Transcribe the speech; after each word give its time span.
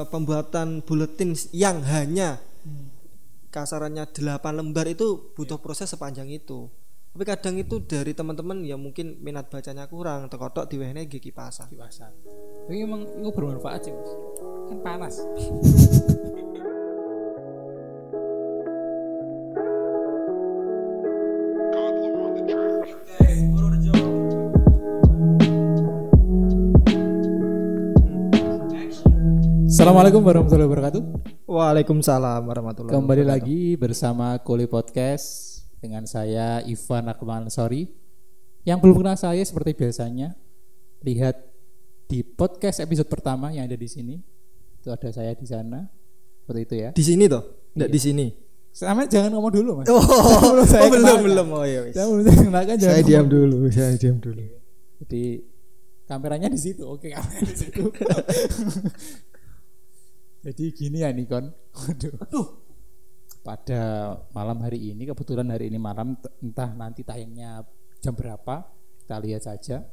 eh, 0.00 0.06
pembuatan 0.08 0.80
buletin 0.80 1.36
yang 1.52 1.84
hanya 1.84 2.40
kasarannya 3.50 4.06
8 4.08 4.40
lembar 4.54 4.86
itu 4.86 5.34
butuh 5.34 5.58
proses 5.58 5.90
sepanjang 5.90 6.30
itu. 6.30 6.70
Tapi 7.10 7.26
kadang 7.26 7.58
itu 7.58 7.82
dari 7.82 8.14
teman-teman 8.14 8.62
yang 8.62 8.78
mungkin 8.78 9.18
minat 9.18 9.50
bacanya 9.50 9.90
kurang, 9.90 10.30
tekotok 10.30 10.70
diwehne 10.70 11.10
nggih 11.10 11.18
kipasan. 11.18 11.66
di 11.66 11.74
pasar 11.74 12.14
tapi 12.70 12.86
emang 12.86 13.02
itu 13.02 13.34
bermanfaat 13.34 13.82
sih 13.82 13.90
mas. 13.90 14.10
Kan 14.70 14.78
panas 14.78 15.14
Assalamualaikum 29.80 30.20
warahmatullahi 30.20 30.68
wabarakatuh. 30.68 31.02
Waalaikumsalam 31.48 32.44
warahmatullahi 32.44 32.92
Kembali 32.92 33.24
wabarakatuh. 33.24 33.48
lagi 33.48 33.80
bersama 33.80 34.36
Kuli 34.44 34.68
Podcast 34.68 35.24
dengan 35.80 36.04
saya 36.04 36.60
Ivan 36.68 37.08
Akmal 37.08 37.48
Sorry. 37.48 37.88
Yang 38.68 38.76
belum 38.84 39.00
kenal 39.00 39.16
saya 39.16 39.40
seperti 39.40 39.72
biasanya, 39.72 40.36
lihat 41.00 41.40
di 42.12 42.20
podcast 42.20 42.84
episode 42.84 43.08
pertama 43.08 43.56
yang 43.56 43.72
ada 43.72 43.80
di 43.80 43.88
sini. 43.88 44.20
Itu 44.84 44.92
ada 44.92 45.08
saya 45.16 45.32
di 45.32 45.48
sana. 45.48 45.88
Seperti 46.44 46.60
itu 46.60 46.74
ya. 46.76 46.90
Di 46.92 47.00
sini 47.00 47.24
toh? 47.24 47.72
Enggak 47.72 47.88
Iya. 47.88 47.96
di 47.96 48.00
sini. 48.04 48.26
Sama 48.76 49.08
jangan 49.08 49.32
ngomong 49.32 49.52
dulu, 49.64 49.70
Mas. 49.80 49.88
Oh, 49.88 49.96
Belum 50.60 50.68
saya 50.68 50.84
oh, 50.84 50.92
belum 50.92 51.18
belum. 51.24 51.46
Oh 51.56 51.64
wis. 51.64 51.96
Saya 51.96 52.04
belum 52.04 52.52
kenalkan 52.52 52.76
jangan 52.76 52.84
Saya 52.84 53.00
ngomong. 53.00 53.08
diam 53.08 53.26
dulu, 53.32 53.56
saya 53.72 53.96
diam 53.96 54.18
dulu. 54.20 54.44
Jadi 55.00 55.24
kameranya 56.04 56.52
di 56.52 56.60
situ. 56.60 56.84
Oke, 56.84 57.16
kameranya 57.16 57.48
di 57.48 57.56
situ. 57.56 57.88
Jadi 60.40 60.64
gini 60.72 61.04
ya 61.04 61.12
Nikon. 61.12 61.52
Waduh. 61.76 62.46
Pada 63.40 63.82
malam 64.36 64.60
hari 64.60 64.92
ini 64.92 65.08
kebetulan 65.08 65.48
hari 65.48 65.72
ini 65.72 65.80
malam 65.80 66.12
entah 66.44 66.70
nanti 66.76 67.00
tayangnya 67.00 67.64
jam 68.00 68.12
berapa 68.12 68.68
kita 69.04 69.16
lihat 69.20 69.42
saja. 69.44 69.84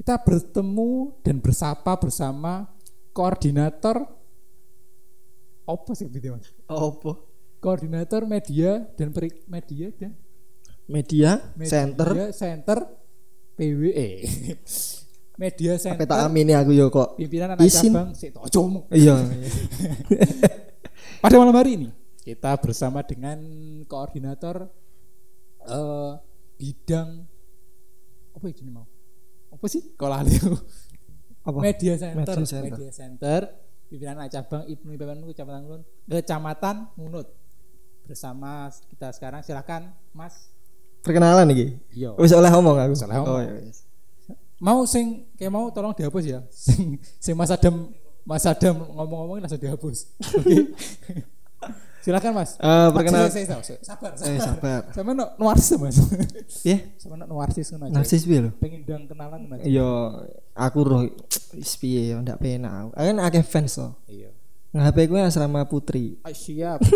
Kita 0.00 0.16
bertemu 0.18 1.20
dan 1.22 1.38
bersapa 1.38 1.94
bersama 2.00 2.66
koordinator 3.14 4.02
apa 5.68 5.90
sih 5.94 6.10
gitu 6.10 6.34
Mas? 6.34 6.50
Apa? 6.66 7.20
Koordinator 7.60 8.26
media 8.26 8.82
dan 8.96 9.12
peri- 9.14 9.44
media 9.46 9.92
dan 9.94 10.16
Media, 10.90 11.38
Media 11.54 11.70
center. 11.70 12.08
Center 12.34 12.78
PWE. 13.54 14.08
Media 15.40 15.72
Apa 15.72 15.80
Center 15.80 16.04
tak 16.04 16.20
amini 16.28 16.52
aku 16.52 16.76
yo 16.76 16.92
kok. 16.92 17.16
pimpinan 17.16 17.56
anak 17.56 17.64
Izin. 17.64 17.96
cabang 17.96 18.12
Sik, 18.12 18.36
tok, 18.36 18.44
cowok. 18.52 18.84
Iya. 18.92 19.16
Pada 21.24 21.34
malam 21.40 21.56
hari 21.56 21.80
ini 21.80 21.88
kita 22.20 22.52
bersama 22.60 23.00
dengan 23.00 23.40
koordinator 23.88 24.68
eh, 25.64 26.12
bidang 26.60 27.24
apa 28.36 28.44
ya 28.44 28.52
gini 28.52 28.70
mau? 28.70 28.84
Apa 29.48 29.64
sih? 29.66 29.80
Ahli 29.96 30.36
aku. 30.36 30.56
Apa? 31.40 31.58
Media 31.64 31.92
Center, 31.96 32.36
Media 32.36 32.44
Center. 32.44 32.76
Media 32.76 32.90
Center, 32.92 33.40
pimpinan 33.88 34.20
anak 34.20 34.30
cabang 34.30 34.62
Ibnu 34.68 34.92
Ibaban 34.92 35.24
Kecamatan 35.24 35.60
Ngunut, 35.64 35.82
Kecamatan 36.04 36.76
Ngunut. 37.00 37.28
Bersama 38.04 38.68
kita 38.92 39.08
sekarang 39.16 39.40
silakan 39.40 39.96
Mas. 40.12 40.52
Perkenalan 41.00 41.48
iki. 41.48 41.80
Yo. 41.96 42.12
Wis 42.20 42.36
oleh 42.36 42.52
ngomong 42.52 42.76
aku. 42.76 42.92
Wis 42.92 43.02
oleh 43.08 43.16
ngomong. 43.16 43.32
Oh 43.32 43.40
iya. 43.40 43.72
Mau 44.60 44.84
sing 44.84 45.24
kayak 45.34 45.48
mau 45.48 45.72
tolong 45.72 45.90
dihapus 45.90 46.24
ya? 46.24 46.40
Sing 46.52 47.00
sing 47.16 47.32
Mas 47.32 47.48
Adam 47.48 47.88
Mas 48.22 48.44
Adam 48.44 48.84
ngomong-ngomong 48.84 49.40
langsung 49.40 49.56
dihapus. 49.56 50.12
Oke. 50.36 50.56
Silakan 52.00 52.32
Mas. 52.32 52.56
Eh, 52.56 52.88
perkenal- 52.96 53.28
Saya- 53.28 53.44
saya- 53.44 53.60
saya- 53.60 53.82
sabar 53.84 54.10
Eh 54.16 54.40
sabar. 54.40 54.80
sama 54.92 55.12
no 55.12 55.36
nuarsis 55.36 55.76
Mas. 55.76 55.96
Ya, 56.60 56.80
sama 56.96 57.16
no 57.16 57.24
nuarsis 57.26 57.68
ngono 57.68 57.88
aja. 57.88 57.92
Narsis 57.92 58.24
piye 58.24 58.40
lho? 58.40 58.50
pengen 58.56 58.84
dang 58.84 59.04
kenalan 59.04 59.44
Mas 59.44 59.64
Yo 59.64 59.84
aku 60.52 60.80
roh 60.80 61.02
piye 61.76 62.12
yo 62.12 62.20
ndak 62.20 62.40
penak. 62.40 62.72
aku. 62.72 62.88
Kan 62.96 63.16
akeh 63.18 63.44
fans 63.44 63.76
to. 63.76 63.88
iya. 64.08 64.32
Nah, 64.70 64.86
HP 64.86 65.10
ku 65.10 65.18
asrama 65.18 65.66
putri. 65.66 66.14
Ah, 66.22 66.30
siap. 66.30 66.78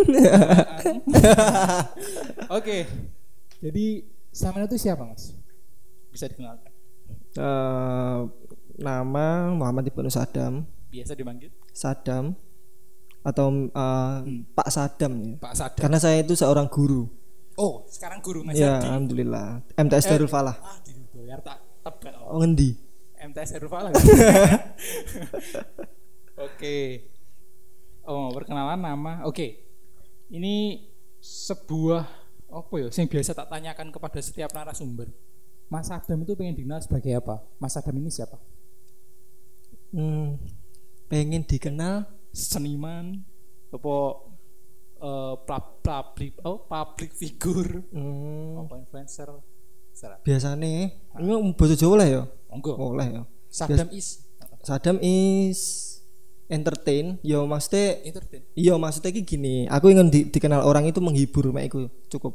Oke. 2.51 2.87
Jadi 3.59 3.87
sama 4.31 4.63
itu 4.63 4.77
siapa 4.77 5.03
Mas? 5.03 5.35
Bisa 6.09 6.29
dikenalkan 6.29 6.71
Eh 7.35 8.19
nama 8.75 9.27
Muhammad 9.51 9.87
Ibnu 9.87 10.07
Sadam. 10.09 10.67
biasa 10.89 11.15
dipanggil 11.15 11.51
Sadam 11.71 12.39
atau 13.21 13.47
eh, 13.67 14.17
Pak 14.53 14.69
Sadam 14.69 15.13
ya. 15.19 15.35
Pak 15.39 15.55
Sadam 15.55 15.81
Karena 15.81 15.99
saya 15.99 16.23
itu 16.23 16.35
seorang 16.35 16.71
guru. 16.71 17.11
oh 17.55 17.83
sekarang 17.87 18.19
guru 18.19 18.43
Mas 18.43 18.55
Ya, 18.55 18.79
Yadi. 18.79 18.87
alhamdulillah. 18.87 19.63
MTS 19.75 20.07
Darul 20.07 20.27
Falah. 20.27 20.55
ah 20.59 20.79
tak 21.43 21.59
tebak 21.83 22.15
Oh, 22.25 22.39
ngendi? 22.39 22.75
MTS 23.25 23.57
Erufala 23.57 23.89
Oke. 26.37 26.77
Oh, 28.05 28.29
perkenalan 28.31 28.77
nama. 28.77 29.25
Oke. 29.25 29.65
Ini 30.29 30.85
sebuah 31.19 32.05
apa 32.51 32.75
ya? 32.77 32.89
Yang 32.93 33.09
biasa 33.09 33.31
tak 33.33 33.49
tanyakan 33.49 33.89
kepada 33.89 34.21
setiap 34.21 34.53
narasumber. 34.53 35.09
Mas 35.69 35.89
Adam 35.91 36.23
itu 36.23 36.33
pengen 36.37 36.55
dikenal 36.55 36.81
sebagai 36.85 37.13
apa? 37.19 37.41
Mas 37.59 37.75
Adam 37.75 37.97
ini 37.99 38.11
siapa? 38.13 38.37
Hmm, 39.95 40.39
pengen 41.07 41.47
dikenal 41.47 42.09
Seniman 42.35 43.23
apa 43.71 43.95
eh, 44.99 45.35
pub- 45.47 45.79
public 45.83 46.33
oh, 46.43 46.67
public 46.67 47.11
figure 47.15 47.83
hmm, 47.95 48.67
apa 48.67 48.75
influencer? 48.83 49.31
Serah. 49.95 50.19
biasanya 50.27 50.91
ini 51.23 51.55
bahasa 51.55 51.79
Jawa 51.79 52.03
lah 52.03 52.09
ya. 52.11 52.23
Monggo. 52.51 52.75
Boleh 52.75 53.07
ya. 53.15 53.23
Sadam 53.47 53.87
is 53.95 54.27
Sadam 54.67 54.99
is 54.99 55.61
entertain. 56.51 57.21
Yo 57.23 57.47
maksudnya 57.47 58.03
entertain. 58.03 58.43
Iya 58.59 58.75
maksudnya 58.75 59.15
ki 59.15 59.23
gini, 59.23 59.71
aku 59.71 59.95
ingin 59.95 60.11
di- 60.11 60.27
dikenal 60.33 60.67
orang 60.67 60.89
itu 60.89 60.99
menghibur, 60.99 61.53
mek 61.55 61.71
iku 61.71 61.87
cukup. 62.11 62.35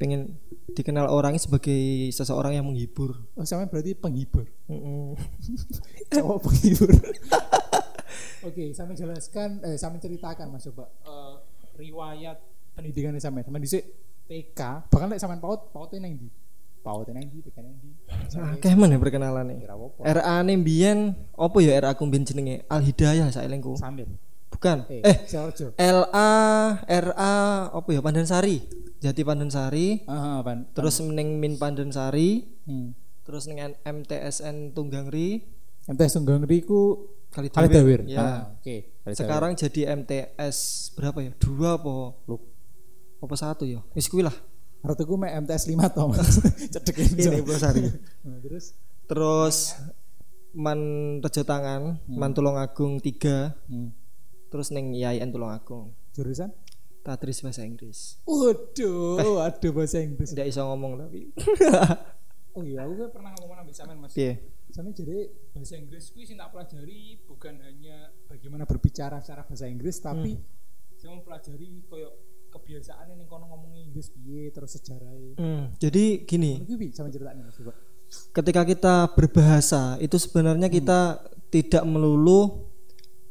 Pengen 0.00 0.40
dikenal 0.74 1.06
orang 1.10 1.36
sebagai 1.36 2.10
seseorang 2.14 2.56
yang 2.56 2.66
menghibur. 2.66 3.14
Oh, 3.36 3.44
sama 3.46 3.66
berarti 3.66 3.94
penghibur. 3.94 4.46
Mm-mm. 4.70 5.14
cowok 6.14 6.38
penghibur. 6.48 6.90
Oke, 8.48 8.72
saya 8.72 8.90
jelaskan, 8.96 9.60
eh, 9.62 9.76
saya 9.76 9.94
ceritakan 10.00 10.48
mas 10.48 10.64
coba 10.64 10.88
eh, 11.04 11.34
riwayat 11.76 12.40
pendidikan 12.72 13.12
sama 13.20 13.44
sama 13.44 13.60
dhisik 13.60 13.84
TK, 14.30 14.88
bahkan 14.88 15.10
lek 15.10 15.18
sampean 15.18 15.42
paut, 15.42 15.74
pautnya 15.74 16.06
neng 16.06 16.14
di, 16.14 16.30
pautnya 16.86 17.18
neng 17.18 17.28
di, 17.28 17.42
TK 17.42 17.58
neng 17.66 17.76
di. 17.82 17.90
Akeh 18.38 18.72
men 18.78 18.94
ya 18.94 18.98
perkenalan 19.02 19.44
nih. 19.50 19.66
RA 20.00 20.36
ne 20.46 20.54
mbiyen 20.54 21.18
apa 21.34 21.58
ya 21.60 21.82
RA 21.82 21.98
ku 21.98 22.06
mbiyen 22.06 22.24
jenenge 22.24 22.62
Al 22.70 22.80
Hidayah 22.86 23.28
saelengku. 23.34 23.74
Sambil. 23.74 24.06
Bukan. 24.50 24.86
Eh, 24.90 25.02
Eh. 25.02 25.16
LA 25.78 26.30
RA 26.86 27.34
apa 27.70 27.88
ya 27.90 28.00
Pandansari. 28.02 28.62
Jati 29.00 29.24
Pandansari, 29.24 30.04
Ah, 30.04 30.44
pan. 30.44 30.68
terus 30.76 31.00
ning 31.00 31.40
Min 31.40 31.56
Pandansari, 31.56 32.44
Hmm. 32.68 32.92
terus 33.24 33.48
ning 33.48 33.56
MTSN 33.80 34.76
Tunggangri, 34.76 35.40
MTS 35.88 36.20
Tunggang 36.20 36.44
Riku 36.44 37.08
Kali 37.30 37.46
Dawir. 37.48 38.04
Ya. 38.04 38.18
Ah, 38.18 38.40
Oke. 38.52 38.90
Dawir. 39.00 39.16
Sekarang 39.16 39.52
jadi 39.54 39.94
MTS 39.94 40.90
berapa 40.92 41.22
ya? 41.22 41.32
Dua? 41.38 41.78
Lu. 42.26 42.36
Apa 43.18 43.34
satu 43.34 43.62
ya? 43.64 43.80
Wis 43.94 44.10
kuwi 44.10 44.26
lah. 44.26 44.34
Ratuku 44.82 45.14
mek 45.14 45.38
MTS 45.38 45.70
5 45.70 45.86
toh 45.88 46.10
mas. 46.10 46.40
Cedek 46.72 46.96
Ini. 46.98 47.40
Sari. 47.54 47.86
Nah, 48.26 48.38
terus. 48.42 48.74
Terus 49.06 49.56
Man 50.50 50.80
Rejo 51.20 51.46
Tangan, 51.46 52.02
Man 52.10 52.34
Tulungagung 52.34 52.98
3, 52.98 53.54
Hmm. 53.70 53.94
terus 54.50 54.74
ning 54.74 54.90
IAIN 54.90 55.30
Tulungagung. 55.30 55.94
Jurusan? 56.10 56.50
Tatris 57.10 57.42
bahasa 57.42 57.66
Inggris. 57.66 58.22
Waduh, 58.22 59.42
aduh 59.42 59.72
bahasa 59.74 59.98
Inggris. 59.98 60.30
Tidak 60.30 60.46
bisa 60.46 60.62
ngomong 60.62 61.02
tapi. 61.02 61.26
Oh 62.50 62.66
iya, 62.66 62.82
aku 62.82 63.14
pernah 63.14 63.30
ngomong 63.38 63.62
sama 63.62 63.70
sampean 63.70 63.98
mas. 64.02 64.10
Piye? 64.10 64.42
Sama 64.74 64.90
jadi 64.90 65.30
bahasa 65.54 65.78
Inggris 65.78 66.10
kuwi 66.10 66.26
sing 66.26 66.34
tak 66.34 66.50
pelajari 66.50 67.22
bukan 67.22 67.62
hanya 67.62 68.10
bagaimana 68.26 68.66
berbicara 68.66 69.22
secara 69.22 69.46
bahasa 69.46 69.70
Inggris 69.70 70.02
tapi 70.02 70.34
saya 70.98 71.14
mempelajari 71.14 71.86
koyo 71.86 72.10
kebiasaan 72.50 73.14
ning 73.14 73.30
kono 73.30 73.46
ngomong 73.54 73.70
Inggris 73.78 74.10
piye 74.10 74.50
terus 74.50 74.74
sejarahnya. 74.74 75.38
Hmm, 75.38 75.78
jadi 75.78 76.26
gini, 76.26 76.66
bi 76.66 76.90
sama 76.90 77.06
ceritanya 77.06 77.46
Mas 77.46 77.58
ketika 78.34 78.62
kita 78.66 78.94
berbahasa 79.14 79.94
itu 80.02 80.18
sebenarnya 80.18 80.66
kita 80.66 81.22
tidak 81.54 81.86
melulu 81.86 82.69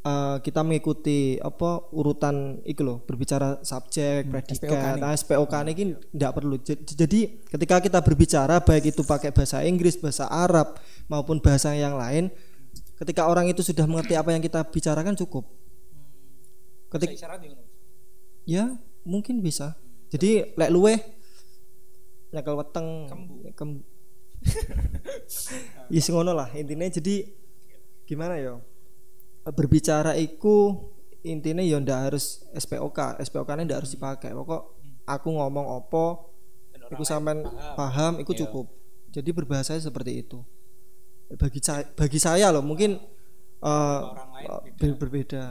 eh, 0.00 0.36
kita 0.40 0.60
mengikuti 0.64 1.36
apa 1.40 1.84
urutan 1.92 2.60
itu 2.64 2.80
loh 2.80 3.04
berbicara 3.04 3.60
subjek 3.60 4.28
SPOK 4.28 4.32
predikat 4.32 4.96
nah, 4.96 5.12
SPOK 5.12 5.54
ini. 5.68 5.96
tidak 5.96 6.32
perlu. 6.32 6.56
J- 6.60 6.80
jadi 6.84 7.20
ketika 7.48 7.76
kita 7.80 7.98
berbicara 8.00 8.60
baik 8.64 8.96
itu 8.96 9.02
pakai 9.04 9.30
bahasa 9.32 9.60
Inggris 9.64 10.00
bahasa 10.00 10.28
Arab 10.28 10.80
maupun 11.06 11.40
bahasa 11.40 11.76
yang 11.76 11.96
lain 12.00 12.32
ketika 13.00 13.28
orang 13.28 13.48
itu 13.48 13.64
sudah 13.64 13.88
mengerti 13.88 14.12
apa 14.16 14.32
yang 14.32 14.44
kita 14.44 14.60
bicarakan 14.68 15.16
cukup. 15.16 15.48
Ketik 16.90 17.14
Bisa 17.14 17.30
isyarat 17.30 17.40
ya, 17.44 17.54
ya 18.44 18.64
mungkin 19.06 19.40
bisa. 19.40 19.78
Jadi 20.10 20.56
lek 20.58 20.70
luwe 20.74 20.98
nyekel 22.34 22.54
weteng 22.58 22.86
kem 23.54 23.70
Yes 25.94 26.08
ngono 26.10 26.32
lah 26.32 26.50
intinya. 26.56 26.88
Jadi 26.88 27.24
gimana 28.08 28.40
ya 28.40 28.58
berbicara 29.44 30.14
iku 30.16 30.88
intinya 31.20 31.60
ya 31.60 31.76
ndak 31.80 32.12
harus 32.12 32.44
SPOK 32.52 33.20
SPOK 33.20 33.48
nya 33.56 33.64
ndak 33.64 33.78
harus 33.84 33.92
dipakai. 33.92 34.32
Pokok 34.32 34.62
aku 35.04 35.28
ngomong 35.32 35.66
opo 35.80 36.32
iku 36.90 37.02
lain 37.02 37.08
sampean 37.08 37.38
paham 37.74 38.20
iku 38.20 38.32
Iya. 38.36 38.40
cukup. 38.46 38.66
Jadi 39.10 39.30
berbahasa 39.34 39.74
seperti 39.76 40.22
itu. 40.22 40.38
Bagi 41.30 41.62
saya 41.62 41.86
bagi 41.94 42.18
saya 42.18 42.50
loh 42.50 42.62
mungkin 42.62 42.98
eh, 43.60 44.00
orang 44.02 44.30
lain 44.34 44.46
eh, 44.48 44.60
beda. 44.66 44.78
ber- 44.78 44.98
berbeda. 44.98 45.44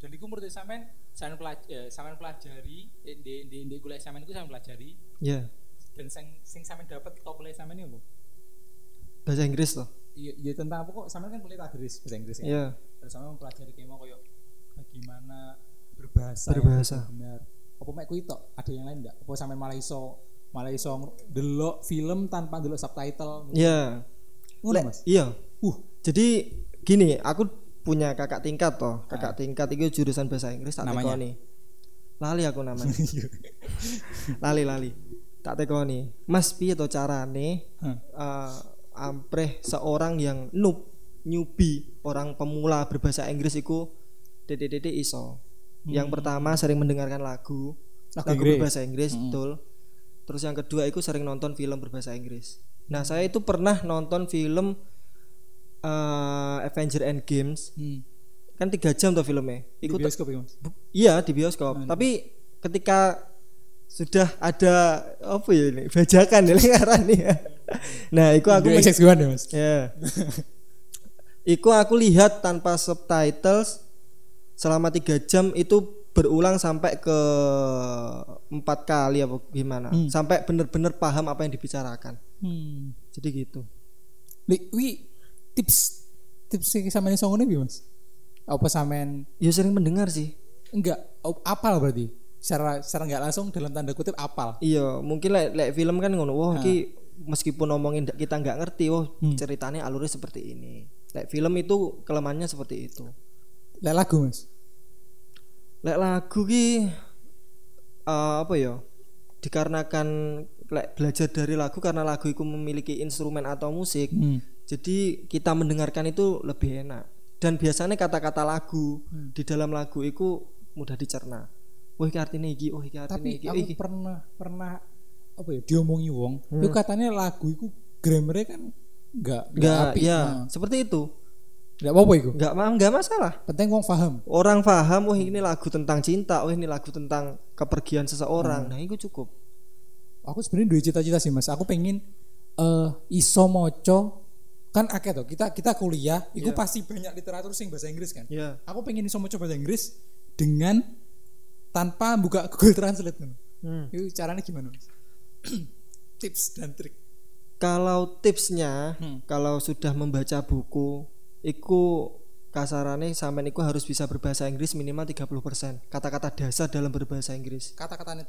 Dan 0.00 0.10
iku 0.16 0.24
menurut 0.26 0.48
sampean 0.48 0.88
sampean 1.12 1.36
pelajari, 1.36 1.90
sampean 1.92 2.16
pelajari 2.16 2.78
eh, 3.04 3.16
di 3.20 3.34
di 3.46 3.58
di 3.64 3.76
kuliah 3.78 4.00
sampean 4.00 4.24
iku 4.24 4.32
sampean 4.32 4.50
pelajari? 4.56 4.96
Ya 5.20 5.46
dan 5.94 6.06
sing 6.08 6.26
sing 6.42 6.62
sampean 6.64 6.86
dapat 6.88 7.12
top 7.20 7.36
kuliah 7.36 7.52
sampean 7.52 7.78
ini 7.78 7.90
apa? 7.90 7.98
bahasa 9.20 9.44
Inggris 9.44 9.76
loh. 9.76 9.88
Iya, 10.16 10.32
iya 10.34 10.52
tentang 10.56 10.82
apa 10.82 10.90
kok? 10.90 11.06
Sampean 11.06 11.30
kan 11.36 11.40
kuliah 11.44 11.60
tadris 11.60 12.00
bahasa 12.02 12.16
Inggris 12.16 12.36
ya. 12.40 12.46
ya 12.48 12.64
Terus 13.00 13.10
sampean 13.10 13.32
mempelajari 13.32 13.72
mau 13.84 13.96
koyo 13.96 14.16
bagaimana 14.74 15.56
berbahasa. 15.92 16.48
yang 16.48 16.54
Berbahasa. 16.54 16.98
benar. 17.08 17.40
Apa 17.76 17.90
mek 17.90 18.06
kuwi 18.06 18.22
tok? 18.22 18.52
Ada 18.54 18.70
yang 18.70 18.84
lain 18.84 18.98
enggak? 19.00 19.16
Apa 19.16 19.32
sampean 19.34 19.56
malah 19.56 19.74
iso 19.74 20.20
malah 20.50 20.68
iso 20.68 20.92
delok 21.26 21.80
film 21.82 22.26
tanpa 22.26 22.58
delok 22.58 22.76
subtitle? 22.76 23.48
ya 23.50 24.04
Ngono, 24.60 24.74
Lek- 24.74 24.86
Mas. 24.86 25.00
iya 25.04 25.32
Uh, 25.60 25.76
Jadi 26.00 26.48
gini, 26.80 27.16
aku 27.16 27.44
punya 27.80 28.12
kakak 28.14 28.40
tingkat 28.40 28.76
toh. 28.76 29.04
Kakak 29.06 29.36
tingkat 29.36 29.68
itu 29.70 30.00
jurusan 30.00 30.24
bahasa 30.24 30.48
Inggris 30.50 30.72
tak 30.72 30.84
Ah. 30.84 30.92
Namanya? 30.92 31.04
tekoni. 31.06 31.30
Lali 32.18 32.42
aku 32.44 32.60
namanya. 32.62 32.92
lali 34.44 34.62
lali. 34.62 34.90
Tak 35.40 35.56
tekoni. 35.58 36.12
Mas 36.26 36.52
piye 36.52 36.72
to 36.72 36.84
carane 36.86 37.64
Hah. 37.78 37.96
eh, 37.96 38.52
ampreh 38.94 39.60
seorang 39.60 40.16
yang 40.16 40.48
noob, 40.50 40.89
newbie, 41.22 42.00
orang 42.00 42.32
pemula 42.34 42.84
berbahasa 42.84 43.26
Inggris 43.26 43.54
iku 43.54 43.88
DDDD 44.44 44.90
iso. 44.92 45.38
Yang 45.82 46.08
pertama 46.10 46.52
sering 46.54 46.76
mendengarkan 46.76 47.18
lagu, 47.18 47.72
Lagu 48.12 48.26
lagu, 48.26 48.36
Inggris. 48.36 48.54
berbahasa 48.56 48.80
Inggris, 48.80 49.12
betul. 49.12 49.56
Terus 50.24 50.42
yang 50.42 50.54
kedua 50.54 50.84
itu 50.84 50.98
sering 50.98 51.22
nonton 51.22 51.52
film 51.52 51.76
berbahasa 51.76 52.12
Inggris. 52.12 52.60
Nah, 52.86 53.00
saya 53.00 53.22
itu 53.22 53.40
pernah 53.40 53.80
nonton 53.80 54.26
film 54.26 54.76
eh 55.80 56.58
Avenger 56.62 57.00
Endgames 57.02 57.72
Hmm. 57.72 58.04
kan 58.54 58.68
tiga 58.68 58.92
jam 58.92 59.10
tuh 59.10 59.24
filmnya. 59.24 59.64
Di 59.80 59.88
Ikut 59.88 59.96
bioskop 59.96 60.28
ya, 60.28 60.38
Mas. 60.38 60.52
Iya 60.92 61.14
di 61.20 61.32
bioskop. 61.32 61.74
Tapi 61.86 62.08
ketika 62.60 63.16
sudah 63.88 64.28
ada 64.38 65.00
apa 65.18 65.48
ya 65.50 65.72
ini 65.72 65.88
bajakan 65.88 66.42
ya 66.50 66.54
ya. 67.08 67.32
Nah, 68.12 68.36
itu 68.36 68.46
aku 68.46 68.68
Di 68.68 68.76
men- 68.76 68.84
XX1 68.84 69.16
ya, 69.16 69.26
Mas. 69.26 69.44
ya. 69.48 69.74
Iku 71.44 71.72
aku 71.72 71.96
lihat 71.96 72.44
tanpa 72.44 72.76
subtitles 72.76 73.80
selama 74.60 74.92
tiga 74.92 75.16
jam 75.16 75.50
itu 75.56 75.80
berulang 76.12 76.60
sampai 76.60 76.98
ke 77.00 77.18
empat 78.52 78.78
kali 78.84 79.24
apa 79.24 79.40
gimana. 79.54 79.88
Sampai 80.12 80.44
bener-bener 80.44 80.92
paham 80.92 81.30
apa 81.32 81.46
yang 81.46 81.52
dibicarakan. 81.54 82.18
Hmm. 82.40 82.96
jadi 83.12 83.44
gitu. 83.44 83.64
Wi 84.48 85.04
tips 85.52 86.08
tips 86.48 86.66
sing 86.72 86.88
sampean 86.88 87.16
iso 87.16 87.28
ngono 87.28 87.44
piye, 87.44 87.60
Mas? 87.60 87.84
Apa 88.48 88.66
sampean 88.68 89.28
ya 89.40 89.52
sering 89.52 89.72
mendengar 89.72 90.08
sih. 90.12 90.34
Enggak 90.72 90.98
apal 91.44 91.80
berarti? 91.80 92.08
Secara 92.40 92.80
secara 92.80 93.04
enggak 93.08 93.22
langsung 93.28 93.52
dalam 93.52 93.70
tanda 93.72 93.92
kutip 93.92 94.16
apal. 94.16 94.56
iya 94.64 94.98
mungkin 95.04 95.36
lek 95.36 95.52
lek 95.52 95.70
film 95.76 96.00
kan 96.00 96.12
ngono 96.12 96.32
wah 96.32 96.52
iki 96.60 96.96
meskipun 97.20 97.68
ngomongin 97.68 98.08
kita 98.16 98.40
nggak 98.40 98.56
ngerti 98.64 98.88
wah 98.88 99.04
ceritanya 99.36 99.84
alurnya 99.84 100.08
seperti 100.08 100.56
ini 100.56 100.88
lek 101.10 101.26
film 101.26 101.52
itu 101.56 101.76
kelemahannya 102.02 102.46
seperti 102.46 102.86
itu 102.86 103.04
Lek 103.80 103.96
lagu, 103.96 104.20
Mas. 104.20 104.44
lek 105.80 105.96
lagu 105.96 106.40
ki 106.44 106.84
eh, 108.04 108.36
apa 108.44 108.54
ya 108.54 108.76
dikarenakan 109.40 110.06
lek 110.70 110.86
belajar 110.94 111.26
dari 111.26 111.56
lagu 111.56 111.80
karena 111.80 112.04
lagu 112.04 112.28
itu 112.28 112.44
memiliki 112.44 113.00
instrumen 113.00 113.42
atau 113.42 113.72
musik 113.72 114.12
Hmm. 114.12 114.38
jadi 114.64 115.26
kita 115.26 115.50
mendengarkan 115.50 116.06
itu 116.06 116.38
lebih 116.44 116.84
enak 116.84 117.08
dan 117.40 117.56
biasanya 117.56 117.96
kata-kata 117.96 118.44
lagu 118.44 119.00
Hmm. 119.08 119.32
di 119.32 119.42
dalam 119.42 119.72
lagu 119.72 120.04
itu 120.04 120.44
mudah 120.76 120.94
dicerna 120.94 121.48
wah 121.96 122.06
iki 122.06 122.16
artinya 122.16 122.46
iki 122.46 122.70
oh 122.70 122.80
iki 122.80 122.96
artinya 122.96 123.16
Tapi 123.16 123.28
iki 123.34 123.46
oh, 123.48 123.52
aku 123.52 123.60
iki 123.60 123.74
pernah 123.74 124.18
pernah 124.36 124.78
apa 125.34 125.50
ya 125.50 125.60
diomongi 125.64 126.12
wong, 126.12 126.44
itu 126.52 126.68
katanya 126.68 127.08
lagu 127.10 127.48
itu 127.48 127.72
grammarnya 127.98 128.44
kan 128.46 128.60
enggak 129.12 129.42
enggak 129.50 129.78
apik. 129.88 130.00
ya 130.00 130.20
Nah, 130.20 130.44
seperti 130.46 130.76
itu 130.82 131.02
Enggak 131.76 131.92
apa-apa 131.92 132.12
enggak 132.30 132.52
ma- 132.52 132.70
enggak 132.70 132.92
masalah 132.92 133.32
Penting 133.42 133.68
wong 133.68 133.82
paham. 133.82 134.20
orang 134.24 134.60
paham 134.60 135.02
oh 135.06 135.16
ini 135.16 135.38
lagu 135.38 135.66
tentang 135.66 135.98
cinta 135.98 136.40
oh 136.40 136.48
ini 136.48 136.64
lagu 136.64 136.88
tentang 136.88 137.40
kepergian 137.52 138.04
seseorang 138.04 138.66
nah 138.66 138.76
itu 138.76 139.00
cukup 139.00 139.32
Aku 140.22 140.38
sebenarnya 140.38 140.68
dua 140.68 140.80
cita-cita 140.82 141.16
sih 141.16 141.28
Mas. 141.28 141.48
Aku 141.48 141.64
pengen 141.64 142.04
eh 142.52 142.88
iso 143.10 143.46
moco 143.46 144.28
kan 144.68 144.84
akeh 144.86 145.10
tuh 145.12 145.24
kita 145.24 145.50
kita 145.50 145.72
kuliah 145.72 146.20
itu 146.30 146.52
pasti 146.52 146.78
banyak 146.80 147.10
literatur 147.12 147.50
sing 147.50 147.66
bahasa 147.66 147.88
Inggris 147.88 148.12
kan. 148.12 148.28
ya 148.28 148.60
Aku 148.62 148.84
pengen 148.84 149.02
iso 149.02 149.16
moco 149.16 149.32
bahasa 149.34 149.56
Inggris 149.56 149.96
dengan 150.30 150.84
tanpa 151.70 152.14
buka 152.14 152.46
Google 152.48 152.76
Translate 152.76 153.16
kan. 153.16 153.32
Hmm. 153.60 153.84
Itu 153.88 154.12
caranya 154.12 154.40
gimana 154.40 154.68
Mas? 154.68 154.86
Tips 156.20 156.52
dan 156.54 156.76
trik. 156.76 156.92
Kalau 157.60 158.18
tipsnya 158.18 158.96
Hmm. 158.96 159.20
kalau 159.22 159.60
sudah 159.60 159.92
membaca 159.92 160.40
buku 160.40 161.04
iku 161.40 162.08
kasarannya 162.50 163.12
sampean 163.12 163.46
iku 163.46 163.62
harus 163.62 163.84
bisa 163.84 164.02
berbahasa 164.04 164.42
Inggris 164.44 164.74
minimal 164.74 165.06
30% 165.06 165.78
kata-kata 165.86 166.34
dasar 166.34 166.66
dalam 166.66 166.90
berbahasa 166.90 167.30
Inggris 167.30 167.70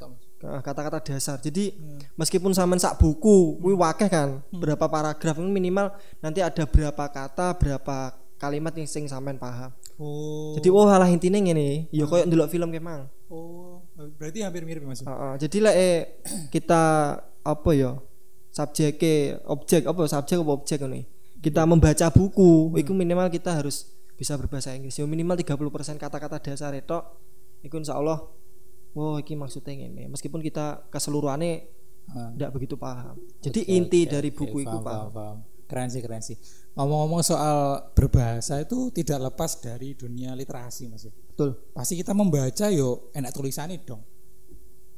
Mas. 0.06 0.22
Nah, 0.38 0.62
kata-kata 0.62 1.02
dasar 1.02 1.36
jadi 1.36 1.74
meskipun 2.14 2.52
sampean 2.52 2.78
sak 2.78 2.96
buku 2.96 3.58
kuwi 3.58 3.74
wakeh 3.74 4.06
kan 4.06 4.38
berapa 4.52 4.86
paragraf 4.86 5.34
ini 5.36 5.50
minimal 5.50 5.90
nanti 6.20 6.38
ada 6.38 6.62
berapa 6.62 7.04
kata 7.04 7.56
berapa 7.56 7.96
kalimat 8.36 8.70
yang 8.72 8.86
sing 8.86 9.06
sampean 9.06 9.36
paham 9.36 9.72
Oh. 9.96 10.56
jadi 10.56 10.66
oh 10.68 10.88
halah 10.88 11.06
intinya 11.06 11.36
ngene 11.36 11.86
ya 11.90 12.04
koyo 12.04 12.22
ndelok 12.22 12.48
film 12.48 12.70
kemang 12.70 13.06
Oh, 13.26 13.80
berarti 14.18 14.42
hampir 14.42 14.60
mirip 14.62 14.82
Mas. 14.82 15.00
Heeh, 15.00 15.32
jadi 15.40 15.56
lek 15.62 15.74
eh, 15.74 16.00
kita 16.48 16.82
apa 17.40 17.70
ya 17.72 17.96
subjeknya 18.52 19.40
objek 19.48 19.88
apa 19.88 20.02
subjek 20.06 20.38
apa 20.38 20.52
objek 20.52 20.78
ini 20.84 21.08
kita 21.42 21.64
membaca 21.64 22.06
buku 22.12 22.76
itu 22.78 22.92
minimal 22.92 23.32
kita 23.32 23.50
harus 23.50 23.90
bisa 24.14 24.38
berbahasa 24.38 24.76
Inggris 24.76 24.94
ya 24.94 25.08
minimal 25.08 25.34
30% 25.34 25.98
kata-kata 25.98 26.38
dasar 26.38 26.70
itu 26.76 26.98
itu 27.64 27.74
insya 27.74 27.98
Allah 27.98 28.22
wow 28.92 29.18
ini 29.18 29.34
maksudnya 29.34 29.74
ini 29.74 30.06
meskipun 30.06 30.44
kita 30.44 30.86
keseluruhannya 30.92 31.80
Ah. 32.02 32.34
tidak 32.34 32.50
begitu 32.58 32.74
paham 32.74 33.14
jadi 33.38 33.62
inti 33.78 34.10
dari 34.10 34.34
buku 34.34 34.66
itu 34.66 34.74
paham, 34.74 34.82
paham 34.82 35.10
paham. 35.14 35.38
Keren 35.72 35.88
sih, 35.88 36.04
keren 36.04 36.20
sih. 36.20 36.36
Ngomong-ngomong 36.76 37.24
soal 37.24 37.88
berbahasa 37.96 38.60
itu 38.60 38.92
tidak 38.92 39.32
lepas 39.32 39.56
dari 39.56 39.96
dunia 39.96 40.36
literasi 40.36 40.84
Mas. 40.92 41.08
betul 41.08 41.56
Pasti 41.72 41.96
kita 41.96 42.12
membaca 42.12 42.68
yo 42.68 43.08
enak 43.16 43.32
tulisannya 43.32 43.80
dong. 43.80 44.04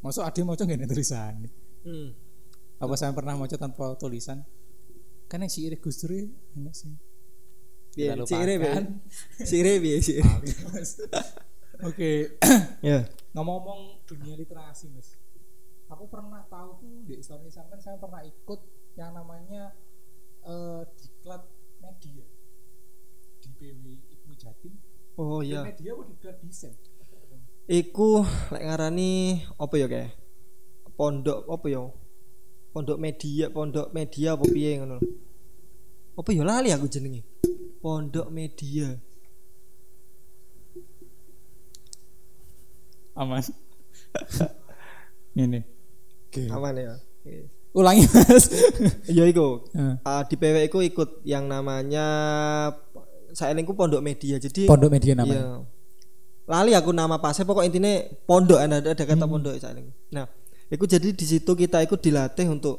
Masuk 0.02 0.26
ada 0.26 0.34
mau 0.42 0.58
enak 0.58 0.90
tulisannya. 0.90 1.46
hmm. 1.86 2.23
Apa 2.84 2.94
saya 3.00 3.16
pernah 3.16 3.32
mau 3.34 3.48
tanpa 3.48 3.96
tulisan? 3.96 4.44
Kan 5.26 5.40
yang 5.40 5.50
Irik 5.50 5.80
Gus 5.80 6.04
Dur 6.04 6.12
enak 6.12 6.74
sih. 6.76 6.92
Biar, 7.94 8.18
Ire, 8.26 8.54
biar. 8.58 8.84
Ire, 9.40 9.72
biar, 9.80 9.98
si 10.02 10.18
Ire. 10.18 10.26
Oke, 11.82 12.38
ya 12.86 13.02
ngomong-ngomong 13.34 14.06
dunia 14.06 14.38
literasi 14.38 14.94
mas, 14.94 15.18
aku 15.90 16.06
pernah 16.06 16.46
tahu 16.46 16.78
tuh 16.78 17.02
di 17.02 17.18
story 17.18 17.50
sampean 17.50 17.82
saya 17.82 17.98
pernah 17.98 18.22
ikut 18.22 18.60
yang 18.94 19.10
namanya 19.10 19.74
eh 20.46 20.82
diklat 20.94 21.42
media 21.82 22.24
di 23.42 23.48
PW 23.58 23.84
Ibnu 24.06 24.34
Jatim. 24.38 24.74
oh 25.18 25.42
Di 25.42 25.50
iya 25.50 25.66
Media 25.66 25.98
apa 25.98 26.02
diklat 26.06 26.36
desain? 26.46 26.78
Iku 27.66 28.22
lek 28.54 28.64
ngarani 28.64 29.42
apa 29.58 29.74
ya 29.74 29.86
kayak 29.90 30.14
pondok 30.94 31.42
apa 31.50 31.66
ya? 31.66 31.82
Pondok 32.74 32.98
media, 32.98 33.46
pondok 33.54 33.94
media 33.94 34.34
apa 34.34 34.44
piye 34.50 34.82
ngono. 34.82 34.98
Apa 36.18 36.28
ya 36.34 36.42
lali 36.42 36.74
aku 36.74 36.90
jenenge. 36.90 37.22
Pondok 37.78 38.34
media. 38.34 38.98
Aman. 43.14 43.46
Ini. 45.38 45.62
Oke. 46.26 46.50
Aman 46.50 46.74
ya. 46.74 46.98
Oke. 46.98 47.46
Ulangi 47.78 48.10
mas. 48.10 48.50
Iya 49.06 49.30
iku. 49.30 49.70
Eh, 49.70 49.94
Ah, 50.10 50.26
di 50.26 50.34
PW 50.34 50.66
iku 50.66 50.82
ikut 50.82 51.22
yang 51.22 51.46
namanya 51.46 52.06
saya 53.34 53.54
lingkup 53.54 53.78
pondok 53.78 54.02
media 54.02 54.38
jadi 54.42 54.66
Pondok 54.66 54.90
media 54.90 55.14
namanya. 55.14 55.42
Iya. 55.42 55.46
Lali 56.50 56.72
aku 56.74 56.90
nama 56.90 57.22
pasnya 57.22 57.46
pokok 57.46 57.66
intinya 57.66 58.02
pondok 58.26 58.58
ada 58.58 58.82
ada 58.82 58.98
kata 58.98 59.26
pondok 59.30 59.62
saya 59.62 59.78
Nah, 60.10 60.26
itu 60.72 60.84
jadi 60.88 61.08
di 61.12 61.26
situ 61.26 61.52
kita 61.52 61.84
ikut 61.84 62.00
dilatih 62.00 62.48
untuk 62.48 62.76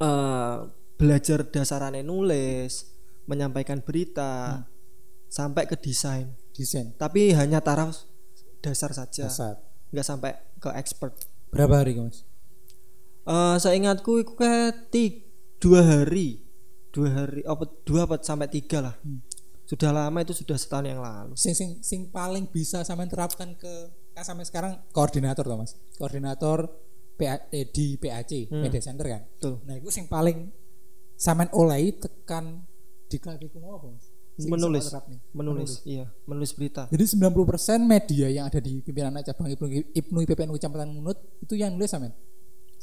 eh 0.00 0.56
belajar 0.96 1.44
dasarannya 1.44 2.00
nulis, 2.00 2.88
menyampaikan 3.28 3.84
berita, 3.84 4.64
sampai 5.28 5.68
ke 5.68 5.76
desain. 5.76 6.32
Desain. 6.56 6.96
Tapi 6.96 7.36
hanya 7.36 7.60
taraf 7.60 8.08
dasar 8.64 8.96
saja, 8.96 9.28
Dasar. 9.28 9.60
nggak 9.92 10.06
sampai 10.06 10.32
ke 10.56 10.72
expert. 10.72 11.12
Berapa 11.52 11.84
hari 11.84 12.00
Mas? 12.00 12.24
Eh 13.28 13.56
saya 13.60 13.76
ingatku 13.76 14.24
itu 14.24 14.32
kayak 14.32 14.88
dua 15.60 15.80
hari, 15.84 16.40
dua 16.92 17.08
hari, 17.12 17.40
apa 17.44 17.64
dua 17.84 18.08
apa 18.08 18.16
sampai 18.24 18.48
tiga 18.48 18.80
lah. 18.80 18.96
Sudah 19.66 19.90
lama 19.90 20.18
itu 20.22 20.32
sudah 20.32 20.56
setahun 20.56 20.86
yang 20.86 21.02
lalu. 21.02 21.34
Sing 21.34 21.52
sing 21.52 21.82
sing 21.82 22.08
paling 22.08 22.46
bisa 22.48 22.86
sampean 22.86 23.10
terapkan 23.10 23.52
ke 23.58 23.90
sampai 24.22 24.44
sekarang 24.44 24.72
koordinator 24.90 25.44
toh 25.44 25.58
Mas. 25.58 25.76
Koordinator 25.96 26.68
PA, 27.16 27.48
eh, 27.48 27.64
di 27.66 27.96
PAC, 27.96 28.52
Media 28.52 28.80
Center 28.80 29.06
kan. 29.08 29.22
Betul. 29.26 29.64
Nah, 29.64 29.74
itu 29.76 29.88
sing 29.88 30.04
paling 30.06 30.52
sampean 31.16 31.48
oleh 31.52 31.96
tekan 31.96 32.64
di 33.06 33.16
klaviku 33.16 33.56
mau 33.56 33.76
apa 33.76 33.88
Mas? 33.88 34.06
Menulis. 34.36 34.92
nih. 34.92 35.20
Menulis, 35.32 35.72
iya, 35.88 36.04
menulis 36.28 36.52
berita. 36.52 36.84
Jadi 36.92 37.04
90% 37.16 37.80
media 37.80 38.28
yang 38.28 38.44
ada 38.44 38.60
di 38.60 38.84
pimpinan 38.84 39.16
cabang 39.24 39.48
Ibnu 39.48 39.66
Ibnu 39.96 40.18
IPPN 40.22 40.52
Kecamatan 40.52 40.92
Munut 40.92 41.16
itu 41.40 41.56
yang 41.56 41.72
nulis 41.72 41.88
sampean. 41.88 42.12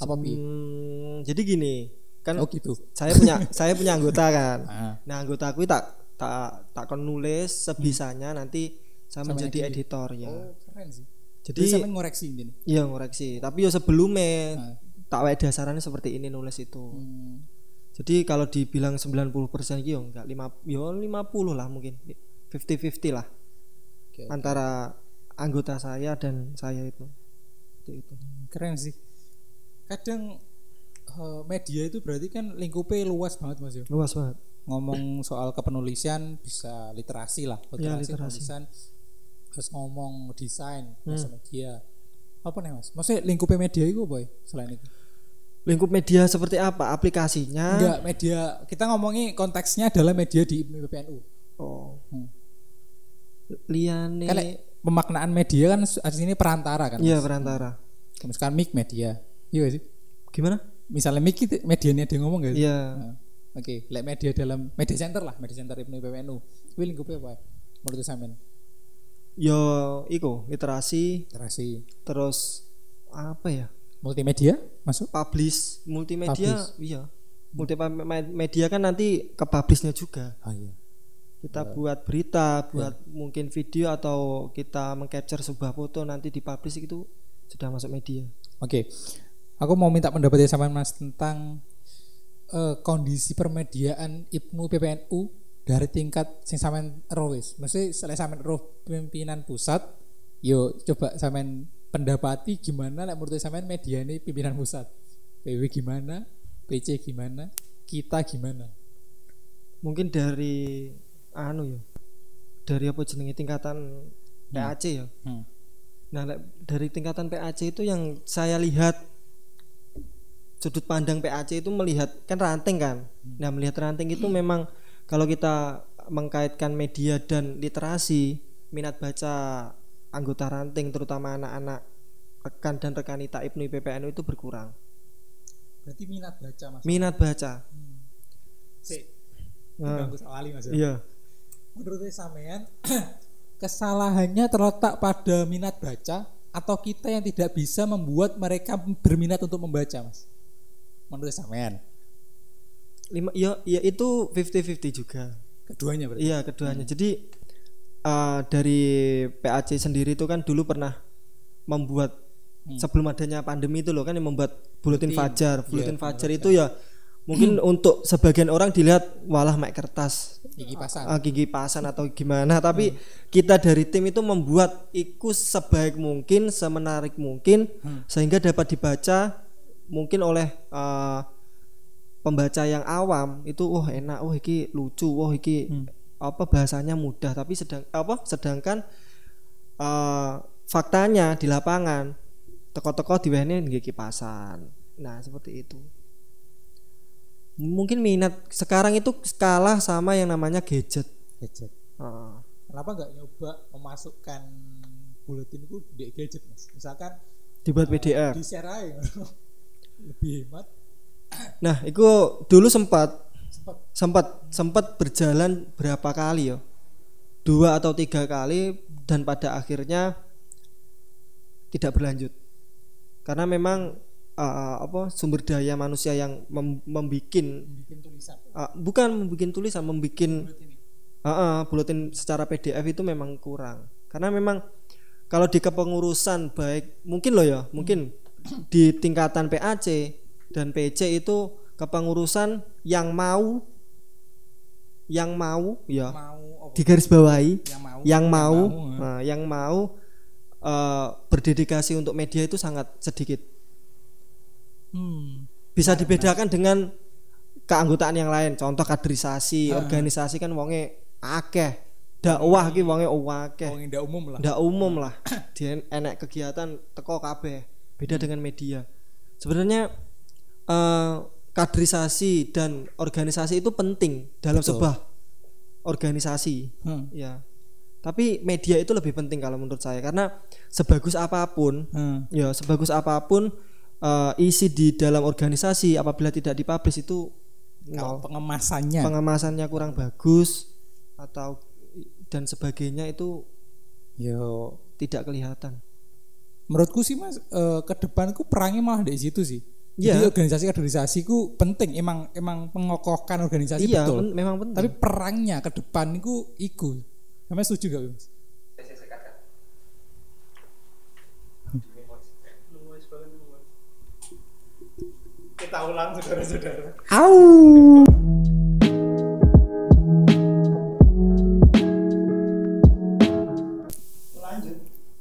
Apa? 0.01 0.17
Hmm, 0.17 1.21
jadi 1.21 1.41
gini, 1.45 1.93
kan 2.25 2.41
Oh 2.41 2.49
gitu. 2.49 2.73
saya 2.97 3.13
punya 3.13 3.37
saya 3.57 3.77
punya 3.77 3.93
anggota 3.93 4.25
kan. 4.33 4.59
Ah. 4.65 4.93
Nah, 5.05 5.21
anggota 5.21 5.53
aku 5.53 5.61
tak 5.69 5.93
tak 6.17 6.73
tak 6.73 6.89
kon 6.89 7.05
nulis 7.05 7.53
sebisanya 7.53 8.33
nanti 8.33 8.73
saya 9.05 9.21
Sama 9.21 9.37
menjadi 9.37 9.69
edit. 9.69 9.85
editor 9.85 10.09
ya. 10.17 10.33
Oh, 10.33 10.57
keren 10.57 10.89
sih. 10.89 11.05
Jadi 11.43 11.61
sampean 11.67 11.91
ngoreksi 11.91 12.31
ini. 12.31 12.53
iya 12.63 12.83
ngoreksi, 12.83 13.37
tapi 13.37 13.63
ya 13.63 13.69
sebelumnya 13.69 14.55
Ah. 14.55 14.75
tak 15.05 15.21
wae 15.21 15.35
dasarannya 15.35 15.79
seperti 15.79 16.15
ini 16.15 16.27
nulis 16.27 16.55
itu. 16.57 16.79
Hmm. 16.79 17.43
Jadi 17.93 18.23
kalau 18.23 18.47
dibilang 18.47 18.95
90% 18.95 19.43
gitu 19.79 20.01
enggak 20.01 20.25
5 20.25 20.49
yo 20.65 20.89
50 20.89 21.03
lah 21.53 21.67
mungkin. 21.67 21.99
50-50 22.49 23.11
lah 23.11 23.25
Oke. 24.09 24.25
antara 24.29 24.93
anggota 25.35 25.77
saya 25.77 26.15
dan 26.15 26.53
saya 26.53 26.81
itu. 26.81 27.05
Seperti 27.75 27.91
itu. 27.99 28.13
Keren 28.47 28.73
sih. 28.73 28.93
Kadang 29.85 30.39
eh, 31.05 31.41
media 31.43 31.83
itu 31.83 31.99
berarti 31.99 32.29
kan 32.29 32.55
lingkupnya 32.55 33.03
luas 33.03 33.35
banget 33.35 33.57
Mas 33.59 33.75
yo. 33.75 33.83
Luas 33.89 34.13
banget. 34.13 34.37
Ngomong 34.63 35.21
soal 35.21 35.51
kepenulisan 35.51 36.39
bisa 36.39 36.89
literasi 36.93 37.43
lah, 37.43 37.59
Iya, 37.67 37.99
literasi, 37.99 38.01
literasi. 38.07 38.39
penulisan. 38.39 38.61
Terus 39.53 39.69
ngomong 39.69 40.33
desain, 40.33 40.97
Hmm. 41.05 41.13
bahasa 41.13 41.29
media. 41.29 41.85
Apa 42.41 42.57
nih 42.59 42.73
Mas? 42.73 42.89
Maksudnya 42.91 43.21
lingkupnya 43.23 43.61
media 43.61 43.85
itu 43.85 44.01
boy 44.03 44.25
selain 44.43 44.75
itu? 44.75 44.85
Lingkup 45.63 45.87
media 45.87 46.27
seperti 46.27 46.59
apa? 46.59 46.91
Aplikasinya? 46.91 47.79
Enggak, 47.79 47.99
media 48.03 48.37
kita 48.67 48.83
ngomongi 48.89 49.31
konteksnya 49.31 49.87
adalah 49.87 50.11
media 50.11 50.43
di 50.43 50.65
PPNU. 50.65 51.23
Oh. 51.61 52.03
Hmm. 52.11 52.27
Liane. 53.69 54.27
Kan 54.27 54.35
lek 54.35 54.49
pemaknaan 54.83 55.31
media 55.31 55.71
kan 55.71 55.79
di 55.87 56.17
sini 56.17 56.33
perantara 56.35 56.91
kan. 56.91 56.99
Iya 56.99 57.23
perantara. 57.23 57.79
Misalkan 58.27 58.57
mic 58.57 58.75
media. 58.75 59.15
Iya 59.53 59.79
sih? 59.79 59.81
Gimana? 60.33 60.59
Misalnya 60.91 61.21
mic 61.23 61.39
itu 61.39 61.55
medianya 61.63 62.03
dia 62.03 62.17
ngomong 62.19 62.43
gak 62.43 62.53
sih? 62.57 62.65
Iya. 62.67 62.79
Nah, 62.99 63.15
Oke, 63.53 63.85
lek 63.85 64.01
media 64.03 64.33
dalam 64.33 64.73
media 64.73 64.97
center 64.97 65.21
lah, 65.21 65.37
media 65.37 65.53
center 65.53 65.77
Ibnu 65.77 66.01
PPNU. 66.01 66.41
Kuwi 66.73 66.89
lingkupnya 66.89 67.21
apa? 67.21 67.37
Menurut 67.85 68.01
sampean? 68.01 68.33
Yo, 69.33 69.57
iku 70.13 70.45
literasi, 70.45 71.25
Literasi. 71.25 71.81
terus 72.05 72.69
apa 73.09 73.49
ya? 73.49 73.67
Multimedia 74.03 74.59
masuk? 74.85 75.09
Publish, 75.09 75.81
multimedia, 75.89 76.53
Publish. 76.53 76.77
iya. 76.77 77.01
Multimedia 77.53 78.65
kan 78.69 78.81
nanti 78.81 79.33
ke 79.33 79.45
publishnya 79.45 79.89
juga. 79.93 80.37
Oh 80.45 80.53
iya. 80.53 80.73
Kita 81.43 81.65
buat 81.65 82.07
berita, 82.07 82.63
buat 82.71 83.03
mungkin 83.09 83.51
video 83.51 83.91
atau 83.91 84.47
kita 84.53 84.95
mengcapture 84.95 85.43
sebuah 85.43 85.75
foto 85.75 86.05
nanti 86.05 86.31
dipublish 86.31 86.79
itu 86.79 87.03
sudah 87.49 87.67
masuk 87.73 87.89
media. 87.91 88.23
Oke. 88.61 88.87
Aku 89.59 89.73
mau 89.75 89.91
minta 89.91 90.09
pendapatnya 90.09 90.49
sampean 90.49 90.73
Mas 90.73 90.93
tentang 90.95 91.61
eh, 92.49 92.75
kondisi 92.81 93.33
permediaan 93.33 94.25
Ibnu 94.29 94.67
PPNU 94.67 95.42
dari 95.63 95.87
tingkat 95.87 96.43
sing 96.43 96.59
sampean 96.59 97.03
roh 97.11 97.31
wis. 97.31 97.55
Mesti 97.55 97.95
selain 97.95 98.19
sampean 98.19 98.43
roh 98.43 98.83
pimpinan 98.83 99.47
pusat, 99.47 99.79
yo 100.43 100.75
coba 100.83 101.15
sampean 101.15 101.67
pendapati 101.93 102.59
gimana 102.59 103.07
lek 103.07 103.15
menurut 103.15 103.39
sampean 103.39 103.63
media 103.63 104.03
ini 104.03 104.19
pimpinan 104.19 104.55
pusat. 104.59 104.87
PW 105.43 105.67
gimana? 105.67 106.23
PC 106.67 106.99
gimana? 107.03 107.51
Kita 107.83 108.23
gimana? 108.23 108.67
Mungkin 109.83 110.07
dari 110.07 110.87
anu 111.35 111.67
ya. 111.67 111.81
Dari 112.63 112.85
apa 112.87 113.03
jenenge 113.03 113.35
tingkatan 113.35 114.07
PAC 114.55 114.83
ya. 114.87 115.05
Hmm. 115.27 115.43
Nah, 116.15 116.23
dari 116.63 116.87
tingkatan 116.87 117.27
PAC 117.27 117.75
itu 117.75 117.83
yang 117.83 118.21
saya 118.23 118.55
lihat 118.55 118.95
sudut 120.63 120.87
pandang 120.87 121.19
PAC 121.19 121.59
itu 121.59 121.67
melihat 121.67 122.07
kan 122.23 122.39
ranting 122.39 122.79
kan. 122.79 123.03
Nah, 123.35 123.51
melihat 123.51 123.75
ranting 123.83 124.15
itu 124.15 124.23
memang 124.31 124.63
kalau 125.05 125.25
kita 125.27 125.85
mengkaitkan 126.09 126.75
media 126.75 127.19
dan 127.19 127.59
literasi, 127.59 128.39
minat 128.73 128.99
baca 128.99 129.33
anggota 130.13 130.45
ranting 130.49 130.93
terutama 130.93 131.37
anak-anak 131.37 131.81
rekan 132.43 132.75
dan 132.77 132.91
rekanita 132.91 133.39
Ibnu 133.39 133.71
PPNU 133.71 134.11
itu 134.11 134.21
berkurang. 134.21 134.75
Berarti 135.83 136.03
minat 136.07 136.35
baca 136.39 136.65
Mas. 136.71 136.83
Minat 136.83 137.15
baca. 137.15 137.51
Sik. 138.83 139.03
Nah, 139.79 140.05
Ganggu 140.05 140.17
soal 140.19 140.43
Mas. 140.51 140.67
iya. 140.71 140.99
Menurut 141.73 142.05
sampean 142.13 142.69
kesalahannya 143.61 144.45
terletak 144.51 145.01
pada 145.01 145.37
minat 145.47 145.79
baca 145.81 146.29
atau 146.53 146.75
kita 146.77 147.09
yang 147.09 147.25
tidak 147.25 147.57
bisa 147.57 147.89
membuat 147.89 148.37
mereka 148.37 148.77
berminat 148.77 149.41
untuk 149.41 149.57
membaca, 149.57 150.05
Mas? 150.05 150.29
Menurut 151.09 151.33
sampean? 151.33 151.81
Lima 153.11 153.31
ya, 153.35 153.59
ya 153.67 153.79
itu 153.83 154.31
50-50 154.31 154.99
juga. 155.03 155.35
Keduanya 155.67 156.07
berarti. 156.11 156.23
Iya 156.23 156.37
keduanya. 156.45 156.85
Jadi 156.87 157.09
eh, 158.03 158.39
dari 158.47 158.81
PAC 159.27 159.75
sendiri 159.79 160.15
itu 160.15 160.23
kan 160.29 160.43
dulu 160.45 160.63
pernah 160.63 160.95
membuat 161.67 162.19
sebelum 162.79 163.11
adanya 163.11 163.43
pandemi 163.43 163.83
itu 163.83 163.91
loh 163.91 164.07
kan 164.07 164.15
yang 164.15 164.27
membuat 164.31 164.55
buletin 164.79 165.11
Buletin. 165.11 165.19
fajar. 165.19 165.55
Iya, 165.63 165.67
Buletin 165.67 165.95
buletin 165.95 165.97
fajar 165.99 166.29
itu 166.31 166.49
ya 166.55 166.71
mungkin 167.23 167.55
untuk 167.63 168.03
sebagian 168.03 168.51
orang 168.51 168.75
dilihat 168.75 169.23
walah 169.31 169.55
mek 169.55 169.71
kertas 169.71 170.43
Gigi 170.59 170.75
pasang. 170.75 171.07
ah, 171.07 171.15
gigi 171.23 171.47
pasan 171.47 171.87
atau 171.87 172.03
gimana 172.11 172.59
tapi 172.59 172.99
kita 173.31 173.55
dari 173.55 173.87
tim 173.87 174.03
itu 174.11 174.19
membuat 174.19 174.91
iku 174.91 175.31
sebaik 175.31 175.95
mungkin 175.95 176.51
semenarik 176.51 177.15
mungkin 177.15 177.71
sehingga 178.11 178.43
dapat 178.43 178.75
dibaca 178.75 179.39
mungkin 179.87 180.19
oleh 180.19 180.51
eh, 180.51 181.19
pembaca 182.23 182.63
yang 182.63 182.81
awam 182.87 183.43
itu 183.43 183.67
wah 183.67 183.87
enak 183.91 184.19
wah 184.23 184.33
iki 184.33 184.71
lucu 184.71 185.11
wah 185.11 185.35
iki 185.35 185.67
apa 186.23 186.43
bahasanya 186.47 186.95
mudah 186.95 187.35
tapi 187.35 187.53
sedang 187.53 187.83
apa 187.91 188.23
sedangkan 188.23 188.81
eh, 189.77 190.33
faktanya 190.65 191.35
di 191.35 191.51
lapangan 191.51 192.15
teko-teko 192.71 193.19
diwehne 193.19 193.59
nggih 193.67 193.83
kipasan 193.83 194.71
nah 194.97 195.19
seperti 195.19 195.67
itu 195.67 195.77
mungkin 197.59 198.01
minat 198.01 198.33
sekarang 198.49 198.97
itu 198.97 199.13
kalah 199.37 199.77
sama 199.77 200.17
yang 200.17 200.31
namanya 200.31 200.63
gadget 200.63 201.05
Gadget. 201.43 201.71
Heeh. 201.99 202.33
Kenapa 202.71 202.89
nggak 202.95 203.11
nyoba 203.19 203.51
memasukkan 203.75 204.41
buletin 205.27 205.67
itu 205.67 205.83
di 205.91 206.07
gadget, 206.15 206.39
Mas? 206.47 206.71
Misalkan 206.71 207.19
dibuat 207.67 207.91
PDF 207.91 208.33
di 208.39 208.43
share 208.47 208.63
aja. 208.71 209.03
Lebih 210.07 210.47
hemat. 210.47 210.65
Nah 211.65 211.79
itu 211.85 212.03
dulu 212.47 212.67
sempat 212.67 213.23
Sempat. 213.53 213.75
sempat 213.93 214.25
sempat 214.49 214.85
berjalan 214.97 215.69
berapa 215.77 216.09
kali 216.11 216.51
ya? 216.51 216.57
Dua 217.45 217.77
atau 217.77 217.93
tiga 217.95 218.23
kali 218.27 218.81
dan 219.07 219.23
pada 219.23 219.55
akhirnya 219.55 220.17
tidak 221.69 221.95
berlanjut. 221.95 222.31
Karena 223.23 223.47
memang 223.47 223.95
uh, 224.35 224.77
apa 224.81 225.13
sumber 225.13 225.45
daya 225.45 225.77
manusia 225.77 226.17
yang 226.17 226.43
mem 226.49 226.81
membikin 226.83 227.67
bikin 227.85 227.99
tulisan. 228.01 228.37
uh, 228.57 228.71
bukan 228.73 229.25
membikin 229.25 229.49
tulisan 229.53 229.83
membikin 229.85 230.49
uh, 231.23 231.29
uh, 231.29 231.57
buletin 231.69 232.09
secara 232.11 232.49
PDF 232.49 232.83
itu 232.83 233.01
memang 233.05 233.37
kurang. 233.37 233.87
Karena 234.09 234.33
memang 234.33 234.61
kalau 235.29 235.49
di 235.49 235.57
kepengurusan 235.57 236.53
baik 236.53 237.05
mungkin 237.07 237.31
loh 237.33 237.45
ya 237.45 237.59
mungkin 237.73 238.13
di 238.69 238.91
tingkatan 238.93 239.49
PAC 239.49 239.87
dan 240.53 240.71
PC 240.71 241.19
itu 241.19 241.51
kepengurusan 241.75 242.61
yang 242.85 243.11
mau 243.11 243.65
yang 245.11 245.35
mau 245.35 245.83
ya 245.89 246.13
mau 246.15 246.69
apa? 246.69 246.73
digaris 246.77 247.09
bawahi 247.11 247.59
yang 247.67 247.81
mau 247.81 247.99
yang 248.05 248.25
mau, 248.29 248.55
mau, 248.55 248.61
ya. 248.71 248.97
nah, 249.01 249.19
yang 249.19 249.41
mau 249.43 249.77
eh, 250.63 251.07
berdedikasi 251.27 251.99
untuk 251.99 252.15
media 252.15 252.47
itu 252.47 252.55
sangat 252.55 252.87
sedikit. 253.03 253.43
Hmm. 254.93 255.49
Bisa 255.73 255.97
dibedakan 255.97 256.47
dengan 256.47 256.93
keanggotaan 257.65 258.15
yang 258.15 258.29
lain. 258.29 258.53
Contoh 258.53 258.85
kaderisasi, 258.85 259.73
organisasi 259.73 260.37
kan 260.37 260.53
wonge 260.53 261.09
akeh. 261.19 261.81
Dakwah 262.23 262.71
ki 262.71 262.81
wonge 262.85 263.07
akeh. 263.09 263.71
Wong 263.73 263.81
indah 263.89 264.01
umum 264.05 264.23
lah. 264.31 264.39
Ndak 264.39 264.57
umum 264.61 264.93
lah. 265.01 265.13
Dia 265.57 265.81
enek 265.89 266.23
kegiatan 266.23 266.77
teko 266.95 267.19
kabeh. 267.19 267.65
Beda 267.97 268.15
dengan 268.21 268.39
media. 268.39 268.85
Sebenarnya 269.41 269.91
eh, 270.67 271.13
kaderisasi 271.53 272.49
dan 272.49 272.89
organisasi 272.97 273.61
itu 273.61 273.69
penting 273.69 274.27
dalam 274.41 274.59
Betul. 274.65 274.81
sebuah 274.81 274.95
organisasi. 275.85 276.71
Hmm. 276.81 277.11
Ya. 277.13 277.43
Tapi 278.03 278.43
media 278.43 278.75
itu 278.81 278.91
lebih 278.91 279.15
penting 279.15 279.39
kalau 279.39 279.55
menurut 279.55 279.79
saya 279.79 280.03
karena 280.03 280.27
sebagus 280.67 281.15
apa 281.15 281.39
pun 281.55 281.87
Hmm. 281.93 282.27
ya 282.33 282.51
sebagus 282.51 282.91
apa 282.91 283.15
pun 283.29 283.47
eh, 284.03 284.33
isi 284.43 284.67
di 284.67 284.91
dalam 284.91 285.23
organisasi 285.23 285.95
apabila 285.95 286.27
tidak 286.27 286.59
dipublish 286.59 286.99
itu 286.99 287.31
nol. 287.87 288.19
pengemasannya 288.23 289.03
pengemasannya 289.03 289.65
kurang 289.71 289.95
bagus 289.95 290.71
atau 291.15 291.59
dan 292.27 292.43
sebagainya 292.43 293.07
itu 293.07 293.45
yo 294.19 294.75
tidak 294.99 295.23
kelihatan. 295.27 295.79
menurutku 296.67 297.03
sih 297.03 297.15
mas 297.15 297.39
eh, 297.39 297.79
ke 297.87 297.93
depanku 298.07 298.43
perangnya 298.47 298.83
malah 298.83 299.03
di 299.03 299.15
situ 299.15 299.43
sih 299.43 299.63
Iya. 299.93 300.17
jadi 300.17 300.25
organisasi-organisasi 300.33 301.21
ku 301.21 301.53
penting 301.53 301.93
emang 301.93 302.25
emang 302.33 302.65
mengokohkan 302.73 303.45
organisasi 303.45 303.85
iya, 303.85 304.01
betul 304.01 304.25
men- 304.25 304.33
memang 304.33 304.55
penting. 304.57 304.75
tapi 304.81 304.89
perangnya 304.89 305.61
ke 305.61 305.69
depan 305.69 306.17
itu 306.17 306.49
iku 306.57 306.97
Kamu 307.45 307.61
setuju 307.61 307.85
gak 307.93 308.01
mas 308.09 308.25
kita 315.53 315.77
ulang 315.85 316.17
saudara-saudara 316.17 316.89
Au. 317.13 318.03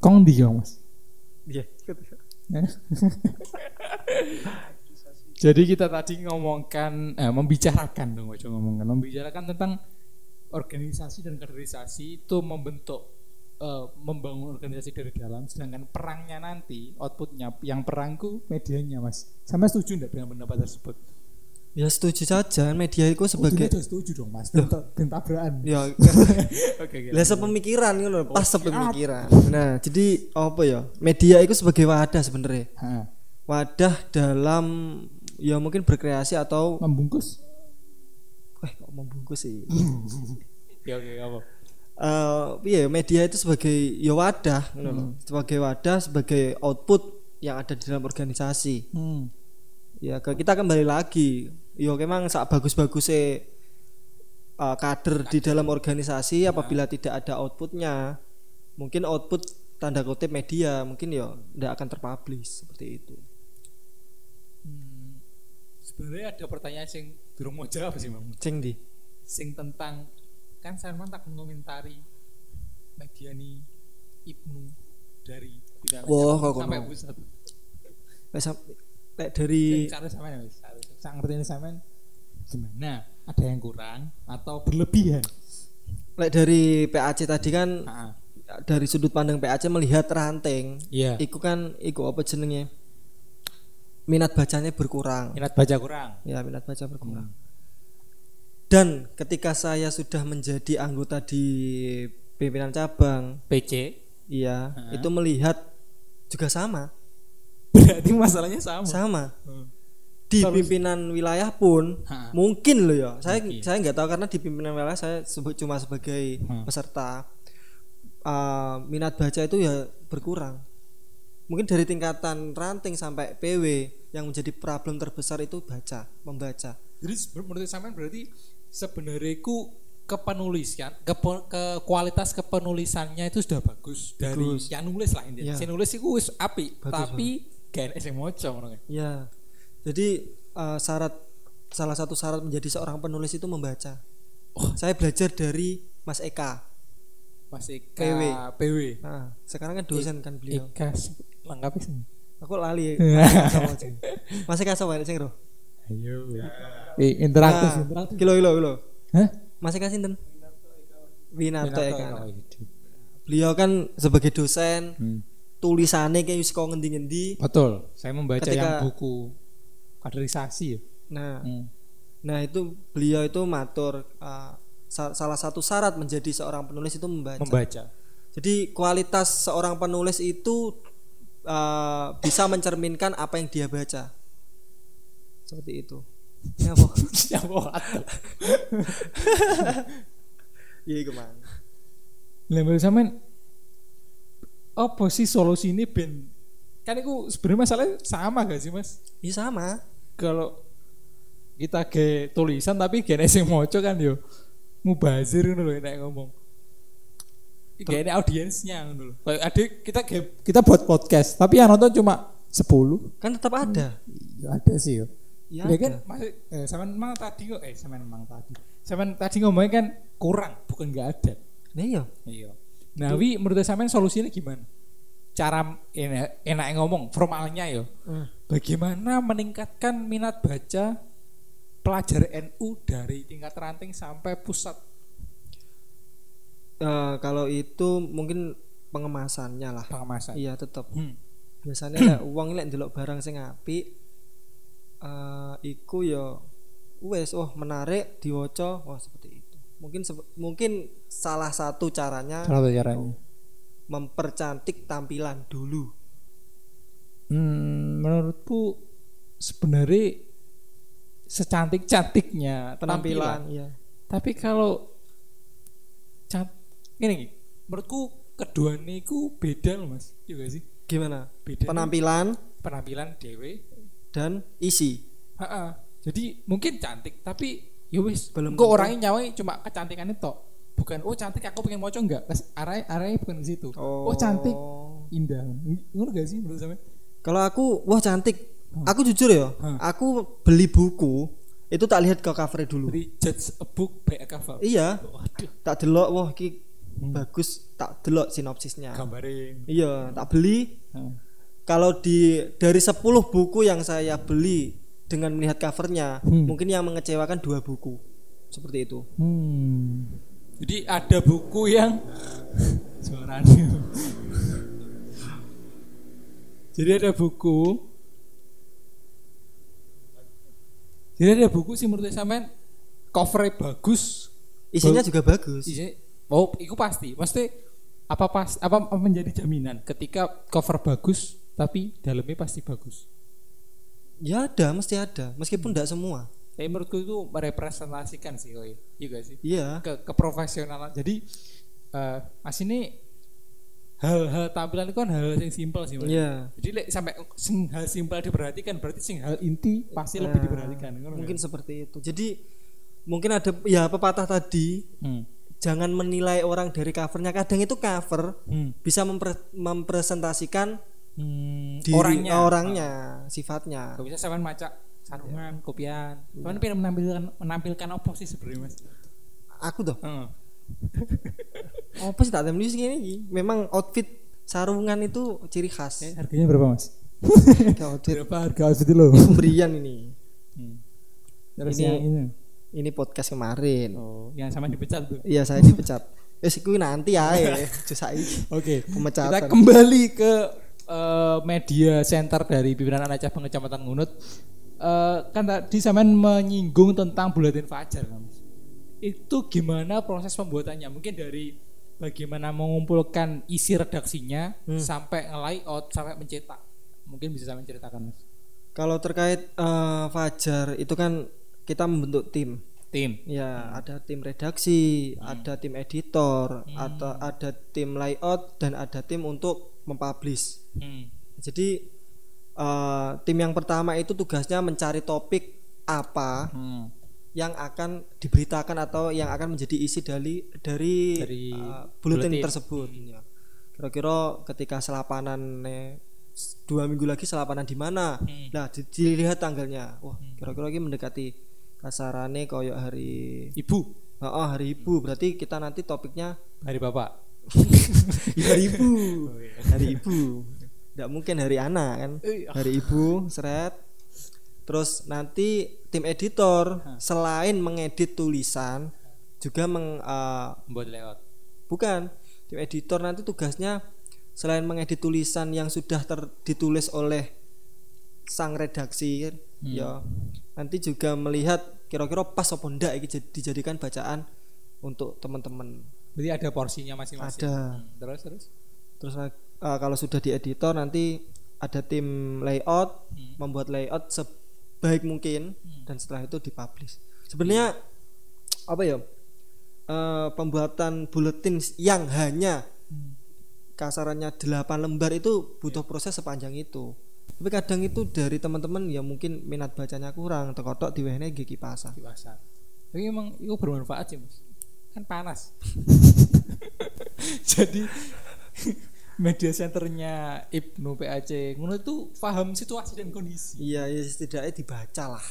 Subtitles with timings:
[0.02, 0.82] kong di mas
[1.42, 1.66] Iya.
[5.42, 9.72] Jadi kita tadi ngomongkan, eh, membicarakan dong, ngomongkan, membicarakan tentang
[10.54, 13.10] organisasi dan kaderisasi itu membentuk,
[13.58, 19.34] eh, membangun organisasi dari dalam, sedangkan perangnya nanti, outputnya, yang perangku medianya, mas.
[19.42, 20.94] Sama setuju enggak dengan pendapat tersebut?
[21.72, 24.52] Ya setuju saja media itu Sebagai sebagai setuju dong, mas.
[24.52, 25.64] Ben ben tabrakan.
[25.64, 25.88] ya
[26.84, 27.08] Oke, oke.
[27.10, 29.24] lah sepemikiran ngono pas sepemikiran.
[29.48, 30.80] Nah, jadi apa ya?
[30.98, 32.68] Media itu sebagai wadah sebenarnya.
[33.42, 34.64] Wadah dalam
[35.34, 37.40] ya mungkin berkreasi atau membungkus.
[38.62, 39.64] eh kok membungkus sih.
[40.82, 41.38] Ya oke, apa?
[41.94, 45.08] eh iya media itu sebagai ya wadah ngono loh.
[45.22, 47.00] sebagai wadah sebagai output
[47.38, 49.30] yang ada di dalam organisasi Hmm.
[49.96, 53.42] ya kita kembali lagi yo memang saat bagus-bagusnya
[54.58, 58.20] eh, kader di dalam organisasi apabila tidak ada outputnya
[58.76, 59.44] mungkin output
[59.80, 63.16] tanda kutip media mungkin ya tidak akan terpublish seperti itu
[64.62, 65.18] Hmm.
[65.82, 68.30] Sebenarnya ada pertanyaan sing durung mau jawab sih, Mam.
[68.38, 68.78] ceng di
[69.26, 70.06] sing tentang
[70.62, 71.98] kan Salman tak ngomentari
[72.94, 73.58] media nih
[74.22, 74.62] Ibnu
[75.26, 75.58] dari
[75.90, 77.14] Raya kok sampai pusat.
[79.12, 80.56] Lek dari Cara sampean wis,
[80.98, 81.80] sak ngerti sampean
[82.42, 83.04] gimana?
[83.22, 85.22] Ada yang kurang atau berlebihan?
[86.12, 88.10] lek dari PAC tadi kan Heeh.
[88.64, 91.16] dari sudut pandang PAC melihat ranting Iya.
[91.16, 92.68] iku kan iku apa jenenge
[94.04, 96.10] minat bacanya berkurang Minat baca kurang.
[96.22, 97.32] ya minat baca berkurang
[98.68, 101.44] dan ketika saya sudah menjadi anggota di
[102.36, 103.96] pimpinan cabang PC
[104.26, 105.56] iya itu melihat
[106.26, 106.88] juga sama
[107.72, 108.84] berarti masalahnya sama.
[108.84, 109.66] sama Hmm.
[110.28, 112.32] di pimpinan wilayah pun Ha.
[112.32, 113.60] mungkin loh ya saya Mungkin.
[113.60, 116.62] saya nggak tahu karena di pimpinan wilayah saya sebut cuma sebagai Hmm.
[116.62, 117.28] peserta
[118.22, 120.62] Uh, minat baca itu ya berkurang
[121.44, 123.64] mungkin dari tingkatan ranting sampai PW
[124.10, 128.30] yang menjadi problem terbesar itu baca membaca Jadi menurut sampean berarti
[128.70, 129.74] sebenarnya ku
[130.06, 134.70] kepenulisan ke, ke kualitas kepenulisannya itu sudah bagus dari Bagus.
[134.70, 135.46] yang nulis lah intinya.
[135.48, 135.54] Iya.
[135.56, 137.28] Si nulis itu wis api, Bagus tapi
[137.72, 138.80] gak enak sing maca ngono kan.
[138.86, 139.10] ya
[139.82, 140.06] jadi
[140.52, 141.16] uh, syarat
[141.68, 143.98] salah satu syarat menjadi seorang penulis itu membaca
[144.74, 146.68] saya belajar dari Mas Eka
[147.48, 148.20] Masih PW.
[148.56, 148.78] PW.
[149.00, 150.92] nah sekarang kan dosen kan beliau Ika
[151.42, 151.92] lengkap sih.
[152.38, 152.96] aku lali
[154.48, 155.32] Mas Eka sama sing roh
[155.84, 156.30] Ayo.
[156.94, 158.16] Eh, interaktif, Nah, interaktif.
[158.16, 158.72] kilo kilo kilo
[159.10, 159.28] Hah?
[159.58, 160.16] Mas Eka sinten
[161.30, 162.68] Winarto Eka Eka, gitu.
[163.24, 165.20] beliau kan sebagai dosen Hmm.
[165.62, 167.86] Tulisannya kayak wis kok ngendi-ngendi Betul.
[167.94, 169.30] Saya membaca Ketika- yang buku
[169.98, 170.80] kaderisasi ya.
[171.08, 171.70] nah Hmm.
[172.20, 174.52] nah itu beliau itu matur uh,
[174.86, 177.86] sa- salah satu syarat menjadi seorang penulis itu membaca Membaca.
[178.32, 180.74] jadi kualitas seorang penulis itu
[181.44, 184.10] uh, bisa mencerminkan apa yang dia baca
[185.44, 186.02] seperti itu
[186.58, 186.86] ya apa
[187.30, 187.70] Yang bawa
[190.84, 191.46] iya gimana
[192.48, 193.20] menurut sampean
[194.72, 196.26] apa sih solusi ini ben?
[196.82, 198.98] Kan itu sebenarnya masalahnya sama gak sih mas?
[199.20, 199.78] Iya sama.
[200.14, 200.58] Kalau
[201.54, 204.18] kita ge tulisan tapi gak sing moco kan yo
[204.82, 206.28] mubazir ngono lho nek ngomong.
[207.78, 209.14] Gak ada audiensnya ngono lho.
[209.22, 212.66] Kayak adik kita ge- kita buat podcast tapi yang nonton cuma 10
[213.18, 213.98] kan tetap ada.
[214.38, 215.06] Ya ada sih yo.
[215.52, 218.56] Ya Ya kan masih eh, sampean mang tadi kok eh sampean mang tadi.
[218.82, 221.34] Sampean tadi ngomongnya kan kurang, bukan nggak ada.
[221.72, 222.02] Iya.
[222.24, 222.50] Iya.
[222.92, 224.64] Nah, wi menurut sampean solusinya gimana?
[225.32, 225.64] Cara
[225.96, 227.84] enak, enak ngomong formalnya ya.
[228.04, 228.28] Hmm.
[228.44, 231.00] Bagaimana meningkatkan minat baca
[231.80, 234.76] pelajar NU dari tingkat ranting sampai pusat?
[236.82, 238.58] Eh, kalau itu mungkin
[238.92, 239.86] pengemasannya lah.
[239.88, 240.36] Pengemasan.
[240.36, 240.92] Iya tetap.
[240.92, 241.16] Hmm.
[241.64, 243.98] Biasanya lah uang lek ndelok barang sing apik
[245.02, 246.38] eh iku ya
[247.02, 249.41] wes oh menarik diwaca oh seperti itu.
[249.82, 250.72] Mungkin mungkin
[251.10, 253.12] salah satu caranya Salah satu caranya.
[253.84, 255.90] mempercantik tampilan dulu.
[257.26, 258.78] Hmm, menurutku
[259.36, 260.22] sebenarnya
[261.26, 263.40] secantik cantiknya Penampilan, penampilan.
[263.50, 263.66] iya.
[264.06, 264.92] Tapi kalau
[266.28, 266.46] cat
[266.98, 267.32] ini
[267.66, 268.00] menurutku
[268.36, 270.62] kedua niku beda loh mas, juga sih.
[270.84, 271.26] Gimana?
[271.42, 273.64] Beda Penampilan penampilan dewe.
[274.12, 275.08] dan isi.
[275.40, 275.72] Ha-ha.
[276.04, 280.32] Jadi mungkin cantik tapi ya wis Belum kok orangnya nyawai cuma kecantikan itu
[280.72, 282.24] bukan oh cantik aku pengen moco enggak
[282.56, 284.08] arahnya arahnya bukan ke situ oh.
[284.16, 284.56] cantik
[285.12, 285.44] indah
[285.92, 286.76] ngono gak sih menurut sampe
[287.22, 288.50] Kalau aku wah cantik.
[288.82, 289.76] Aku jujur ya, Hmm.
[289.78, 291.28] aku beli buku
[291.68, 292.88] itu tak lihat ke covernya dulu.
[292.88, 296.48] dari judge a book by a cover Iya, waduh tak delok wah ki
[296.92, 297.12] Hmm.
[297.12, 298.96] bagus, tak delok sinopsisnya.
[298.96, 300.80] gambarin Iya, tak beli.
[300.90, 301.20] Hmm.
[301.62, 302.96] Kalau di dari 10
[303.28, 304.72] buku yang saya beli
[305.12, 306.48] dengan melihat covernya, Hmm.
[306.48, 308.00] mungkin yang mengecewakan dua buku.
[308.48, 309.04] Seperti itu.
[309.20, 310.08] Hmm.
[310.64, 312.00] Jadi ada buku yang
[313.06, 313.68] suaranya.
[316.72, 317.84] Jadi ada buku.
[321.20, 322.48] Jadi ada buku sih menurut sampean
[323.12, 324.32] covernya bagus.
[324.72, 325.68] Isinya juga bagus.
[325.68, 325.92] Isinya,
[326.32, 327.12] oh, itu pasti.
[327.12, 327.46] Pasti
[328.08, 333.08] apa pas apa, apa menjadi jaminan ketika cover bagus tapi dalamnya pasti bagus.
[334.22, 336.30] Ya ada, mesti ada, meskipun tidak semua.
[336.52, 339.36] Tapi menurutku itu merepresentasikan sih, oh iya Iya gak sih?
[339.42, 339.66] Iya.
[339.80, 340.94] ke keprofesionalan.
[340.94, 341.26] Jadi
[341.90, 342.94] eh Mas ini
[343.98, 345.98] hal-hal tampilan itu kan hal yang simpel sih.
[345.98, 346.50] Iya.
[346.54, 350.90] Jadi lek sampai sing hal simpel diperhatikan berarti sing hal inti pasti lebih Nah, diperhatikan.
[351.12, 351.42] Mungkin kan?
[351.42, 351.98] seperti itu.
[351.98, 352.26] Jadi
[353.04, 355.26] mungkin ada ya pepatah tadi Hmm.
[355.58, 357.30] jangan menilai orang dari covernya.
[357.32, 358.70] Kadang itu cover Hmm.
[358.78, 360.78] bisa mempre- mempresentasikan
[361.12, 362.90] Hmm, diri orangnya orangnya,
[363.28, 363.96] sifatnya.
[363.96, 364.72] Gak bisa sampean maca
[365.02, 366.24] sarungan, kopian.
[366.32, 368.74] Cuman pengen menampilkan menampilkan apa sih sebenarnya Mas?
[369.60, 369.94] Aku tuh,
[372.00, 373.14] apa sih tak temui segini iki?
[373.28, 374.08] Memang outfit
[374.42, 376.02] sarungan itu ciri khas.
[376.02, 376.96] Eh, harganya berapa Mas?
[377.78, 379.12] outfit Berapa harga outfit lo?
[379.12, 380.10] pemberian ini.
[380.56, 380.80] Hmm.
[381.54, 382.24] Terus Ini- ini.
[382.72, 383.92] Ini podcast kemarin.
[383.94, 385.20] Oh, yang sama dipecat tuh.
[385.22, 386.00] Iya, saya dipecat.
[386.42, 387.52] Wes iku nanti aja
[387.92, 388.48] saiki.
[388.48, 389.44] Oke, kita Pemecatan.
[389.46, 390.32] kembali ke
[390.92, 394.10] eh, media center dari pimpinan anak cabang kecamatan Ngunut.
[394.82, 398.22] Eh, kan tadi sampean menyinggung tentang buletin fajar, kan.
[399.00, 400.92] Itu gimana proses pembuatannya?
[400.92, 401.56] Mungkin dari
[401.96, 406.60] bagaimana mengumpulkan isi redaksinya sampai nge-layout sampai mencetak.
[407.08, 408.18] Mungkin bisa sampean ceritakan, Mas.
[408.72, 411.26] Kalau terkait eh, Fajar itu kan
[411.62, 412.58] kita membentuk tim.
[412.92, 413.16] Tim.
[413.24, 419.80] Ya, ada tim redaksi, ada tim editor, atau ada tim layout dan ada tim untuk
[419.82, 420.60] mempublish.
[420.76, 421.08] Hmm.
[421.40, 421.88] Jadi
[422.52, 426.92] eh, tim yang pertama itu tugasnya mencari topik apa Hmm.
[427.32, 432.44] yang akan diberitakan atau yang akan menjadi isi dari dari, Dari eh, buletin buletin.
[432.44, 432.88] tersebut.
[433.08, 433.24] Ya.
[433.72, 435.96] Kira-kira ketika selapanan eh,
[436.30, 438.20] s- dua minggu lagi selapanan di mana?
[438.20, 438.52] Hmm.
[438.52, 439.96] Nah, di- dilihat tanggalnya.
[440.04, 441.26] Wah, kira-kira lagi mendekati
[441.82, 443.80] kasarane koyok hari Ibu,
[444.22, 445.02] Oh, oh, hari ibu.
[445.02, 447.18] Berarti kita nanti topiknya hari Bapak.
[448.38, 448.90] ya, hari ibu.
[449.26, 449.58] Oh, iya.
[449.66, 450.46] hari ibu.
[450.94, 452.12] Tidak mungkin hari anak kan?
[452.22, 452.54] Iya.
[452.54, 453.74] hari ibu seret.
[454.62, 458.94] Terus nanti tim editor selain mengedit tulisan
[459.42, 461.18] juga meng eh, Membuat layout.
[461.66, 462.06] bukan.
[462.46, 463.82] Tim editor nanti tugasnya
[464.38, 467.34] selain mengedit tulisan yang sudah ter- ditulis oleh
[468.30, 469.34] sang redaksi
[469.66, 469.98] ya
[470.52, 474.24] nanti juga melihat kira-kira pas apa ndak iki jad- dijadikan bacaan
[474.84, 477.48] untuk teman-teman Berarti ada porsinya masing-masing.
[477.48, 477.56] Ada.
[477.80, 478.44] Hmm, Terus terus.
[479.00, 479.30] Terus uh,
[479.80, 481.24] kalau sudah di editor nanti
[481.56, 483.08] ada tim layout,
[483.40, 485.56] membuat layout sebaik mungkin
[485.88, 487.00] dan setelah itu dipublish.
[487.26, 487.72] Sebenarnya
[488.68, 488.96] apa ya?
[489.88, 492.66] uh, pembuatan buletin yang hanya
[493.74, 496.92] kasarannya 8 lembar itu butuh proses sepanjang itu.
[497.42, 501.90] Tapi kadang itu dari teman-teman ya mungkin minat bacanya kurang, tekotok diwehne gigi pasar.
[501.90, 502.38] di pasar.
[502.94, 504.46] Tapi emang itu bermanfaat sih mas.
[504.94, 505.50] Kan panas.
[507.50, 507.82] Jadi
[509.18, 510.14] media centernya
[510.48, 513.58] Ibnu PAC ngono itu paham situasi dan kondisi.
[513.58, 515.26] Iya, ya setidaknya dibaca lah.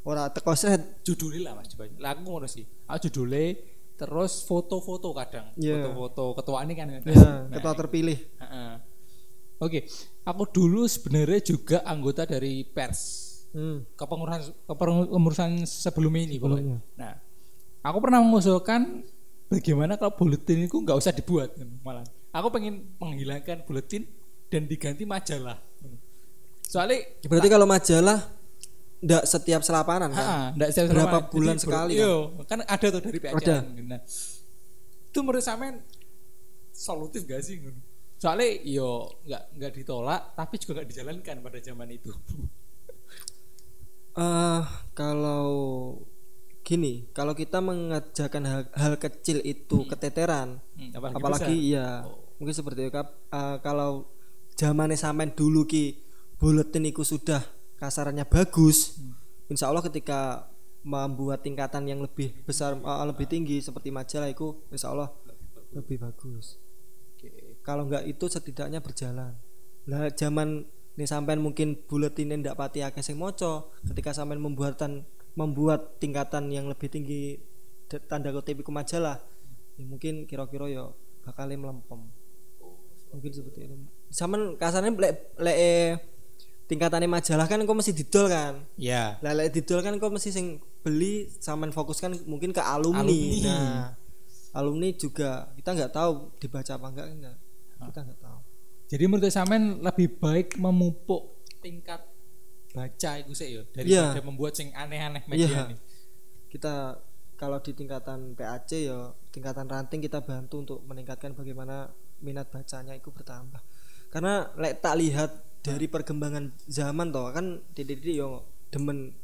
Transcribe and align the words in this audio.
ora 0.00 0.32
teko 0.32 0.56
set 0.56 1.04
judulnya 1.04 1.52
lah 1.52 1.60
mas 1.60 1.68
coba 1.68 1.84
lah 2.00 2.16
aku 2.16 2.24
ngono 2.24 2.48
sih 2.48 2.64
aku 2.88 3.04
judulnya 3.04 3.52
terus 4.00 4.48
foto-foto 4.48 5.12
kadang 5.12 5.52
Iya. 5.60 5.92
foto-foto 5.92 6.40
ketua 6.40 6.64
ini 6.64 6.72
kan 6.72 6.88
ya, 6.88 6.98
Nah, 7.04 7.52
ketua 7.52 7.76
terpilih 7.76 8.16
Heeh. 8.40 8.70
Oke, 9.60 9.84
aku 10.24 10.42
dulu 10.48 10.88
sebenarnya 10.88 11.40
juga 11.44 11.84
anggota 11.84 12.24
dari 12.24 12.64
pers 12.64 13.00
hmm. 13.52 13.92
kepengurusan 13.92 14.40
kepengurusan 14.64 15.50
sebelum 15.68 16.12
ini 16.16 16.40
Sebelumnya. 16.40 16.80
pokoknya. 16.80 16.96
Nah, 16.96 17.14
aku 17.84 17.98
pernah 18.00 18.20
mengusulkan 18.24 19.04
bagaimana 19.52 20.00
kalau 20.00 20.16
buletin 20.16 20.64
itu 20.64 20.80
nggak 20.80 20.96
usah 20.96 21.12
dibuat 21.12 21.52
malah. 21.84 22.08
Aku 22.32 22.48
pengen 22.48 22.88
menghilangkan 22.96 23.66
buletin 23.68 24.08
dan 24.48 24.64
diganti 24.64 25.04
majalah. 25.04 25.60
Soalnya 26.64 27.02
berarti 27.26 27.48
kalau 27.50 27.66
majalah 27.66 28.18
ndak 29.00 29.24
setiap 29.24 29.64
selapanan 29.64 30.12
kan 30.12 30.54
Ah, 30.56 30.68
setiap 30.70 30.92
Berapa 30.92 31.18
sama. 31.24 31.28
bulan 31.32 31.56
Jadi, 31.56 31.64
sekali 31.64 31.92
Iya, 31.96 32.14
kan 32.44 32.58
ada 32.64 32.86
tuh 32.92 33.00
dari 33.00 33.18
PAC. 33.18 33.32
Ada. 33.42 33.56
Nah, 33.80 34.00
itu 35.10 35.18
menurut 35.24 35.42
sampean 35.44 35.80
solutif 36.70 37.24
gak 37.24 37.40
sih? 37.42 37.58
Soalnya 38.20 38.60
yo 38.68 39.08
nggak 39.24 39.42
nggak 39.56 39.72
ditolak, 39.80 40.36
tapi 40.36 40.60
juga 40.60 40.80
nggak 40.80 40.88
dijalankan 40.92 41.36
pada 41.40 41.58
zaman 41.64 41.88
itu. 41.90 42.12
Eh, 44.10 44.62
kalau 44.90 45.46
gini 46.66 47.06
kalau 47.14 47.30
kita 47.30 47.62
mengerjakan 47.62 48.42
hal, 48.42 48.62
hal 48.74 48.94
kecil 48.98 49.38
itu 49.46 49.86
keteteran 49.86 50.58
Hmm, 50.74 51.14
apalagi 51.14 51.54
iya 51.54 52.02
mungkin 52.42 52.50
seperti 52.50 52.90
itu. 52.90 52.98
Eh, 52.98 53.56
kalau 53.62 54.10
zamannya 54.58 54.98
sampean 54.98 55.30
dulu 55.30 55.62
ki 55.62 55.94
buletin 56.42 56.90
itu 56.90 57.06
sudah 57.06 57.38
kasarannya 57.78 58.26
bagus 58.26 58.98
insya 59.46 59.70
Allah 59.70 59.86
ketika 59.86 60.50
membuat 60.82 61.46
tingkatan 61.46 61.86
yang 61.86 62.02
lebih 62.02 62.34
besar 62.44 62.76
eh, 62.76 63.04
lebih 63.06 63.30
tinggi 63.30 63.62
seperti 63.62 63.94
majalah 63.94 64.26
itu 64.26 64.58
insya 64.74 64.90
Allah 64.90 65.08
lebih 65.70 66.02
bagus 66.02 66.58
kalau 67.60 67.86
enggak 67.88 68.04
itu 68.08 68.24
setidaknya 68.26 68.80
berjalan. 68.80 69.36
Lah 69.88 70.08
zaman 70.12 70.64
nih 70.98 71.08
sampean 71.08 71.40
mungkin 71.40 71.80
buletinnya 71.86 72.36
ndak 72.40 72.58
pati 72.58 72.84
akeh 72.84 73.00
sing 73.00 73.16
moco 73.16 73.72
ketika 73.88 74.12
sampean 74.12 74.42
membuatan 74.42 75.06
membuat 75.38 75.96
tingkatan 76.02 76.50
yang 76.50 76.66
lebih 76.66 76.90
tinggi 76.90 77.38
tanda 78.10 78.34
kutip 78.34 78.60
iku 78.60 78.70
majalah 78.74 79.22
ya 79.78 79.84
mungkin 79.86 80.28
kira-kira 80.28 80.66
ya 80.68 80.90
bakal 81.24 81.48
melempem 81.48 82.10
mungkin 83.10 83.30
seperti 83.32 83.66
itu. 83.66 83.74
Sampean 84.10 84.58
kasarnya 84.58 84.90
lek 85.38 85.56
eh, 85.56 85.98
tingkatannya 86.70 87.10
majalah 87.10 87.46
kan 87.50 87.62
kok 87.62 87.76
mesti 87.78 87.92
didol 87.94 88.26
kan? 88.30 88.62
Ya. 88.78 89.18
lah 89.22 89.34
lek 89.34 89.54
didol 89.54 89.82
kan 89.82 89.96
kok 89.98 90.10
mesti 90.10 90.30
sing 90.30 90.62
beli 90.80 91.28
sampean 91.42 91.74
fokuskan 91.76 92.24
mungkin 92.24 92.56
ke 92.56 92.62
alumni, 92.62 93.04
Alumni. 93.04 93.40
nah 93.44 93.92
alumni 94.56 94.88
juga 94.96 95.50
kita 95.54 95.76
nggak 95.76 95.92
tahu 95.94 96.34
dibaca 96.42 96.72
apa 96.74 96.86
enggak 96.90 97.06
enggak 97.12 97.36
kita 97.86 98.00
nggak 98.04 98.20
tahu 98.20 98.40
Jadi 98.90 99.04
menurut 99.06 99.30
sampean 99.30 99.78
lebih 99.78 100.18
baik 100.18 100.58
memupuk 100.58 101.46
tingkat 101.62 102.02
baca 102.70 103.10
itu 103.18 103.32
sih 103.32 103.54
yo 103.54 103.62
daripada 103.70 104.18
Iya. 104.18 104.22
membuat 104.22 104.52
sing 104.54 104.74
aneh-aneh 104.74 105.22
media 105.26 105.46
Iya. 105.46 105.62
nih. 105.70 105.78
kita 106.50 106.98
kalau 107.34 107.56
di 107.58 107.72
tingkatan 107.72 108.34
PAC 108.34 108.84
ya 108.84 109.14
tingkatan 109.30 109.64
ranting 109.64 110.02
kita 110.02 110.20
bantu 110.20 110.60
untuk 110.60 110.78
meningkatkan 110.84 111.32
bagaimana 111.32 111.88
minat 112.20 112.50
bacanya 112.50 112.92
itu 112.92 113.08
bertambah 113.08 113.62
karena 114.10 114.50
lek 114.58 114.82
tak 114.82 114.98
lihat 114.98 115.30
dari 115.62 115.86
perkembangan 115.86 116.50
zaman 116.66 117.08
toh 117.08 117.30
kan 117.30 117.62
dididik 117.72 118.12
yo 118.12 118.42
demen 118.68 119.14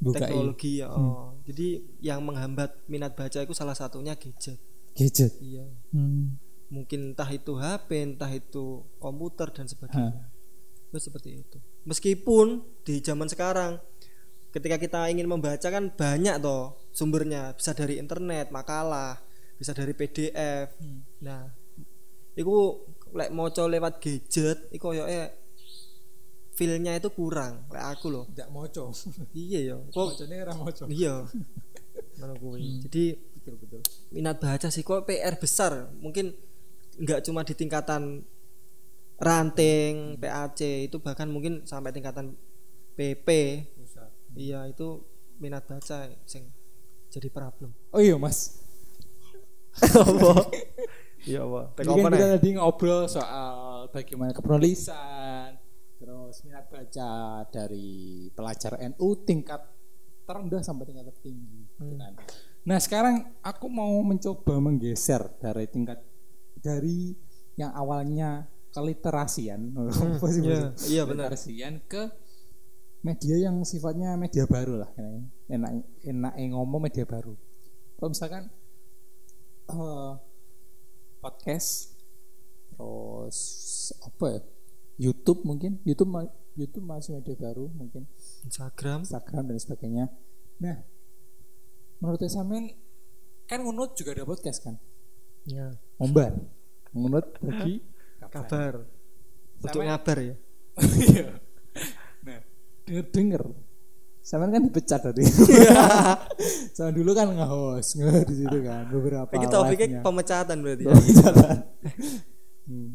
Bukai 0.00 0.26
teknologi 0.26 0.80
ya 0.80 0.88
oh. 0.88 1.36
jadi 1.44 1.78
yang 2.00 2.24
menghambat 2.24 2.72
minat 2.88 3.12
baca 3.12 3.38
itu 3.38 3.52
salah 3.52 3.76
satunya 3.76 4.16
gadget 4.16 4.56
gadget. 4.96 5.32
iya 5.38 5.64
Hmm. 5.92 6.40
Mungkin 6.70 7.12
entah 7.12 7.28
itu 7.28 7.58
HP 7.58 7.88
entah 8.14 8.30
itu 8.30 8.86
komputer 8.96 9.50
dan 9.50 9.66
sebagainya. 9.66 10.30
Itu 10.88 10.98
seperti 10.98 11.42
itu. 11.42 11.58
Meskipun 11.84 12.62
di 12.82 13.02
zaman 13.02 13.26
sekarang 13.26 13.82
ketika 14.50 14.76
kita 14.76 15.00
ingin 15.06 15.26
membaca 15.26 15.66
kan 15.66 15.90
banyak 15.90 16.38
toh 16.38 16.78
sumbernya. 16.90 17.52
Bisa 17.54 17.74
dari 17.74 17.98
internet 17.98 18.50
makalah 18.50 19.18
bisa 19.54 19.76
dari 19.76 19.92
PDF 19.92 20.72
nah 21.20 21.44
itu 22.32 22.48
lek 23.12 23.28
moco 23.28 23.68
lewat 23.68 24.00
gadget 24.00 24.72
itu 24.72 24.80
koyoke 24.80 25.36
feelnya 26.56 26.96
itu 26.96 27.12
kurang 27.12 27.68
lek 27.68 27.84
aku 27.84 28.08
loh 28.08 28.24
Tidak 28.24 28.48
moco. 28.48 28.88
iya 29.32 29.60
ya 29.68 29.76
kok 29.92 30.16
Mocone 30.16 30.36
ora 30.38 30.54
moco. 30.56 30.84
iya. 30.88 31.14
Ngono 32.20 32.34
kuwi. 32.36 32.80
Jadi 32.88 33.04
Betul 33.40 33.56
betul. 33.56 33.80
minat 34.12 34.36
baca 34.36 34.68
sih 34.68 34.80
kok 34.80 35.04
PR 35.04 35.36
besar. 35.36 35.88
Mungkin 35.96 36.32
nggak 36.98 37.20
cuma 37.26 37.46
di 37.46 37.54
tingkatan 37.54 38.24
ranting 39.20 40.16
PAC 40.16 40.88
itu 40.88 40.96
bahkan 40.98 41.28
mungkin 41.28 41.62
sampai 41.68 41.92
tingkatan 41.92 42.34
PP 42.96 43.28
iya 44.36 44.64
itu 44.68 45.02
minat 45.40 45.64
baca 45.66 46.08
sing 46.28 46.48
jadi 47.10 47.26
problem 47.32 47.74
Oh 47.90 47.98
iya 47.98 48.14
Mas. 48.14 48.62
apa 49.80 50.50
iya 51.26 51.42
apa 51.42 51.74
Tadi 51.74 51.88
kan 51.90 52.12
kita 52.12 52.28
tadi 52.38 52.48
ngobrol 52.58 53.06
soal 53.06 53.90
bagaimana 53.90 54.30
kepenulisan, 54.34 55.56
terus 55.98 56.42
minat 56.46 56.66
baca 56.70 57.42
dari 57.50 58.28
pelajar 58.34 58.78
NU 58.94 59.08
tingkat 59.26 59.62
terendah 60.26 60.62
sampai 60.62 60.86
tingkat 60.86 61.10
tertinggi. 61.10 61.66
gitu 61.66 61.96
kan. 61.98 62.14
Nah 62.66 62.78
sekarang 62.78 63.34
aku 63.42 63.66
mau 63.66 63.94
mencoba 64.04 64.58
menggeser 64.60 65.26
dari 65.40 65.66
tingkat 65.66 65.98
dari 66.60 67.16
yang 67.58 67.72
awalnya 67.74 68.46
keliterasian, 68.70 69.74
apa 70.16 70.26
sih 70.30 70.42
iya, 70.46 70.70
iya 70.86 71.02
benar. 71.02 71.32
Keliterasian 71.34 71.82
ke 71.90 72.02
media 73.00 73.36
yang 73.48 73.64
sifatnya 73.64 74.12
media 74.20 74.44
baru 74.44 74.84
lah 74.84 74.90
enak 75.48 75.70
enak 76.04 76.32
ngomong 76.54 76.86
media 76.86 77.04
baru. 77.08 77.34
Kalau 77.98 78.10
misalkan 78.12 78.48
eh, 79.68 80.12
podcast 81.20 81.96
terus 82.70 83.38
apa 84.00 84.26
ya? 84.30 84.40
YouTube 85.00 85.48
mungkin. 85.48 85.80
YouTube 85.82 86.12
YouTube 86.54 86.86
masih 86.86 87.18
media 87.18 87.36
baru 87.36 87.66
mungkin. 87.72 88.06
Instagram. 88.46 89.04
Instagram 89.04 89.44
dan 89.48 89.58
sebagainya. 89.58 90.06
Nah 90.62 90.76
menurut 92.00 92.20
Samen 92.30 92.72
kan 93.44 93.60
Ngunut 93.60 93.98
juga 93.98 94.14
ada 94.14 94.24
podcast 94.24 94.62
kan? 94.62 94.78
Ya 95.48 95.74
Ombar 96.00 96.32
Ngunut 96.90 97.26
bagi 97.38 97.84
kabar 98.30 98.82
untuk 99.60 99.82
ngabar 99.84 100.18
ya 100.18 100.34
Iya. 100.80 101.36
nah, 102.24 102.40
denger 102.88 103.04
denger. 103.12 103.42
Sama 104.20 104.46
kan 104.48 104.62
dipecat 104.64 105.00
tadi. 105.02 105.24
Sama 106.76 106.94
dulu 106.94 107.12
kan 107.12 107.28
nge-host, 107.34 107.98
nge 107.98 108.24
di 108.30 108.34
situ 108.40 108.58
kan 108.62 108.86
beberapa. 108.88 109.28
ini 109.34 109.46
topiknya 109.50 110.00
pemecatan 110.00 110.56
berarti? 110.62 110.84
Pemecatan. 110.86 111.56
Hmm. 112.64 112.90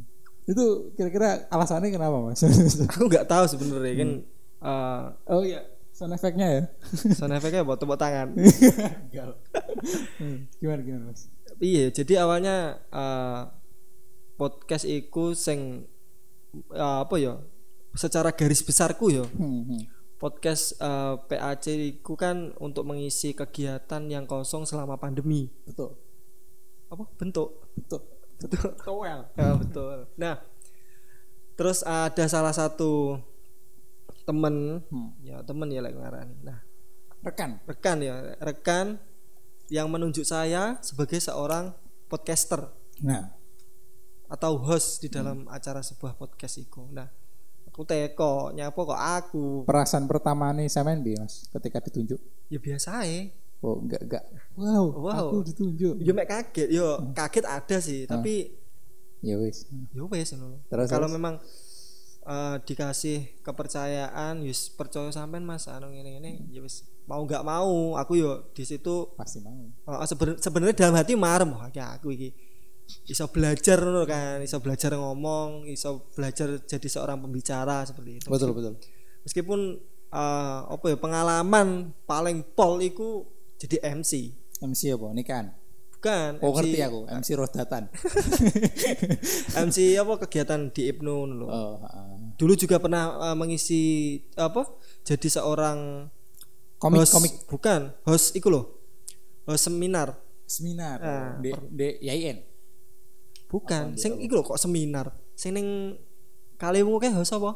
Itu 0.47 0.95
kira-kira 0.95 1.49
alasannya 1.51 1.91
kenapa 1.91 2.21
mas? 2.23 2.41
aku 2.87 3.05
nggak 3.09 3.27
tahu 3.27 3.43
sebenarnya 3.49 3.93
kan 3.99 4.09
eh, 4.65 5.01
oh 5.29 5.41
iya, 5.43 5.61
sound 5.91 6.13
effect-nya 6.15 6.47
ya. 6.47 6.63
sound 7.13 7.33
effect-nya 7.35 7.67
buat 7.67 7.77
tepuk 7.77 7.99
tangan. 7.99 8.33
Hmm, 10.15 10.47
Gimana 10.57 10.81
gimana 10.81 11.03
mas? 11.11 11.27
Iya 11.57 11.87
jadi 11.89 12.21
awalnya 12.21 12.55
eh, 12.89 13.41
podcast 14.35 14.83
iku 14.83 15.31
sing 15.31 15.87
eh, 16.71 16.97
apa 17.01 17.15
ya 17.15 17.39
secara 17.93 18.31
garis 18.31 18.59
besarku 18.59 19.07
ya 19.09 19.23
Hmm, 19.31 19.63
hmm. 19.63 19.81
podcast 20.17 20.75
eh, 20.77 21.13
PAC 21.21 21.65
iku 21.93 22.15
kan 22.15 22.51
untuk 22.57 22.83
mengisi 22.83 23.31
kegiatan 23.31 24.03
yang 24.05 24.25
kosong 24.25 24.63
selama 24.63 24.95
pandemi 24.95 25.47
Betul. 25.63 25.95
apa 26.87 27.03
bentuk 27.15 27.63
Betul. 27.73 28.01
betul 28.35 28.71
Towel. 28.85 29.19
ya 29.39 29.49
betul 29.55 29.97
nah 30.15 30.35
terus 31.55 31.81
ada 31.81 32.27
salah 32.27 32.51
satu 32.51 33.15
temen 34.27 34.83
Hmm. 34.91 35.13
ya 35.21 35.39
temen 35.41 35.69
ya 35.69 35.79
ngarani 35.79 36.35
nah 36.41 36.59
Rekan. 37.23 37.57
rekan 37.65 37.97
ya 38.01 38.35
rekan 38.37 38.99
yang 39.67 39.89
menunjuk 39.89 40.23
saya 40.23 40.77
sebagai 40.79 41.17
seorang 41.17 41.73
podcaster 42.05 42.69
Nah, 42.97 43.27
atau 44.25 44.55
host 44.57 45.03
di 45.03 45.11
dalam 45.11 45.45
acara 45.47 45.79
sebuah 45.79 46.15
podcast 46.15 46.57
itu. 46.57 46.87
Nah, 46.89 47.11
aku 47.67 47.83
teko 47.83 48.49
nyapa 48.51 48.77
kok 48.77 49.01
aku. 49.19 49.45
perasaan 49.67 50.07
pertama 50.07 50.49
nih 50.49 50.71
Samen 50.71 51.03
bi 51.03 51.13
mas 51.13 51.43
ketika 51.51 51.83
ditunjuk. 51.83 52.17
Ya 52.47 52.57
biasa 52.57 53.03
ya. 53.03 53.29
Oh 53.59 53.81
enggak 53.81 54.01
enggak. 54.01 54.23
Wow, 54.55 54.85
Wow. 54.95 55.11
aku 55.11 55.37
ditunjuk. 55.43 55.95
Yo 55.99 56.11
mek 56.13 56.29
kaget, 56.29 56.69
yo 56.71 57.11
kaget 57.11 57.45
ada 57.45 57.77
sih, 57.79 58.05
tapi 58.05 58.55
Ya 59.19 59.35
wis. 59.35 59.65
wes 59.91 60.29
ngono. 60.31 60.61
Terus, 60.69 60.87
Kalau 60.87 61.09
memang 61.09 61.41
eh, 62.23 62.55
dikasih 62.61 63.41
kepercayaan, 63.41 64.39
yus 64.41 64.69
percaya 64.69 65.09
sampean 65.09 65.43
Mas 65.43 65.65
anu 65.65 65.89
ngene-ngene, 65.89 66.45
ya 66.47 66.61
wis 66.61 66.85
mau 67.05 67.21
nggak 67.21 67.43
mau 67.45 67.93
aku 67.97 68.17
yo 68.17 68.49
di 68.53 68.65
situ 68.65 69.13
pasti 69.13 69.41
mau. 69.41 69.53
Uh, 69.85 70.05
seben- 70.05 70.41
sebenarnya 70.41 70.75
dalam 70.85 70.95
hati 70.97 71.13
marem 71.13 71.53
wah 71.53 71.69
ya 71.69 71.93
aku 71.97 72.13
iki. 72.13 72.29
Iso 73.09 73.25
belajar 73.33 73.81
kan 74.05 74.45
iso 74.45 74.61
belajar 74.61 74.93
ngomong 74.93 75.65
iso 75.65 76.09
belajar 76.13 76.61
jadi 76.69 76.85
seorang 76.85 77.17
pembicara 77.21 77.81
seperti 77.85 78.21
itu. 78.21 78.27
Betul 78.29 78.53
betul. 78.53 78.77
Meskipun 79.25 79.81
eh, 80.13 80.59
apa 80.69 80.85
ya 80.93 80.97
pengalaman 80.97 81.97
paling 82.05 82.45
pol 82.53 82.77
iku 82.85 83.25
jadi 83.57 83.81
MC 83.81 84.37
MC 84.61 84.93
apa? 84.93 85.07
Nikahan 85.17 85.47
bukan 86.05 86.31
oh 86.45 86.53
MC, 86.53 86.55
ngerti 86.61 86.77
aku 86.85 86.99
MC 87.09 87.27
rodatan. 87.33 87.83
MC 89.65 89.77
apa 89.97 90.13
kegiatan 90.21 90.61
di 90.69 90.81
Ibnu 90.93 91.15
lho. 91.25 91.47
oh 91.49 91.81
ah. 91.81 92.13
dulu 92.37 92.53
juga 92.53 92.77
pernah 92.77 93.33
eh, 93.33 93.35
mengisi 93.35 94.21
apa 94.37 94.69
jadi 95.01 95.41
seorang 95.41 96.05
komik 96.79 96.99
host, 97.03 97.13
komik. 97.15 97.33
Bukan 97.47 97.81
host 98.03 98.35
iku 98.35 98.47
loh 98.51 98.65
host 99.47 99.67
seminar. 99.69 100.17
Seminar. 100.45 100.97
Ah, 101.01 101.31
di 101.41 101.49
di 101.73 101.97
YIN 102.05 102.37
bukan 103.49 103.95
sing 103.97 104.19
iku 104.21 104.41
loh 104.41 104.45
kok 104.45 104.59
seminar. 104.61 105.13
Sing 105.33 105.55
ning 105.55 105.97
Kaliwungu 106.55 107.03
kayak 107.03 107.19
host 107.19 107.35
apa? 107.35 107.51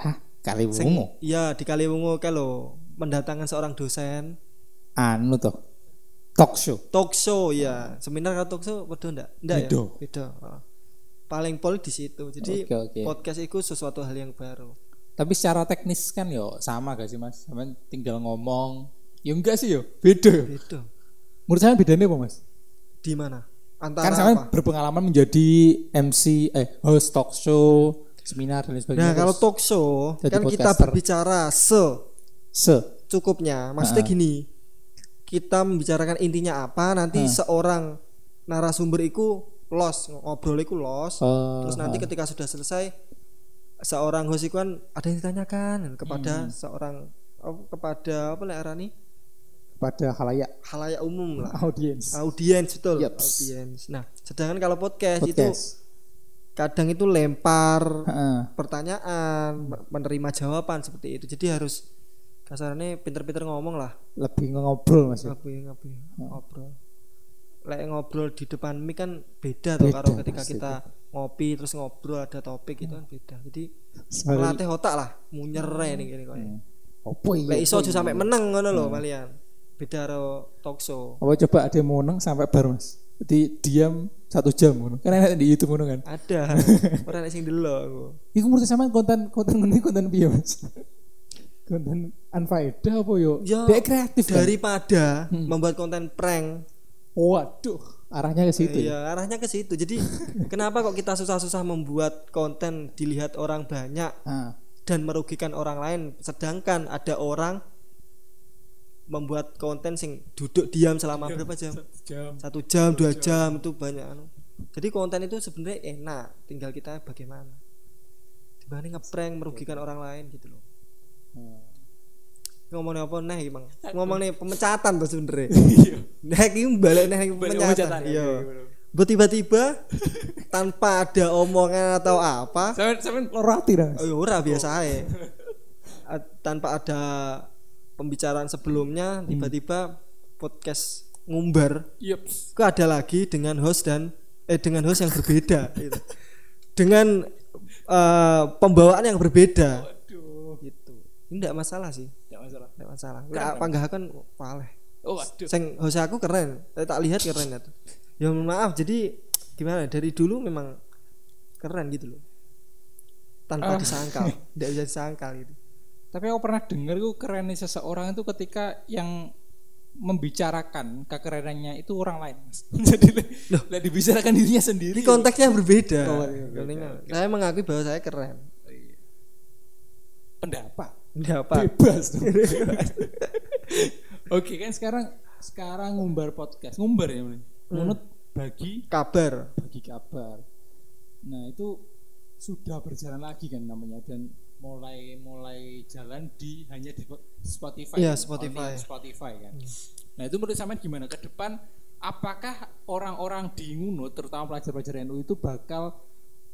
Hah? 0.00 0.16
Kali 0.40 0.64
sing 0.72 0.88
wungu 0.88 1.18
iya 1.20 1.52
di 1.52 1.64
Kaliwungu 1.66 2.16
kayak 2.22 2.34
lo 2.34 2.78
mendatangkan 2.96 3.46
seorang 3.50 3.72
dosen. 3.74 4.38
Anu 4.94 5.36
toh 5.38 5.54
talk 6.38 6.54
show. 6.54 6.78
Talk 6.94 7.12
show 7.12 7.50
ya 7.50 7.98
seminar 7.98 8.38
atau 8.38 8.56
talk 8.56 8.62
show 8.62 8.78
beda 8.86 9.08
ndak? 9.10 9.28
Ndak 9.42 9.58
ya? 9.66 9.68
Heeh. 9.98 10.58
paling 11.28 11.60
pol 11.60 11.76
di 11.76 11.92
situ. 11.92 12.24
Jadi 12.32 12.64
Oke, 12.64 12.74
oke. 12.88 13.00
podcast 13.04 13.38
itu 13.42 13.60
sesuatu 13.60 14.00
hal 14.00 14.16
yang 14.16 14.32
baru 14.32 14.72
tapi 15.18 15.34
secara 15.34 15.66
teknis 15.66 16.14
kan 16.14 16.30
yo 16.30 16.62
sama 16.62 16.94
gak 16.94 17.10
sih 17.10 17.18
mas? 17.18 17.42
Sama 17.42 17.66
tinggal 17.90 18.22
ngomong. 18.22 18.86
Ya 19.26 19.34
enggak 19.34 19.58
sih 19.58 19.74
yo 19.74 19.82
beda. 19.98 20.46
Beda. 20.46 20.86
Menurut 21.42 21.58
saya 21.58 21.74
bedanya 21.74 22.06
apa 22.06 22.16
mas? 22.22 22.46
Di 23.02 23.18
mana? 23.18 23.42
Antara 23.82 24.06
kan 24.06 24.12
sama 24.14 24.30
apa? 24.38 24.42
berpengalaman 24.54 25.10
menjadi 25.10 25.74
MC 25.90 26.54
eh 26.54 26.78
host 26.86 27.10
talk 27.10 27.34
show 27.34 28.06
seminar 28.22 28.62
dan 28.62 28.78
lain 28.78 28.82
sebagainya. 28.86 29.10
Nah 29.10 29.12
kalau 29.18 29.34
talk 29.34 29.58
show 29.58 30.14
kan 30.22 30.38
kita 30.46 30.70
podcaster. 30.70 30.82
berbicara 30.86 31.50
se. 31.50 31.84
Se. 32.54 32.76
Cukupnya. 33.10 33.74
Maksudnya 33.74 34.06
gini 34.06 34.46
kita 35.26 35.66
membicarakan 35.66 36.22
intinya 36.22 36.62
apa 36.62 36.94
nanti 36.94 37.26
seorang 37.26 37.98
narasumber 38.46 39.02
itu 39.02 39.42
los 39.68 40.08
ngobrol 40.08 40.56
itu 40.56 40.72
los 40.72 41.20
Oh, 41.20 41.66
terus 41.66 41.76
nanti 41.76 42.00
ketika 42.00 42.24
sudah 42.24 42.48
selesai 42.48 42.88
seorang 43.82 44.26
host 44.26 44.46
itu 44.46 44.58
kan 44.58 44.82
ada 44.94 45.06
yang 45.06 45.18
ditanyakan 45.22 45.78
kepada 45.94 46.50
seorang 46.50 47.10
oh, 47.42 47.66
kepada 47.70 48.34
apa 48.34 48.42
lah 48.42 48.56
arani? 48.62 48.90
Pada 49.78 50.10
halayak. 50.10 50.50
Halayak 50.66 51.00
umum 51.06 51.46
lah. 51.46 51.54
Audiens 51.62 52.10
audiens 52.18 52.70
betul. 52.74 52.98
Yaps. 52.98 53.26
audiens 53.46 53.80
nah 53.86 54.02
sedangkan 54.26 54.58
kalau 54.58 54.76
podcast, 54.76 55.22
itu 55.22 55.38
podcast. 55.38 55.62
kadang 56.58 56.90
itu 56.90 57.06
lempar 57.06 57.86
Heeh. 58.02 58.38
pertanyaan 58.58 59.70
menerima 59.86 60.28
jawaban 60.34 60.82
seperti 60.82 61.22
itu. 61.22 61.24
Jadi 61.30 61.46
harus 61.54 61.86
kasarnya 62.42 62.98
pinter-pinter 62.98 63.46
ngomong 63.46 63.78
lah. 63.78 63.94
Lebih 64.18 64.58
ngobrol 64.58 65.14
mas. 65.14 65.22
Ngopi 65.22 65.62
ngobrol. 66.18 66.74
Lek 67.68 67.84
ngobrol 67.86 68.32
di 68.34 68.44
depan 68.48 68.80
mic 68.80 68.96
kan 68.98 69.20
beda 69.20 69.76
tuh 69.76 69.92
Beda, 69.92 69.96
kalau 70.00 70.10
ketika 70.24 70.40
pasti 70.42 70.52
kita 70.56 70.72
ngopi 71.08 71.56
terus 71.56 71.72
ngobrol 71.72 72.20
ada 72.20 72.38
topik 72.44 72.84
itu 72.84 72.92
kan 72.92 73.04
beda. 73.08 73.36
Jadi 73.48 73.64
melatih 74.28 74.68
otak 74.68 74.94
lah 74.94 75.10
munyere 75.32 75.96
nih 75.96 76.06
gini 76.14 76.24
kok 76.28 76.36
apa 77.08 77.30
iya? 77.36 77.48
Lek 77.56 77.60
iso 77.64 77.74
apa 77.78 77.82
aja 77.84 77.90
iya? 77.90 77.96
sampai 77.96 78.14
menang 78.14 78.42
ngono 78.52 78.68
lho 78.70 78.84
kalian. 78.92 79.28
Beda 79.78 79.98
karo 80.04 80.22
talk 80.60 80.78
show. 80.82 81.16
Apa 81.22 81.38
coba 81.46 81.58
ada 81.70 81.76
yang 81.78 81.86
mau 81.86 82.02
neng 82.02 82.18
sampai 82.18 82.50
bar 82.50 82.66
mas? 82.74 82.98
Jadi 83.22 83.62
diam 83.62 84.10
satu 84.28 84.50
jam 84.52 84.74
ngono. 84.74 84.98
Kan 85.00 85.14
enak 85.14 85.38
di 85.38 85.46
YouTube 85.48 85.74
ngono 85.74 85.84
kan? 85.86 86.00
Ada. 86.04 86.40
Orang 87.08 87.30
sing 87.30 87.46
delok 87.46 87.78
aku. 87.86 88.02
Iku 88.34 88.46
menurut 88.50 88.66
sama 88.66 88.90
konten 88.90 89.30
konten 89.30 89.56
ini 89.64 89.78
konten 89.78 90.10
piye 90.10 90.26
mas? 90.28 90.66
Konten 91.64 92.10
unfaedah 92.34 92.94
apa 93.00 93.12
yo? 93.22 93.40
Ya, 93.46 93.64
dia 93.64 93.80
kreatif 93.80 94.24
kan? 94.28 94.42
daripada 94.42 95.04
Hmm. 95.30 95.46
membuat 95.46 95.78
konten 95.78 96.10
prank. 96.12 96.66
Waduh 97.18 97.97
arahnya 98.08 98.48
ke 98.48 98.54
situ 98.56 98.78
ya 98.80 98.88
Iya, 98.88 98.98
arahnya 99.12 99.36
ke 99.36 99.48
situ. 99.48 99.72
Jadi 99.76 100.00
kenapa 100.52 100.80
kok 100.80 100.96
kita 100.96 101.12
susah-susah 101.16 101.60
membuat 101.60 102.32
konten 102.32 102.92
dilihat 102.96 103.36
orang 103.36 103.68
banyak 103.68 104.12
ah 104.24 104.56
dan 104.88 105.04
merugikan 105.04 105.52
orang 105.52 105.78
lain 105.84 106.00
sedangkan 106.16 106.88
ada 106.88 107.20
orang 107.20 107.60
membuat 109.04 109.60
konten 109.60 110.00
sing 110.00 110.24
duduk 110.32 110.72
diam 110.72 110.96
selama 110.96 111.28
berapa 111.28 111.52
jam? 111.52 111.76
jam 112.08 112.32
Satu 112.40 112.64
jam, 112.64 112.96
dua 112.96 113.12
jam 113.12 113.60
itu 113.60 113.76
banyak 113.76 114.04
anu. 114.04 114.32
Jadi 114.72 114.88
konten 114.88 115.20
itu 115.28 115.36
sebenarnya 115.44 115.92
enak, 115.92 116.48
tinggal 116.48 116.72
kita 116.72 117.04
bagaimana. 117.04 117.52
Dibanding 118.64 118.96
ngeprank 118.96 119.32
merugikan 119.36 119.76
orang 119.76 120.00
lain 120.00 120.32
gitu 120.32 120.48
loh. 120.48 120.60
Ngomongnya 122.68 123.08
apa 123.08 123.16
nih, 123.24 123.48
Bang? 123.48 123.64
Ngomongnya 123.96 124.36
pemecatan 124.36 124.92
tuh 125.00 125.08
sebenarnya. 125.08 125.48
Nah, 126.18 126.44
ini 126.50 126.76
balik 126.76 127.06
nih 127.08 127.30
pemecatan. 127.30 128.02
Iya. 128.04 128.26
Bu 128.90 129.06
tiba-tiba 129.06 129.78
tanpa 130.50 131.06
ada 131.06 131.30
omongan 131.30 132.02
atau 132.02 132.18
apa, 132.18 132.74
sampai 132.74 132.98
sampai 132.98 133.30
lorati 133.30 133.72
dah 133.78 133.94
oh, 133.94 134.04
ya 134.04 134.14
ora 134.16 134.36
biasa 134.42 134.66
aja. 134.82 135.06
A- 136.12 136.28
Tanpa 136.40 136.80
ada 136.80 137.00
pembicaraan 137.94 138.48
sebelumnya, 138.48 139.22
tiba-tiba 139.24 140.00
podcast 140.40 141.06
ngumbar 141.22 141.84
kok 142.56 142.64
ada 142.64 142.88
lagi 142.88 143.28
dengan 143.28 143.60
host 143.60 143.84
dan 143.84 144.08
eh 144.48 144.56
dengan 144.56 144.80
host 144.88 145.04
yang 145.04 145.12
berbeda 145.12 145.76
gitu. 145.76 146.00
dengan 146.72 147.28
eh, 147.68 148.44
pembawaan 148.56 149.04
yang 149.04 149.20
berbeda 149.20 149.84
Aduh. 149.84 149.97
Tidak 151.28 151.52
masalah 151.54 151.90
sih 151.90 152.08
Tidak 152.26 152.40
masalah. 152.40 152.68
tidak 152.72 152.88
masalah 152.88 153.20
nggak 153.24 153.48
panggah 153.56 153.84
kan 153.86 154.02
paleh 154.34 154.70
Oh, 154.98 155.14
aduh. 155.16 155.46
sing 155.46 155.78
host 155.78 155.96
aku 155.96 156.18
keren 156.18 156.64
Eh, 156.74 156.82
tak 156.82 156.98
lihat 157.00 157.20
keren 157.20 157.54
tuh 157.56 157.72
ya 158.18 158.28
maaf 158.28 158.74
jadi 158.74 159.14
gimana 159.54 159.86
dari 159.86 160.10
dulu 160.10 160.42
memang 160.42 160.74
keren 161.56 161.86
gitu 161.88 162.12
loh 162.12 162.20
tanpa 163.46 163.78
disangkal 163.78 164.26
tidak 164.52 164.68
bisa 164.70 164.82
disangkal 164.84 165.32
gitu 165.34 165.54
Tapi 166.08 166.24
aku 166.26 166.40
pernah 166.40 166.60
dengar 166.60 166.96
itu 166.96 167.10
kerennya 167.14 167.52
seseorang 167.54 168.10
itu 168.10 168.24
ketika 168.26 168.80
yang 168.88 169.28
membicarakan 169.92 171.04
kekerenannya 171.04 171.76
itu 171.76 171.90
orang 171.92 172.16
lain. 172.16 172.36
Mas. 172.46 172.64
Jadi 172.88 173.08
loh, 173.50 173.60
dibicarakan 173.68 174.32
dirinya 174.32 174.62
sendiri. 174.62 174.94
ini 174.94 175.04
konteksnya 175.04 175.50
berbeda 175.50 176.00
Oh, 176.06 176.24
iya, 176.24 176.46
berbeda. 176.48 177.04
Ini 177.04 177.12
saya 177.12 177.28
mengakui 177.28 177.60
bahwa 177.60 177.82
saya 177.84 178.00
keren 178.00 178.40
pendapat. 180.38 180.90
Apa 181.16 181.66
Bebas. 181.66 182.14
Oke 184.36 184.60
kan 184.60 184.72
sekarang 184.72 185.04
sekarang 185.40 185.96
ngumbar 185.96 186.36
podcast, 186.36 186.76
ngumbar 186.76 187.08
ya? 187.08 187.24
Menurut 187.72 188.00
bagi 188.36 188.84
kabar 188.86 189.50
bagi 189.56 189.80
kabar. 189.82 190.44
Nah 191.26 191.50
itu 191.50 191.78
sudah 192.38 192.78
berjalan 192.78 193.18
lagi 193.18 193.50
kan 193.50 193.66
namanya 193.66 193.98
dan 194.06 194.30
mulai 194.58 195.18
mulai 195.18 195.82
jalan 195.86 196.30
di 196.38 196.66
hanya 196.70 196.94
di 196.94 197.02
Spotify. 197.42 197.98
Iya, 197.98 198.14
kan? 198.14 198.18
Spotify. 198.18 198.70
Only 198.74 198.78
Spotify 198.78 199.32
kan. 199.38 199.54
Nah 200.18 200.24
itu 200.26 200.36
menurut 200.38 200.58
sampean 200.58 200.78
gimana 200.78 201.06
ke 201.06 201.18
depan? 201.18 201.58
Apakah 201.98 202.70
orang-orang 202.86 203.50
di 203.58 203.74
Ngunut 203.74 204.14
terutama 204.14 204.54
pelajar-pelajar 204.54 205.02
NU 205.02 205.26
itu 205.26 205.34
bakal 205.34 205.98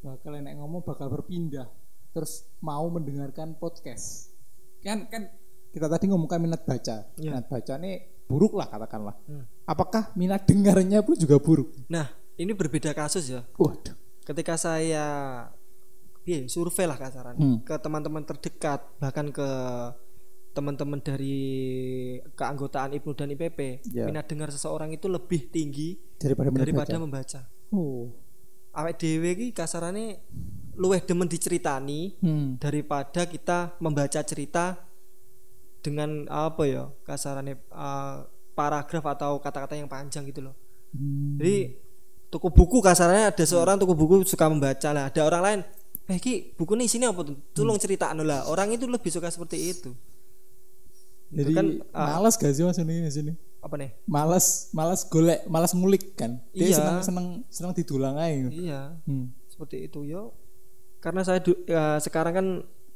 bakal 0.01 0.33
enak 0.37 0.57
ngomong 0.57 0.85
bakal 0.85 1.13
berpindah 1.13 1.69
terus 2.17 2.49
mau 2.65 2.89
mendengarkan 2.89 3.53
podcast? 3.57 4.34
Kan 4.85 5.09
kan 5.09 5.23
kita 5.73 5.89
tadi 5.89 6.05
ngomongkan 6.07 6.39
minat 6.39 6.63
baca. 6.63 7.09
Iya. 7.17 7.31
Minat 7.33 7.49
baca 7.49 7.73
ini 7.77 7.93
buruk 8.25 8.53
lah 8.53 8.69
katakanlah. 8.69 9.17
Hmm. 9.25 9.45
Apakah 9.65 10.13
minat 10.15 10.45
dengarnya 10.45 11.01
pun 11.01 11.17
juga 11.17 11.37
buruk? 11.37 11.73
nah 11.89 12.05
ini 12.35 12.51
berbeda 12.51 12.93
kasus 12.93 13.27
ya 13.27 13.41
Waduh. 13.55 13.95
ketika 14.23 14.55
saya 14.55 15.07
iya, 16.23 16.45
survei 16.47 16.85
lah 16.85 16.97
kasaran 16.97 17.33
Hmm. 17.35 17.59
ke 17.63 17.73
teman-teman 17.77 18.21
terdekat 18.23 18.85
bahkan 18.99 19.31
ke 19.31 19.49
teman-teman 20.51 20.99
dari 20.99 21.39
keanggotaan 22.33 22.93
IPNU 22.93 23.13
dan 23.13 23.29
IPP 23.31 23.59
Ya. 23.89 24.05
minat 24.05 24.27
dengar 24.27 24.49
seseorang 24.49 24.91
itu 24.91 25.07
lebih 25.07 25.49
tinggi 25.49 25.97
Daripada 26.17 26.51
daripada 26.51 26.93
baca. 26.93 27.01
membaca 27.01 27.41
Oh. 27.71 28.11
awet 28.73 28.97
dhewe 28.97 29.31
iki 29.33 29.47
kasarane 29.51 30.21
luweh 30.75 30.99
demen 30.99 31.27
diceritani 31.27 32.15
Hmm. 32.19 32.57
daripada 32.57 33.25
kita 33.25 33.75
membaca 33.79 34.21
cerita 34.21 34.79
dengan 35.81 36.25
apa 36.27 36.63
ya 36.65 36.89
kasarannya 37.03 37.55
eh, 37.57 38.17
paragraf 38.53 39.05
atau 39.09 39.37
kata-kata 39.39 39.75
yang 39.75 39.87
panjang 39.87 40.25
gitu 40.25 40.41
loh 40.43 40.55
Hmm. 40.91 41.37
jadi 41.37 41.75
toko 42.29 42.49
buku 42.49 42.79
kasarnya 42.79 43.31
ada 43.31 43.45
seorang 43.45 43.75
toko 43.77 43.93
buku 43.93 44.23
suka 44.25 44.47
membaca 44.47 44.91
lah 44.91 45.07
ada 45.07 45.21
orang 45.23 45.43
lain 45.43 45.61
eh 46.05 46.19
ki 46.19 46.55
buku 46.55 46.75
ini 46.75 46.85
isinya 46.85 47.11
apa 47.11 47.25
tuh 47.25 47.35
tolong 47.51 47.75
cerita 47.77 48.11
lah 48.13 48.47
orang 48.47 48.71
itu 48.71 48.87
lebih 48.87 49.09
suka 49.09 49.27
seperti 49.27 49.59
itu 49.71 49.91
Jadi 51.35 51.51
kan, 51.51 51.67
ah. 51.91 52.15
malas 52.15 52.35
gak 52.35 52.53
sih 52.53 52.63
mas 52.63 52.79
ini 52.79 53.03
mas 53.03 53.17
ini? 53.17 53.35
apa 53.59 53.75
nih 53.75 53.91
Malas, 54.05 54.69
malas 54.71 55.03
golek, 55.03 55.41
malas 55.49 55.73
ngulik 55.73 56.13
kan? 56.15 56.37
Dia 56.53 56.69
Iya. 56.69 56.77
seneng 56.77 56.97
seneng 57.01 57.27
seneng 57.49 57.73
didulang 57.73 58.15
aja. 58.15 58.47
iya 58.53 58.81
Hmm. 59.03 59.33
seperti 59.49 59.89
itu 59.89 60.05
yo 60.05 60.31
karena 61.05 61.21
saya 61.21 61.45
du- 61.45 61.61
ya, 61.69 62.01
sekarang 62.01 62.33
kan 62.33 62.47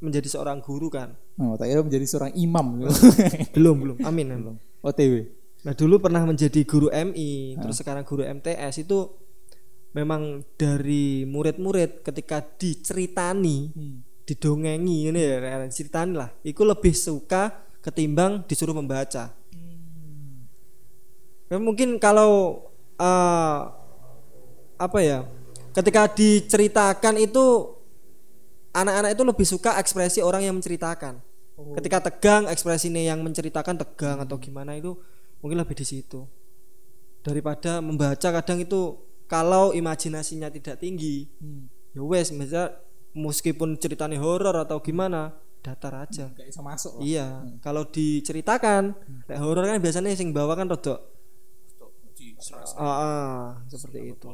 menjadi 0.00 0.32
seorang 0.32 0.64
guru 0.64 0.88
kan. 0.88 1.12
Oh, 1.36 1.61
tak 1.61 1.68
kira 1.68 1.84
menjadi 1.84 2.06
seorang 2.09 2.32
imam. 2.32 2.88
belum 3.54 3.76
belum. 3.84 3.96
Amin 4.09 4.32
belum. 4.32 4.56
OTW. 4.80 5.36
nah 5.59 5.74
dulu 5.74 5.98
pernah 5.98 6.22
menjadi 6.22 6.62
guru 6.62 6.86
MI 6.86 7.59
terus 7.59 7.82
sekarang 7.82 8.06
guru 8.06 8.22
MTS 8.22 8.86
itu 8.86 9.11
memang 9.90 10.46
dari 10.54 11.26
murid-murid 11.26 12.06
ketika 12.06 12.38
diceritani 12.38 13.74
didongengi 14.22 15.11
ini 15.11 15.18
ya 15.18 15.66
ceritani 15.66 16.14
lah. 16.14 16.30
Itu 16.46 16.62
lebih 16.62 16.94
suka 16.94 17.50
ketimbang 17.82 18.46
disuruh 18.46 18.70
membaca. 18.70 19.34
Ya, 21.50 21.56
mungkin 21.59 21.98
kalau 21.98 22.62
eh, 22.94 23.59
apa 24.78 24.98
ya 25.02 25.26
ketika 25.74 26.06
diceritakan 26.06 27.18
itu 27.18 27.78
anak-anak 28.85 29.11
itu 29.14 29.22
lebih 29.24 29.47
suka 29.47 29.76
ekspresi 29.81 30.20
orang 30.22 30.47
yang 30.47 30.55
menceritakan. 30.57 31.20
Ketika 31.59 31.99
tegang 32.07 32.47
ekspresinya 32.47 33.03
yang 33.03 33.18
menceritakan 33.20 33.74
tegang 33.83 34.22
atau 34.22 34.39
gimana 34.39 34.79
itu 34.79 34.95
mungkin 35.43 35.59
lebih 35.59 35.74
di 35.74 35.87
situ. 35.87 36.22
Daripada 37.22 37.83
membaca 37.83 38.31
kadang 38.31 38.62
itu 38.62 38.95
kalau 39.26 39.74
imajinasinya 39.74 40.49
tidak 40.49 40.79
tinggi 40.81 41.29
ya 41.93 42.01
wes 42.01 42.31
misalnya 42.31 42.79
meskipun 43.12 43.74
ceritanya 43.76 44.16
horor 44.22 44.55
atau 44.62 44.79
gimana 44.79 45.35
datar 45.61 46.07
aja. 46.07 46.31
Gak 46.31 46.47
bisa 46.47 46.62
masuk 46.62 46.99
lah. 46.99 47.03
iya 47.03 47.26
kalau 47.59 47.83
diceritakan 47.85 48.95
nek 49.26 49.39
horor 49.43 49.66
kan 49.66 49.83
biasanya 49.83 50.14
sing 50.14 50.31
bawa 50.31 50.55
kan 50.55 50.70
rodok 50.70 51.18
ah, 52.79 52.83
ah, 52.83 53.43
seperti 53.66 54.14
itu. 54.14 54.29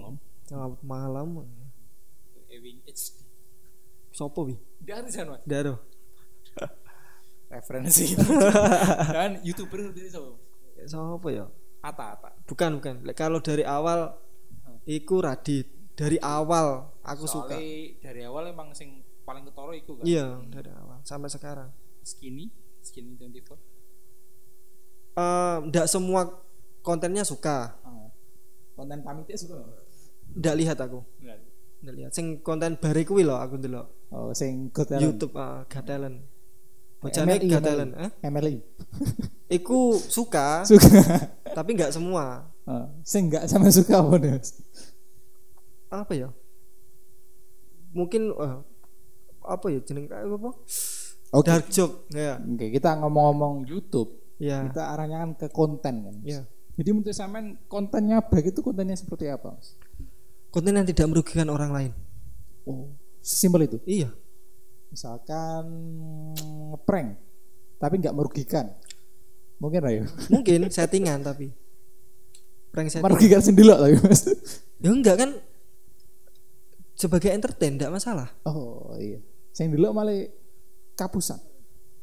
malam. 0.84 1.49
Ewing 2.53 2.84
HD. 2.84 3.23
Sopo 4.14 4.46
wi 4.46 4.54
Dari 4.78 5.10
sana 5.10 5.34
mas. 5.34 5.42
daro 5.42 5.74
Referensi. 7.50 8.14
Dan 9.14 9.38
youtuber 9.40 9.90
dari 9.90 10.06
siapa? 10.06 10.32
sopo 10.84 11.28
ya 11.28 11.46
Ata 11.80 12.04
Ata. 12.12 12.30
bukan 12.44 12.78
bukan 12.78 12.94
kalau 13.12 13.38
dari 13.38 13.62
awal 13.62 14.14
iku 14.84 15.18
Radit 15.18 15.64
dari 15.92 16.16
awal 16.18 16.90
aku 17.00 17.24
suka 17.24 17.54
Soalnya 17.54 18.00
dari 18.00 18.20
awal 18.22 18.44
emang 18.46 18.72
sing 18.72 19.00
paling 19.22 19.42
ketoro 19.42 19.72
iku 19.72 19.96
kan. 19.96 20.04
iya 20.04 20.40
dari 20.46 20.68
awal 20.70 21.00
sampai 21.02 21.28
sekarang 21.28 21.70
Skinny, 22.00 22.52
skinny 22.80 23.16
24. 23.16 23.56
Eh, 25.14 25.56
ndak 25.64 25.86
semua 25.86 26.26
kontennya 26.80 27.22
suka 27.22 27.72
Ah. 27.80 28.08
Konten 28.74 29.00
pamitnya 29.00 29.34
suka 29.34 29.56
nggak? 29.56 29.80
ndak 30.36 30.54
lihat 30.58 30.78
aku 30.78 31.00
Enggak. 31.18 31.38
Lihat 31.91 32.11
sing 32.11 32.41
konten 32.41 32.78
bare 32.78 33.03
kuwi 33.03 33.20
lho 33.22 33.37
aku 33.37 33.59
ndelok 33.59 33.89
Oh, 34.09 34.30
sing 34.30 34.70
Got 34.70 34.89
Talent. 34.89 35.03
YouTube 35.03 35.35
ah 35.35 35.66
Got 35.66 35.85
Talent 35.85 36.22
MLI, 37.05 37.49
Got. 37.51 37.62
Talent 37.62 37.93
eh? 37.99 38.11
MLI. 38.24 38.57
iku 39.51 39.93
suka 39.99 40.62
Suka. 40.70 40.89
tapi 41.51 41.74
nggak 41.74 41.91
semua 41.91 42.49
Ah, 42.64 42.89
sing 43.03 43.28
enggak 43.28 43.45
sama 43.45 43.68
suka? 43.68 44.01
Mas? 44.01 44.57
apa 45.91 46.11
ya 46.11 46.32
mungkin 47.93 48.32
eh, 48.32 48.57
apa 49.45 49.66
ya 49.68 49.78
jeneng 49.82 50.09
kayak 50.09 50.24
apa 50.26 50.51
Oke. 51.30 51.45
dark 51.45 51.66
joke 51.68 52.09
ya 52.11 52.41
Oke, 52.41 52.70
kita 52.70 52.97
ngomong-ngomong 52.97 53.66
YouTube, 53.66 54.09
ya 54.39 54.64
kita 54.64 54.82
arahnya 54.89 55.18
kan 55.20 55.30
ke 55.35 55.47
konten 55.51 55.95
kan. 56.01 56.16
ya 56.22 56.47
Jadi 56.74 56.89
menurut 56.91 57.12
sampean 57.12 57.59
kontennya 57.66 58.18
baik 58.22 58.51
itu 58.51 58.61
kontennya 58.61 58.95
seperti 58.95 59.28
apa, 59.28 59.55
Mas? 59.55 59.74
Konten 60.55 60.70
yang 60.72 60.86
tidak 60.86 61.11
merugikan 61.11 61.50
orang 61.50 61.74
lain 61.74 61.92
Oh, 62.62 62.94
sesimpel 63.18 63.66
itu. 63.66 63.76
iya 63.84 64.09
Misalkan 64.88 65.66
prank, 66.80 67.18
tapi 67.76 67.98
nggak 67.98 68.14
merugikan. 68.14 68.70
Mungkin 69.59 69.80
lah 69.80 69.92
ya. 69.92 70.05
mungkin 70.28 70.70
settingan 70.70 71.18
tapi 71.20 71.50
prank 72.70 72.88
setting 72.88 73.02
Merugikan 73.02 73.40
sendiri 73.40 73.70
tapi 73.70 73.94
Mas. 74.00 74.22
ya 74.78 74.90
enggak 74.90 75.16
kan 75.16 75.30
sebagai 76.94 77.30
entertain 77.30 77.74
enggak 77.74 77.90
masalah 77.90 78.30
Oh 78.44 78.94
iya. 78.96 79.18
Saya 79.50 79.66
dulu 79.68 79.90
malah 79.90 80.14
kapusan. 80.94 81.38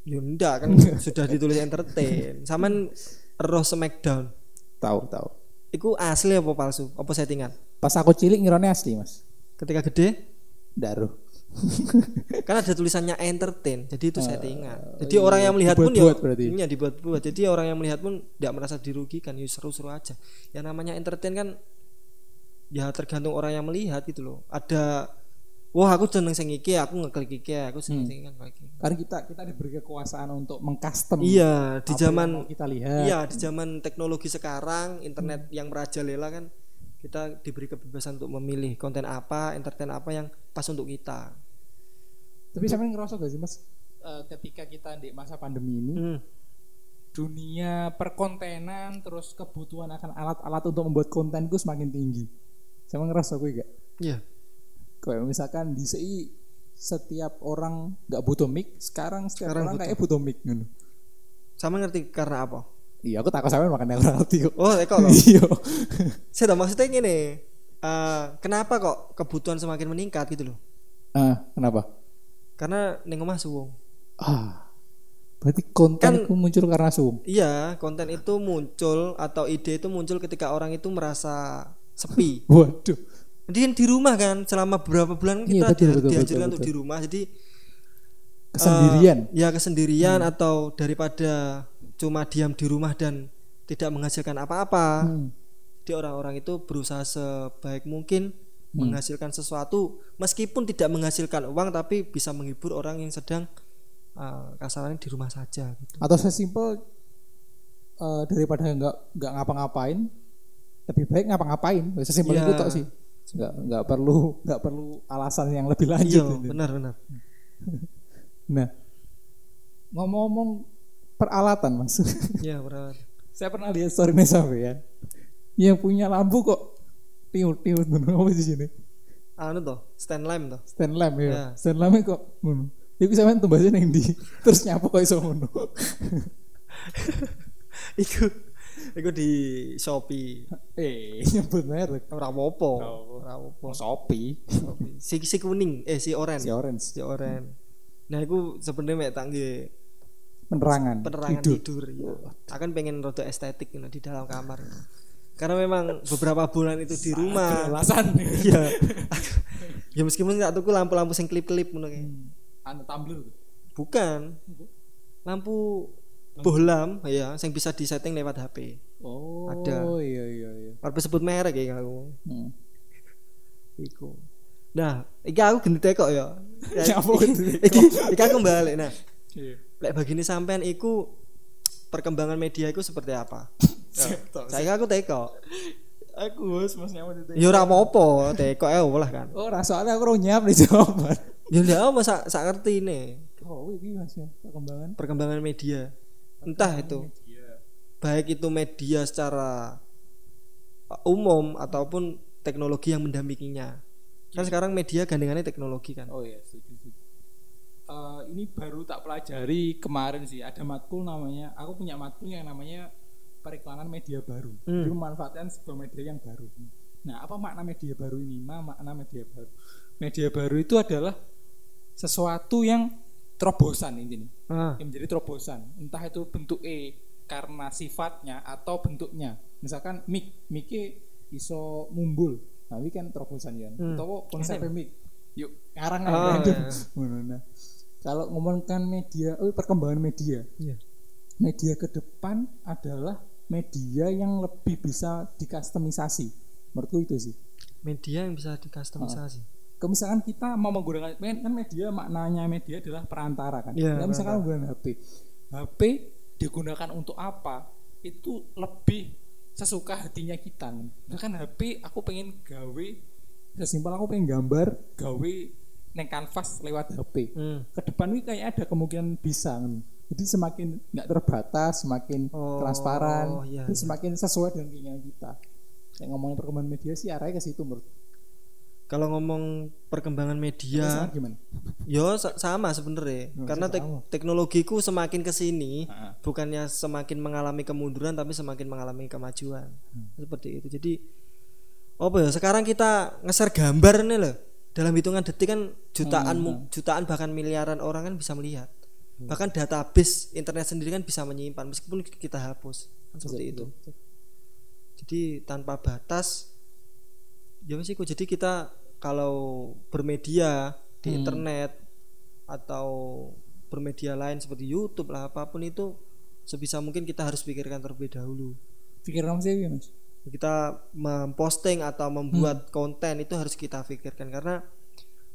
ya 0.04 0.18
enggak 0.18 0.66
kan 0.66 0.70
sudah 1.06 1.26
ditulis 1.26 1.56
entertain 1.56 2.42
saman 2.44 2.90
roh 3.38 3.64
smackdown 3.64 4.32
Tahu 4.78 5.00
tahu. 5.08 5.28
Iku 5.72 5.94
asli 5.96 6.34
apa 6.34 6.52
palsu? 6.52 6.90
Apa 6.96 7.14
settingan? 7.14 7.54
Pas 7.82 7.94
aku 7.98 8.14
cilik 8.14 8.38
ngirone 8.38 8.70
asli 8.70 8.94
mas. 8.94 9.26
Ketika 9.58 9.82
gede 9.90 10.32
Daruh. 10.72 11.12
kan 12.48 12.64
ada 12.64 12.72
tulisannya 12.72 13.20
entertain, 13.20 13.84
jadi 13.84 14.06
itu 14.08 14.24
settingan. 14.24 15.04
Jadi 15.04 15.16
orang 15.20 15.40
yang 15.44 15.54
melihat 15.60 15.76
pun 15.76 15.92
ya 15.92 16.16
berarti. 16.16 16.48
iya 16.48 16.64
dibuat-buat. 16.64 17.20
Jadi 17.20 17.44
orang 17.44 17.68
yang 17.68 17.76
melihat 17.76 18.00
pun 18.00 18.24
tidak 18.40 18.54
merasa 18.56 18.80
dirugikan, 18.80 19.36
ya 19.36 19.44
seru-seru 19.52 19.92
aja. 19.92 20.16
Yang 20.56 20.64
namanya 20.64 20.96
entertain 20.96 21.36
kan 21.36 21.48
ya 22.72 22.88
tergantung 22.96 23.36
orang 23.36 23.52
yang 23.52 23.68
melihat 23.68 24.00
gitu 24.08 24.24
loh. 24.24 24.38
Ada 24.48 25.12
wah 25.76 25.92
aku 25.92 26.08
seneng 26.08 26.32
sing 26.32 26.48
iki, 26.56 26.80
aku 26.80 27.04
ngeklik 27.04 27.44
iki, 27.44 27.52
aku 27.68 27.84
seneng 27.84 28.08
sing 28.08 28.32
ngeklik 28.32 28.56
iki. 28.56 28.80
Karena 28.80 28.96
kita 28.96 29.18
kita 29.28 29.42
diberi 29.44 29.70
kekuasaan 29.84 30.32
untuk 30.32 30.64
mengcustom. 30.64 31.20
Iya, 31.20 31.84
di 31.84 31.94
zaman 32.00 32.48
kita 32.48 32.64
lihat. 32.64 33.12
Iya, 33.12 33.20
di 33.28 33.36
zaman 33.36 33.84
teknologi 33.84 34.32
sekarang, 34.32 35.04
internet 35.04 35.52
yang 35.52 35.68
merajalela 35.68 36.32
kan 36.32 36.48
kita 37.02 37.42
diberi 37.42 37.66
kebebasan 37.66 38.16
untuk 38.16 38.30
memilih 38.32 38.78
konten 38.78 39.04
apa, 39.04 39.58
entertain 39.58 39.90
apa 39.90 40.10
yang 40.10 40.26
pas 40.54 40.66
untuk 40.66 40.86
kita. 40.86 41.34
Tapi 42.52 42.66
sampean 42.68 42.94
ngerasa 42.94 43.18
gak 43.18 43.28
sih 43.28 43.42
mas? 43.42 43.58
Eh, 44.00 44.22
ketika 44.30 44.64
kita 44.64 44.98
di 44.98 45.10
masa 45.10 45.36
pandemi 45.36 45.78
ini, 45.78 45.94
Hmm. 45.94 46.20
dunia 47.12 47.92
perkontenan 47.92 49.04
terus 49.04 49.34
kebutuhan 49.34 49.92
akan 49.92 50.16
alat-alat 50.16 50.64
untuk 50.64 50.84
membuat 50.86 51.08
konten 51.08 51.46
itu 51.46 51.58
semakin 51.58 51.90
tinggi. 51.90 52.24
Sama 52.86 53.04
ngerasa 53.06 53.36
gue 53.36 53.50
gak? 53.58 53.70
Iya. 54.00 54.18
Kayak 55.00 55.26
misalkan 55.26 55.74
di 55.74 55.84
CI 55.84 56.18
setiap 56.72 57.42
orang 57.42 57.94
nggak 58.08 58.24
butuh 58.24 58.48
mic, 58.48 58.78
sekarang 58.78 59.28
setiap 59.28 59.50
Sekarang 59.52 59.64
orang 59.64 59.76
butuh. 59.76 59.86
kayak 59.86 59.98
butuh 60.00 60.20
mic 60.20 60.38
gitu. 60.40 60.66
Sama 61.56 61.78
ngerti 61.78 62.10
karena 62.10 62.46
apa? 62.46 62.60
Iya, 63.02 63.20
aku 63.20 63.34
takut 63.34 63.50
sampean 63.50 63.74
makanya 63.74 63.98
orang 63.98 64.22
ngerti 64.22 64.46
kok. 64.46 64.54
Oh, 64.56 64.78
eko 64.78 64.96
loh. 64.98 65.10
Iya. 65.26 65.42
Saya 66.30 66.54
maksudnya 66.54 66.86
gini. 66.86 67.18
eh, 67.82 68.24
kenapa 68.38 68.78
kok 68.78 69.18
kebutuhan 69.18 69.58
semakin 69.58 69.90
meningkat 69.90 70.30
gitu 70.30 70.54
loh? 70.54 70.58
Ah, 71.12 71.42
kenapa? 71.52 71.90
Karena 72.54 73.02
ning 73.04 73.18
omah 73.18 73.42
suwung. 73.42 73.74
Ah. 74.22 74.70
Berarti 75.42 75.66
konten 75.74 76.06
Kan- 76.06 76.22
itu 76.22 76.34
muncul 76.38 76.64
karena 76.70 76.94
suung. 76.94 77.18
Iya, 77.26 77.74
konten 77.82 78.06
itu 78.08 78.38
muncul 78.38 79.18
atau 79.18 79.50
ide 79.50 79.82
itu 79.82 79.90
muncul 79.90 80.22
ketika 80.22 80.54
orang 80.54 80.70
itu 80.70 80.86
merasa 80.94 81.66
sepi. 81.98 82.46
Waduh. 82.54 82.94
Jadi 83.50 83.60
di 83.74 83.86
rumah 83.90 84.14
kan 84.14 84.46
selama 84.46 84.78
beberapa 84.78 85.18
bulan 85.18 85.50
Iya, 85.50 85.66
kita 85.66 85.74
betul, 85.74 85.88
di- 85.90 85.96
betul, 85.98 86.12
betul, 86.22 86.38
untuk 86.46 86.62
betul. 86.62 86.68
di 86.70 86.74
rumah. 86.78 87.00
Jadi 87.02 87.22
Kesendirian. 88.52 89.32
Eh, 89.32 89.40
ya 89.42 89.48
kesendirian 89.48 90.20
atau 90.20 90.76
daripada 90.76 91.64
cuma 92.02 92.26
diam 92.26 92.50
di 92.52 92.66
rumah 92.66 92.98
dan 92.98 93.30
tidak 93.70 93.94
menghasilkan 93.94 94.34
apa-apa. 94.36 95.06
Hmm. 95.06 95.30
Jadi 95.82 95.92
orang-orang 95.94 96.42
itu 96.42 96.58
berusaha 96.66 97.06
sebaik 97.06 97.86
mungkin 97.86 98.34
Hmm. 98.72 98.88
menghasilkan 98.88 99.36
sesuatu 99.36 100.00
meskipun 100.16 100.64
tidak 100.64 100.88
menghasilkan 100.88 101.44
uang 101.44 101.76
tapi 101.76 102.08
bisa 102.08 102.32
menghibur 102.32 102.72
orang 102.72 103.04
yang 103.04 103.12
sedang 103.12 103.44
eh, 104.16 104.48
kasarnya 104.58 104.96
di 104.96 105.12
rumah 105.12 105.28
saja 105.28 105.76
gitu. 105.76 105.96
Atau 106.00 106.16
sesimpel 106.16 106.80
eh, 108.00 108.24
daripada 108.32 108.64
nggak 108.64 108.96
nggak 109.12 109.32
ngapa-ngapain, 109.36 110.08
lebih 110.88 111.04
baik 111.04 111.26
ngapa-ngapain. 111.28 111.84
Sesimpel 112.02 112.40
Iya. 112.40 112.48
itu 112.48 112.66
sih. 112.72 112.86
Nggak 113.36 113.52
nggak 113.60 113.84
perlu 113.84 114.18
nggak 114.40 114.60
perlu 114.64 114.86
alasan 115.08 115.52
yang 115.52 115.68
lebih 115.68 115.88
lanjut. 115.92 116.24
Iya, 116.40 116.48
benar 116.56 116.70
benar. 116.72 116.94
Nah, 118.48 118.68
ngomong-ngomong 119.92 120.50
peralatan 121.22 121.72
mas, 121.78 122.02
Iya, 122.42 122.58
benar. 122.58 122.98
saya 123.30 123.48
pernah 123.48 123.70
lihat 123.70 123.90
story 123.90 124.18
sampai 124.24 124.60
ya, 124.60 124.74
yang 125.56 125.78
punya 125.78 126.10
lampu 126.10 126.42
kok 126.42 126.82
tiut 127.30 127.62
tiut 127.62 127.86
apa 127.94 128.30
di 128.30 128.42
sini? 128.42 128.66
Anu 129.38 129.62
toh, 129.62 129.94
stand 129.96 130.26
lamp 130.26 130.50
toh. 130.50 130.62
Stand 130.66 130.94
lamp 130.94 131.16
ya, 131.16 131.30
Ya. 131.30 131.44
stand 131.54 131.78
lamp 131.78 131.94
kok 132.02 132.42
ngono. 132.42 132.70
Iku 132.98 133.14
sampean 133.14 133.38
tumbasnya 133.38 133.74
neng 133.74 133.90
di, 133.90 134.02
terus 134.46 134.62
nyapu 134.62 134.86
kok 134.88 135.02
iso 135.02 135.18
ngono. 135.18 135.50
Iku 137.98 138.26
iku 138.94 139.10
di 139.10 139.30
Shopee. 139.76 140.46
eh, 140.76 141.22
nyebut 141.26 141.66
merek. 141.66 142.06
Ora 142.10 142.30
apa-apa. 142.30 142.72
Oh. 142.78 143.18
Ora 143.20 143.38
apa-apa. 143.38 143.68
Shopee, 143.74 144.38
Si 144.98 145.18
si 145.22 145.38
kuning, 145.38 145.82
eh 145.84 145.98
si 145.98 146.14
orange. 146.14 146.46
si 146.46 146.52
orange. 146.52 146.84
Si 146.84 147.02
orange. 147.02 147.50
Nah, 148.12 148.20
iku 148.20 148.60
sebenarnya 148.60 148.98
mek 149.00 149.12
tak 149.12 149.26
nggih 149.32 149.54
penerangan, 150.52 150.98
penerangan 151.00 151.42
tidur, 151.42 151.84
ya. 151.88 152.12
akan 152.52 152.70
pengen 152.76 153.00
rada 153.00 153.24
estetik 153.24 153.72
gitu, 153.72 153.88
di 153.88 154.00
dalam 154.00 154.28
kamar 154.28 154.60
karena 155.34 155.56
memang 155.58 156.04
beberapa 156.06 156.46
bulan 156.46 156.78
itu 156.78 156.94
di 157.00 157.12
rumah 157.16 157.66
Alasan. 157.66 158.14
ya 158.46 158.62
ya 159.92 160.04
meskipun 160.04 160.38
nggak 160.38 160.54
tuku 160.54 160.70
lampu-lampu 160.70 161.16
sing 161.16 161.26
klip-klip 161.26 161.72
ngono 161.72 161.88
kayak. 161.88 162.06
Anu 162.62 162.84
tumbler. 162.86 163.26
bukan 163.72 164.36
lampu 165.24 165.88
bohlam 166.38 167.00
ya 167.08 167.34
yang 167.34 167.52
bisa 167.52 167.72
disetting 167.72 168.12
lewat 168.14 168.38
HP 168.38 168.78
Oh, 169.02 169.50
Ada. 169.50 169.82
iya 169.98 170.26
iya 170.30 170.50
iya. 170.54 170.72
Apa 170.78 171.02
sebut 171.02 171.26
merek 171.26 171.58
ya 171.58 171.74
aku 171.74 172.14
Hmm. 172.22 172.54
iku 173.82 174.14
nah 174.72 175.04
iki 175.26 175.42
aku 175.42 175.58
ganti 175.66 175.80
tekok 175.82 176.10
ya 176.14 176.38
Ya, 176.78 176.96
iki 177.66 177.80
iki 178.14 178.22
aku 178.22 178.38
balik 178.40 178.78
nah 178.78 178.92
Iya. 179.34 179.58
Lek 179.82 179.92
begini 179.98 180.22
sampean 180.22 180.62
iku 180.62 181.10
perkembangan 181.90 182.38
media 182.38 182.70
iku 182.70 182.80
seperti 182.86 183.12
apa? 183.18 183.50
Saya 184.54 184.78
aku 184.78 184.88
teko. 184.88 185.34
Aku 186.12 186.44
bos 186.44 186.76
mas 186.78 186.92
nyaman 186.94 187.24
itu. 187.24 187.32
ya 187.40 187.48
ora 187.50 187.64
apa-apa 187.66 188.36
teko 188.38 188.68
ya 188.70 188.84
lah 188.84 189.10
kan. 189.10 189.28
Oh, 189.34 189.48
soalnya 189.66 189.98
aku 189.98 190.04
urung 190.06 190.22
nyiap 190.22 190.46
jawaban. 190.48 191.18
ya 191.52 191.60
ndak 191.60 191.80
apa 191.84 192.00
sak 192.00 192.22
sak 192.32 192.48
ngerti 192.48 192.80
nih 192.80 193.20
Oh, 193.52 193.76
ini 193.76 194.00
mas 194.00 194.16
ya 194.16 194.32
perkembangan. 194.40 194.96
perkembangan 194.96 195.40
media. 195.44 195.92
Entah 196.40 196.72
itu. 196.80 197.12
Baik 198.02 198.40
itu 198.40 198.48
media 198.50 199.06
secara 199.06 199.78
uh, 200.90 201.02
umum 201.06 201.54
ataupun 201.60 202.18
teknologi 202.42 202.96
yang 202.96 203.06
mendampinginya. 203.06 203.78
Kan 204.32 204.48
sekarang 204.48 204.72
media 204.74 205.06
gandengannya 205.06 205.46
teknologi 205.46 205.94
kan. 205.94 206.08
Oh 206.10 206.24
iya, 206.26 206.40
setuju. 206.48 206.81
Eh, 207.92 208.22
ini 208.32 208.44
baru 208.48 208.88
tak 208.88 209.04
pelajari 209.04 209.76
kemarin 209.76 210.24
sih. 210.24 210.40
Ada 210.40 210.64
matkul 210.64 211.04
namanya. 211.04 211.52
Aku 211.60 211.76
punya 211.76 212.00
matkul 212.00 212.32
yang 212.32 212.48
namanya 212.48 212.88
periklanan 213.44 213.92
media 213.92 214.24
baru. 214.24 214.54
Hmm. 214.64 214.86
Jadi 214.88 214.92
memanfaatkan 214.96 215.52
sebuah 215.52 215.76
media 215.76 216.14
yang 216.14 216.20
baru. 216.22 216.48
Nah, 217.04 217.26
apa 217.26 217.36
makna 217.36 217.66
media 217.66 217.92
baru 217.98 218.22
ini? 218.22 218.40
Ma 218.40 218.64
makna 218.64 218.96
media 218.96 219.28
baru. 219.28 219.52
Media 220.00 220.28
baru 220.32 220.56
itu 220.62 220.76
adalah 220.80 221.18
sesuatu 221.98 222.64
yang 222.64 222.88
terobosan 223.36 224.00
intinya. 224.00 224.30
ah 224.54 224.74
Yang 224.80 224.88
menjadi 224.94 225.08
terobosan. 225.12 225.60
Entah 225.82 226.04
itu 226.08 226.22
bentuk 226.30 226.64
E 226.64 226.96
karena 227.28 227.74
sifatnya 227.74 228.46
atau 228.46 228.80
bentuknya. 228.80 229.36
Misalkan 229.60 230.06
mic, 230.08 230.48
mic 230.48 230.70
iso 231.34 231.92
mumbul. 231.92 232.40
Nah, 232.72 232.80
ini 232.80 232.88
kan 232.94 233.12
terobosan 233.12 233.60
ya. 233.60 233.68
Hmm. 233.74 233.98
Atau 234.00 234.32
konsep 234.32 234.64
mic. 234.72 234.96
Yuk, 235.36 235.76
ngarang. 235.76 236.08
Ngono, 236.96 237.18
nah. 237.24 237.42
Kalau 238.02 238.34
ngomongkan 238.34 238.82
media, 238.90 239.38
oh 239.38 239.54
perkembangan 239.54 240.02
media. 240.02 240.42
iya 240.58 240.76
Media 241.38 241.74
ke 241.74 241.90
depan 241.90 242.46
adalah 242.66 243.22
media 243.50 244.10
yang 244.10 244.42
lebih 244.42 244.78
bisa 244.82 245.30
dikustomisasi. 245.38 246.28
Menurutku 246.74 247.02
itu 247.02 247.18
sih. 247.18 247.36
media 247.82 248.30
yang 248.30 248.38
bisa 248.38 248.62
dikustomisasi 248.62 249.42
Kalau 249.82 249.98
misalkan 249.98 250.22
kita 250.22 250.54
mau 250.54 250.70
menggunakan 250.70 251.18
kan 251.18 251.50
media 251.50 251.90
maknanya 251.90 252.46
media 252.46 252.78
adalah 252.78 253.02
perantara 253.10 253.66
kan. 253.66 253.74
Iya, 253.74 253.98
Nah, 253.98 254.06
misalkan 254.06 254.38
menggunakan 254.38 254.70
HP. 254.78 254.86
HP 255.50 255.80
digunakan 256.38 256.90
untuk 256.94 257.18
apa? 257.18 257.66
Itu 258.06 258.54
lebih 258.54 259.18
sesuka 259.58 259.98
hatinya 259.98 260.38
kita. 260.38 260.70
kan. 260.70 260.94
Misalkan 261.10 261.34
HP 261.34 261.82
aku 261.82 262.06
pengen 262.06 262.46
gawe 262.46 262.88
sesimpel 263.58 263.92
aku 263.92 264.06
pengen 264.08 264.26
gambar 264.30 264.68
gawe 264.96 265.36
neng 265.92 266.08
kanvas 266.08 266.60
lewat 266.60 266.92
HP. 266.92 267.32
Hmm. 267.32 267.68
Ke 267.70 267.82
depan 267.84 268.08
ini 268.10 268.22
kayak 268.22 268.46
ada 268.52 268.64
kemungkinan 268.66 269.18
bisa. 269.18 269.60
Jadi 270.08 270.24
semakin 270.26 270.68
nggak 270.90 271.08
terbatas, 271.08 271.82
semakin 271.82 272.28
Oh, 272.30 272.60
transparan, 272.60 273.44
iya, 273.46 273.64
itu 273.64 273.72
iya. 273.72 273.80
semakin 273.80 274.12
sesuai 274.14 274.50
dengan 274.54 274.68
keinginan 274.70 275.00
kita. 275.02 275.32
Yang 275.98 276.10
ngomongin 276.10 276.36
perkembangan 276.36 276.70
media 276.70 276.94
sih 276.94 277.08
arahnya 277.08 277.36
ke 277.36 277.44
situ 277.44 277.62
menurut. 277.62 277.84
kalau 278.86 279.08
ngomong 279.10 279.44
perkembangan 279.88 280.36
media 280.36 281.08
gimana? 281.08 281.40
yo 281.88 282.12
sa- 282.18 282.36
sama 282.36 282.76
sebenarnya 282.76 283.32
Oh, 283.34 283.48
karena 283.48 283.72
tek- 283.72 283.80
sama. 283.82 284.04
teknologiku 284.06 284.84
semakin 284.84 285.24
ke 285.24 285.32
sini 285.32 285.88
Ah. 285.88 286.12
bukannya 286.20 286.68
semakin 286.68 287.16
mengalami 287.18 287.64
kemunduran 287.64 288.12
tapi 288.12 288.32
semakin 288.32 288.68
mengalami 288.68 289.08
kemajuan 289.08 289.72
Hmm. 289.90 290.12
seperti 290.14 290.60
itu 290.60 290.68
jadi 290.70 291.00
apa 291.98 292.18
ya 292.20 292.30
sekarang 292.32 292.64
kita 292.64 292.92
ngeser 293.22 293.48
gambar 293.50 294.04
nih 294.04 294.20
loh 294.20 294.36
dalam 294.72 294.94
hitungan 294.96 295.24
detik 295.24 295.52
kan 295.52 295.62
jutaan 295.92 296.38
Hmm, 296.40 296.72
jutaan 296.72 297.04
bahkan 297.04 297.30
miliaran 297.30 297.80
orang 297.80 298.08
kan 298.08 298.16
bisa 298.16 298.32
melihat. 298.34 298.72
Bahkan 299.22 299.54
database 299.54 300.34
internet 300.34 300.66
sendiri 300.66 300.90
kan 300.90 301.04
bisa 301.06 301.22
menyimpan 301.22 301.70
meskipun 301.70 302.02
kita 302.02 302.42
hapus. 302.42 302.90
Kan 303.12 303.20
seperti 303.20 303.46
itu. 303.52 303.66
jadi 304.96 305.42
tanpa 305.44 305.82
batas 305.82 306.54
ya 307.66 307.74
wes 307.74 307.90
iku. 307.90 308.06
jadi 308.06 308.22
kita 308.24 308.70
kalau 308.98 309.34
bermedia 309.90 310.78
di 311.02 311.10
Hmm. 311.10 311.26
internet 311.26 311.74
atau 312.46 312.88
bermedia 313.68 314.14
lain 314.14 314.38
seperti 314.38 314.70
YouTube 314.70 315.10
lah 315.10 315.26
apa 315.26 315.50
pun 315.50 315.66
itu 315.66 315.98
sebisa 316.46 316.78
mungkin 316.78 317.02
kita 317.02 317.26
harus 317.26 317.42
pikirkan 317.42 317.82
terlebih 317.82 318.14
dahulu. 318.14 318.54
Pikir 319.02 319.26
kamu 319.26 319.42
sih 319.42 319.54
mas? 319.66 319.90
Kita 320.24 320.56
memposting 320.92 321.82
atau 321.82 322.08
membuat 322.08 322.58
Hmm. 322.62 322.72
konten 322.72 323.20
itu 323.20 323.34
harus 323.34 323.54
kita 323.54 323.82
pikirkan 323.82 324.30
karena 324.30 324.62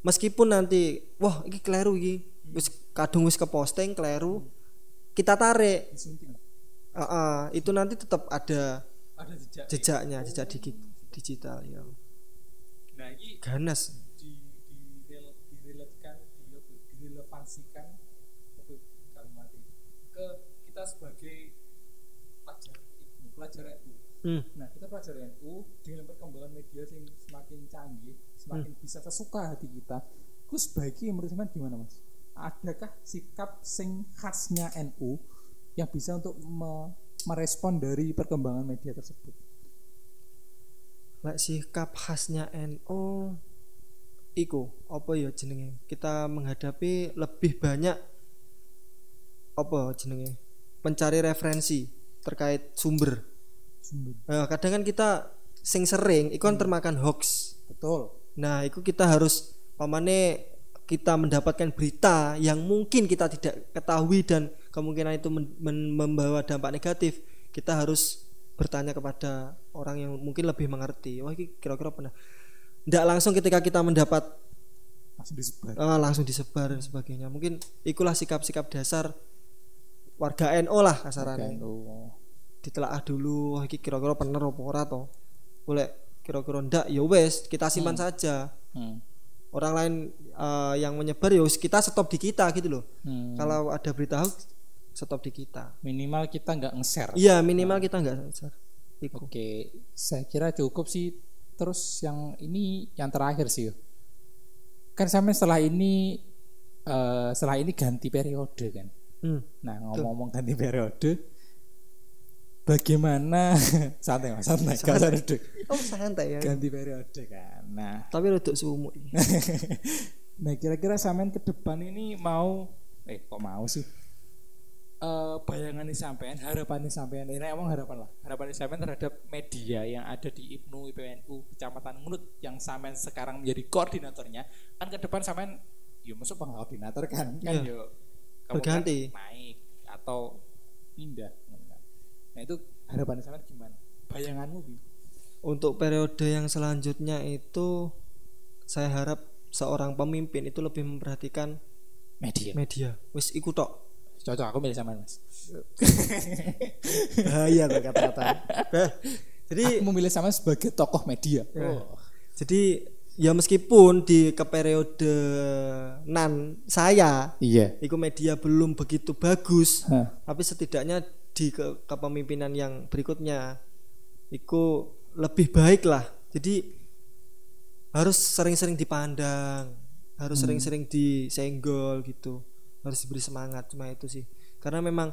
meskipun 0.00 0.46
nanti 0.48 0.82
wah 1.16 1.42
ini 1.42 1.58
keliru 1.58 1.94
ini 1.94 2.22
wis 2.48 2.70
kadung 2.92 3.26
wis 3.26 3.34
ke 3.34 3.42
posting 3.44 3.90
keliru 3.92 4.46
kita 5.10 5.34
tarik. 5.34 5.90
Ah, 6.92 7.02
ah, 7.02 7.38
itu 7.50 7.68
nanti 7.70 7.92
tetap 7.94 8.24
ada 8.28 8.86
Ada 9.14 9.34
jejak. 9.34 9.66
jejaknya 9.66 10.18
jejak 10.22 10.46
digi- 10.46 10.78
digital 11.10 11.60
ya 11.62 11.80
Nah 12.94 13.08
ini 13.10 13.36
ganas 13.36 13.92
di 14.14 14.38
direl- 15.02 15.36
direlekkan 15.56 16.16
dile- 16.38 16.64
direlevansikan 16.90 17.96
apa 18.56 18.72
kalimat 19.12 19.48
ini 19.50 19.68
ke 20.08 20.26
kita 20.64 20.82
sebagai 20.86 21.36
pelajar 22.38 22.74
pelajar 23.34 23.64
NU. 23.74 23.92
Hmm. 24.26 24.42
Nah 24.58 24.66
kita 24.74 24.90
pelajar 24.90 25.14
NU 25.14 25.62
dengan 25.86 26.04
perkembangan 26.10 26.50
media 26.50 26.82
yang 26.90 27.06
semakin 27.22 27.60
canggih, 27.70 28.16
semakin 28.34 28.72
bisa 28.82 28.98
sesuka 28.98 29.54
hati 29.54 29.70
kita. 29.70 30.02
Terus 30.50 30.62
sebaiknya 30.66 31.14
menurut 31.14 31.30
teman 31.30 31.48
gimana 31.54 31.74
mas? 31.78 32.02
Adakah 32.34 32.90
sikap 33.06 33.62
sing 33.62 34.02
khasnya 34.18 34.74
NU 34.82 35.22
yang 35.78 35.86
bisa 35.86 36.18
untuk 36.18 36.34
me- 36.42 36.90
merespon 37.24 37.78
dari 37.78 38.10
perkembangan 38.10 38.66
media 38.66 38.92
tersebut? 38.92 39.46
lek 41.26 41.42
sikap 41.42 41.90
khasnya 41.98 42.46
NU 42.54 43.34
iku 44.38 44.70
apa 44.86 45.18
ya 45.18 45.34
jenenge 45.34 45.74
kita 45.90 46.30
menghadapi 46.30 47.18
lebih 47.18 47.58
banyak 47.58 47.98
apa 49.58 49.80
jenenge 49.98 50.38
mencari 50.86 51.18
referensi 51.18 51.90
terkait 52.22 52.78
sumber 52.78 53.18
Sumber. 53.18 53.35
Nah, 54.26 54.46
kadang 54.50 54.80
kan 54.80 54.82
kita 54.82 55.08
sing 55.60 55.82
sering 55.86 56.30
iku 56.30 56.46
kan 56.46 56.58
termakan 56.58 56.98
hoax 57.02 57.54
Betul. 57.66 58.14
Nah, 58.38 58.64
itu 58.64 58.80
kita 58.80 59.04
harus 59.04 59.56
pamane 59.76 60.48
kita 60.86 61.18
mendapatkan 61.18 61.74
berita 61.74 62.38
yang 62.38 62.62
mungkin 62.62 63.10
kita 63.10 63.26
tidak 63.26 63.74
ketahui 63.74 64.22
dan 64.22 64.54
kemungkinan 64.70 65.18
itu 65.18 65.28
membawa 65.92 66.46
dampak 66.46 66.70
negatif. 66.70 67.20
Kita 67.50 67.82
harus 67.82 68.22
bertanya 68.54 68.94
kepada 68.94 69.58
orang 69.74 70.06
yang 70.06 70.12
mungkin 70.16 70.46
lebih 70.46 70.70
mengerti. 70.70 71.20
Wah, 71.20 71.34
ini 71.34 71.58
kira-kira 71.58 71.90
pernah. 71.90 72.14
Tidak 72.86 73.04
langsung 73.04 73.34
ketika 73.34 73.58
kita 73.58 73.82
mendapat 73.82 74.22
Langsung 75.16 75.36
disebar. 75.36 75.74
eh, 75.74 75.98
langsung 75.98 76.24
disebar 76.24 76.68
dan 76.70 76.80
sebagainya. 76.84 77.26
Mungkin 77.26 77.58
ikulah 77.82 78.14
sikap-sikap 78.14 78.70
dasar 78.70 79.10
warga 80.16 80.54
NU 80.62 80.78
lah 80.80 80.96
kasarannya. 81.02 81.58
NU. 81.58 82.12
Ditelaah 82.66 82.98
dulu, 82.98 83.54
wah 83.54 83.62
ini 83.62 83.78
kira-kira 83.78 84.12
bener 84.12 84.42
apa 84.42 84.58
ora 84.60 84.82
to. 84.82 85.06
Boleh 85.62 85.86
kira-kira 86.20 86.58
ndak 86.58 86.90
ya 86.90 86.98
wes 87.00 87.46
kita 87.46 87.70
simpan 87.70 87.94
saja 87.94 88.50
Hmm. 88.74 88.98
orang 89.54 89.72
lain 89.72 89.94
eh, 90.34 90.74
yang 90.82 90.98
menyebar 90.98 91.30
ya 91.30 91.40
kita 91.40 91.78
stop 91.80 92.10
di 92.10 92.18
kita 92.20 92.50
gitu 92.50 92.66
loh 92.68 92.84
Hmm. 93.00 93.38
kalau 93.38 93.70
ada 93.70 93.88
berita 93.88 94.18
hoax 94.18 94.50
stop 94.90 95.22
di 95.22 95.30
kita 95.30 95.70
Minimal 95.80 96.26
kita 96.26 96.50
nggak 96.52 96.74
nge-share. 96.74 97.14
iya 97.14 97.38
minimal 97.40 97.78
kita 97.78 97.96
nggak 97.96 98.16
share. 98.34 98.52
Iku. 98.98 99.30
Oke, 99.30 99.70
saya 99.92 100.24
kira 100.24 100.50
cukup 100.50 100.88
sih. 100.88 101.14
Terus 101.54 101.78
yang 102.00 102.34
ini 102.36 102.90
yang 102.96 103.08
terakhir 103.08 103.46
sih. 103.46 103.70
Kan 104.92 105.06
sampai 105.06 105.30
setelah 105.30 105.60
ini 105.60 106.20
eh, 106.82 107.30
setelah 107.32 107.56
ini 107.56 107.70
ganti 107.70 108.08
periode 108.08 108.66
kan. 108.72 108.88
Hmm. 109.20 109.40
Nah 109.62 109.74
ngomong-ngomong 109.78 110.32
ganti 110.32 110.52
periode, 110.52 111.10
bagaimana 112.66 113.54
santai 114.06 114.34
mas, 114.34 114.44
santai, 114.44 114.74
gak 114.76 114.98
usah 114.98 115.10
duduk. 115.14 115.40
oh 115.70 115.78
santai 115.78 116.34
ya 116.34 116.40
Ganti 116.42 116.66
periode 116.66 117.22
kan. 117.30 117.62
Nah, 117.70 118.10
tapi 118.10 118.26
rodok 118.28 118.58
sumuk 118.58 118.92
iki. 118.92 119.08
nah 120.42 120.52
kira-kira 120.58 120.98
sampean 120.98 121.30
ke 121.30 121.38
depan 121.38 121.78
ini 121.80 122.18
mau, 122.18 122.66
eh 123.06 123.22
kok 123.22 123.38
mau 123.38 123.64
sih? 123.64 123.86
eh 124.96 125.36
bayangan 125.44 125.86
sampean, 125.92 126.40
harapan 126.40 126.88
sampean, 126.88 127.28
ini 127.28 127.38
emang 127.38 127.68
harapan 127.68 128.04
lah. 128.04 128.10
Harapan 128.24 128.50
sampean 128.50 128.80
terhadap 128.80 129.12
media 129.28 129.84
yang 129.84 130.02
ada 130.02 130.32
di 130.32 130.56
IPNU, 130.56 130.88
IPNU, 130.90 131.52
Kecamatan 131.52 132.00
Munut 132.00 132.40
yang 132.40 132.56
sampean 132.56 132.96
sekarang 132.96 133.44
menjadi 133.44 133.62
koordinatornya, 133.68 134.42
kan 134.80 134.88
ke 134.88 134.96
depan 134.98 135.20
sampean 135.20 135.60
yo 136.00 136.16
masuk 136.16 136.40
koordinator 136.40 137.04
kan, 137.06 137.36
kan 137.38 137.54
Iya. 137.60 137.76
yo 137.76 137.78
Berganti. 138.48 139.12
kan 139.12 139.20
naik 139.20 139.56
atau 139.84 140.40
pindah. 140.96 141.28
Nah 142.36 142.44
itu 142.44 142.60
harapan 142.86 143.24
sampean 143.24 143.42
gimana? 143.48 143.72
Bayanganmu 144.12 144.58
Bi? 144.60 144.76
Untuk 145.40 145.80
periode 145.80 146.20
yang 146.20 146.46
selanjutnya 146.46 147.24
itu 147.24 147.88
saya 148.68 148.92
harap 148.92 149.24
seorang 149.48 149.96
pemimpin 149.96 150.44
itu 150.44 150.60
lebih 150.60 150.84
memperhatikan 150.84 151.56
media. 152.20 152.52
media. 152.52 152.88
Wis 153.16 153.32
iku 153.32 153.56
tok. 153.56 153.88
Cocok 154.20 154.52
aku 154.52 154.58
milih 154.60 154.76
sampean 154.76 155.00
Mas. 155.00 155.16
Bahaya 157.26 157.64
tuh 157.70 157.80
kata-kata. 157.80 158.24
Jadi 159.46 159.64
Aku 159.78 159.86
memilih 159.86 160.10
sampean 160.10 160.34
sebagai 160.34 160.74
tokoh 160.74 161.06
media. 161.06 161.46
Ya. 161.54 161.62
Oh. 161.72 161.94
jadi 162.36 162.84
ya 163.16 163.32
meskipun 163.32 164.04
di 164.04 164.36
ke 164.36 164.44
periode 164.44 165.08
nan 166.04 166.60
saya 166.68 167.32
Iya. 167.40 167.72
iku 167.80 167.96
media 167.96 168.36
belum 168.36 168.76
begitu 168.76 169.16
bagus, 169.16 169.88
Hah. 169.88 170.12
tapi 170.28 170.44
setidaknya 170.44 171.00
di 171.36 171.52
ke, 171.52 171.84
kepemimpinan 171.84 172.56
yang 172.56 172.88
berikutnya 172.88 173.60
iku 174.32 174.88
lebih 175.12 175.52
baik 175.52 175.84
lah. 175.84 176.08
Jadi 176.32 176.64
harus 177.92 178.16
sering-sering 178.16 178.76
dipandang, 178.76 179.76
harus 180.16 180.40
sering-sering 180.40 180.88
disenggol 180.88 182.00
gitu. 182.08 182.40
Harus 182.80 183.04
diberi 183.04 183.20
semangat 183.20 183.68
cuma 183.68 183.92
itu 183.92 184.08
sih. 184.08 184.24
Karena 184.62 184.80
memang 184.80 185.12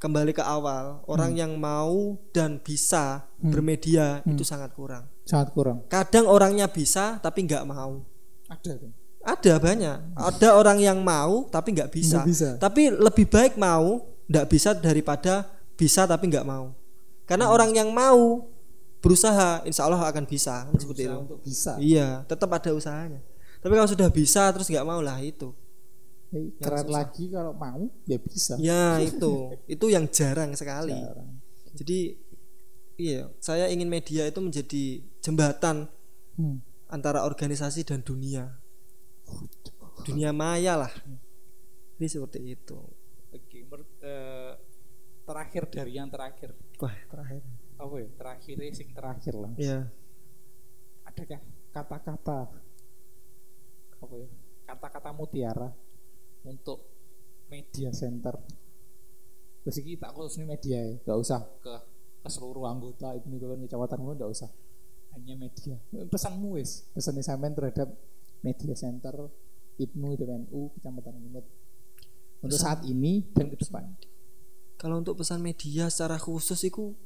kembali 0.00 0.32
ke 0.36 0.44
awal, 0.44 1.00
orang 1.08 1.36
yang 1.36 1.56
mau 1.56 2.16
dan 2.32 2.60
bisa 2.60 3.24
bermedia 3.40 4.20
itu 4.28 4.44
sangat 4.44 4.76
kurang. 4.76 5.08
Sangat 5.24 5.52
kurang. 5.56 5.84
Kadang 5.88 6.28
orangnya 6.28 6.68
bisa 6.68 7.16
tapi 7.20 7.48
nggak 7.48 7.64
mau. 7.64 8.04
Ada 8.50 8.76
tuh. 8.76 8.92
Ada 9.20 9.60
banyak. 9.60 10.16
Ada 10.16 10.48
orang 10.56 10.80
yang 10.80 10.98
mau 11.04 11.46
tapi 11.52 11.76
nggak 11.76 11.92
bisa. 11.92 12.20
Nggak 12.20 12.28
bisa. 12.28 12.48
Tapi 12.56 12.82
lebih 12.90 13.28
baik 13.28 13.60
mau 13.60 14.09
nggak 14.30 14.46
bisa 14.46 14.70
daripada 14.78 15.50
bisa 15.74 16.06
tapi 16.06 16.30
nggak 16.30 16.46
mau. 16.46 16.70
Karena 17.26 17.50
orang 17.50 17.74
yang 17.74 17.90
mau 17.90 18.46
berusaha, 19.02 19.64
insya 19.66 19.86
Allah 19.90 20.02
akan 20.06 20.24
bisa. 20.26 20.70
Kan 20.70 20.78
seperti 20.78 21.10
itu. 21.10 21.16
untuk 21.18 21.40
bisa. 21.42 21.74
Iya, 21.82 22.22
tetap 22.30 22.50
ada 22.54 22.70
usahanya. 22.70 23.18
Tapi 23.60 23.72
kalau 23.74 23.90
sudah 23.90 24.08
bisa 24.08 24.50
terus 24.54 24.70
nggak 24.70 24.86
mau 24.86 25.02
lah 25.02 25.18
itu. 25.18 25.50
Eh, 26.30 26.54
keren 26.62 26.86
lagi 26.86 27.26
kalau 27.26 27.50
mau 27.58 27.90
ya 28.06 28.18
bisa. 28.22 28.54
Ya 28.62 29.02
itu, 29.02 29.50
itu 29.74 29.86
yang 29.90 30.06
jarang 30.06 30.54
sekali. 30.54 30.94
Jarang. 30.94 31.42
Jadi 31.74 32.14
iya, 33.00 33.26
saya 33.42 33.66
ingin 33.66 33.90
media 33.90 34.28
itu 34.30 34.38
menjadi 34.38 35.02
jembatan 35.24 35.90
Hmm. 36.38 36.62
antara 36.88 37.26
organisasi 37.28 37.84
dan 37.84 38.00
dunia. 38.00 38.48
Dunia 40.08 40.32
maya 40.32 40.80
lah. 40.80 40.92
Jadi 41.98 42.06
seperti 42.08 42.56
itu. 42.56 42.78
Eh, 44.00 44.52
terakhir 45.28 45.68
dari 45.68 45.92
yang 46.00 46.08
terakhir. 46.08 46.56
Wah, 46.80 46.96
terakhir. 47.12 47.44
Apa 47.76 47.94
ya? 48.00 48.08
Terakhir 48.16 48.56
sing 48.72 48.88
terakhir 48.96 49.34
lah. 49.36 49.52
Ya, 49.60 49.78
Adakah 51.04 51.40
kata-kata 51.72 52.40
apa 54.00 54.14
ya? 54.16 54.28
Kata-kata 54.64 55.10
mutiara 55.12 55.68
untuk 56.48 56.80
media 57.52 57.92
center. 57.92 58.40
Terus 59.60 59.76
iki 59.84 60.00
tak 60.00 60.16
khusus 60.16 60.40
media 60.48 60.80
ya, 60.80 60.96
gak 61.04 61.18
usah 61.20 61.40
ke 61.60 61.74
ke 62.20 62.28
seluruh 62.28 62.68
anggota 62.68 63.16
itu 63.16 63.28
kan 63.32 63.60
kecamatan 63.64 63.98
gue 64.04 64.14
gak 64.20 64.32
usah 64.32 64.50
hanya 65.16 65.34
media 65.40 65.80
pesanmu 66.12 66.60
wis 66.60 66.84
pesan 66.92 67.16
sampean 67.24 67.56
terhadap 67.56 67.88
media 68.44 68.76
center 68.76 69.32
IPNU 69.80 70.20
PNU 70.20 70.60
kecamatan 70.76 71.16
Munut 71.16 71.44
untuk 72.40 72.56
Pesan- 72.56 72.66
saat 72.66 72.80
ini 72.84 73.24
dan 73.32 73.46
ke 73.46 73.56
depan 73.56 73.84
kalau 74.74 74.96
untuk 74.96 75.12
pesan 75.14 75.40
media 75.40 75.92
secara 75.92 76.16
khusus 76.16 76.56
itu 76.64 76.96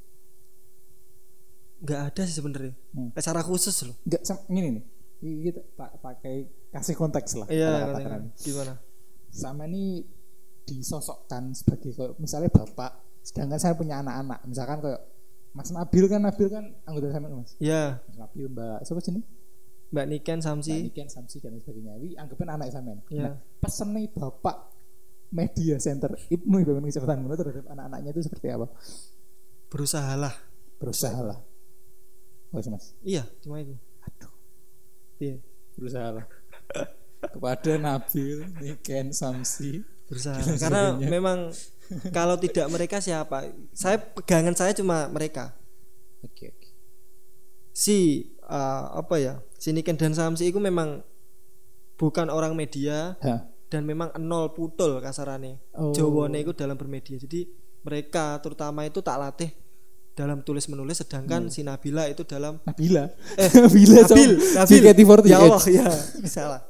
nggak 1.83 2.01
ada 2.09 2.23
sih 2.25 2.39
sebenarnya. 2.39 2.73
Hmm. 2.95 3.11
Secara 3.13 3.43
khusus 3.43 3.75
loh. 3.85 3.97
Enggak 4.07 4.23
sam- 4.25 4.47
ini 4.49 4.81
nih. 4.81 4.85
Ini 5.21 5.41
Kita 5.43 5.61
pa- 5.75 5.91
pakai 5.93 6.37
kasih 6.71 6.95
konteks 6.95 7.35
lah. 7.35 7.47
Iya, 7.51 7.93
gimana? 8.39 8.75
Sama 9.29 9.67
ini 9.67 10.07
disosokkan 10.65 11.53
sebagai 11.53 11.93
kayak 11.93 12.17
misalnya 12.17 12.49
bapak, 12.49 12.95
sedangkan 13.21 13.59
saya 13.59 13.75
punya 13.75 14.01
anak-anak. 14.01 14.41
Misalkan 14.47 14.79
kayak 14.81 15.03
Mas 15.51 15.71
Nabil 15.71 16.05
kan 16.09 16.19
Nabil 16.19 16.49
kan 16.51 16.65
anggota 16.83 17.07
saya 17.11 17.23
Mas. 17.23 17.53
Ya, 17.59 17.83
Mas 18.07 18.17
Nabil 18.19 18.47
Mbak 18.49 18.79
siapa 18.83 19.01
sih 19.01 19.13
nih? 19.13 19.25
Mbak 19.91 20.05
Niken 20.09 20.39
Mbak 20.39 20.47
Samsi. 20.47 20.77
Niken 20.91 21.09
Samsi 21.11 21.37
dan 21.39 21.55
sebagainya. 21.59 21.95
Ini 22.01 22.09
anggapin 22.17 22.49
anak 22.49 22.71
sampean. 22.71 22.99
Iya. 23.07 23.23
Nah, 23.29 23.35
pesen 23.61 23.95
nih 23.95 24.11
bapak 24.11 24.74
media 25.35 25.77
center 25.83 26.15
Ibnu 26.31 26.63
Ibadah 26.63 26.79
Kecamatan 26.79 27.19
Munut 27.27 27.37
terhadap 27.43 27.67
anak-anaknya 27.67 28.11
itu 28.15 28.23
seperti 28.23 28.55
apa? 28.55 28.71
Berusahalah. 29.67 30.35
Berusaha 30.79 31.21
lah. 31.21 31.39
Oh, 32.55 32.63
Mas. 32.71 32.95
Iya, 33.03 33.27
cuma 33.43 33.59
itu. 33.59 33.75
Aduh, 34.07 34.31
Iya, 35.19 35.43
berusaha 35.75 36.09
lah. 36.15 36.27
Kepada 37.35 37.73
Nabil, 37.83 38.47
Niken 38.63 39.11
Samsi, 39.11 39.83
berusaha. 40.07 40.39
Karena 40.63 40.95
memang 40.95 41.51
kalau 42.15 42.39
tidak 42.39 42.71
mereka 42.71 43.03
siapa? 43.03 43.51
Saya 43.75 43.99
pegangan 43.99 44.55
saya 44.55 44.71
cuma 44.77 45.11
mereka. 45.11 45.57
Oke 46.23 46.53
oke. 46.55 46.69
Si 47.75 48.31
uh, 48.47 48.93
apa 48.95 49.19
ya? 49.19 49.35
Si 49.59 49.73
Niken 49.75 49.97
dan 49.99 50.15
Samsi 50.15 50.53
itu 50.53 50.61
memang 50.61 51.03
bukan 51.97 52.29
orang 52.29 52.53
media 52.55 53.17
Hah. 53.25 53.49
Dan 53.75 53.83
memang 53.83 54.15
nol 54.23 54.55
putul 54.55 55.03
kasarane. 55.03 55.59
Oh. 55.75 55.91
Jawane 55.91 56.47
itu 56.47 56.55
dalam 56.55 56.79
bermedia. 56.79 57.19
Jadi 57.19 57.43
mereka 57.83 58.39
terutama 58.39 58.87
itu 58.87 59.03
tak 59.03 59.19
latih 59.19 59.51
dalam 60.15 60.47
tulis 60.47 60.71
menulis 60.71 61.03
sedangkan 61.03 61.51
si 61.51 61.67
Nabila 61.67 62.07
itu 62.07 62.23
dalam 62.23 62.63
Nabila. 62.63 63.11
eh 63.35 63.51
Nabila 63.59 64.07
Nabil, 64.07 64.33
Nabil. 64.55 64.79
JKT48. 64.95 65.27
Ya 65.27 65.39
Allah 65.43 65.65
ya, 65.67 65.91
salah. 66.31 66.63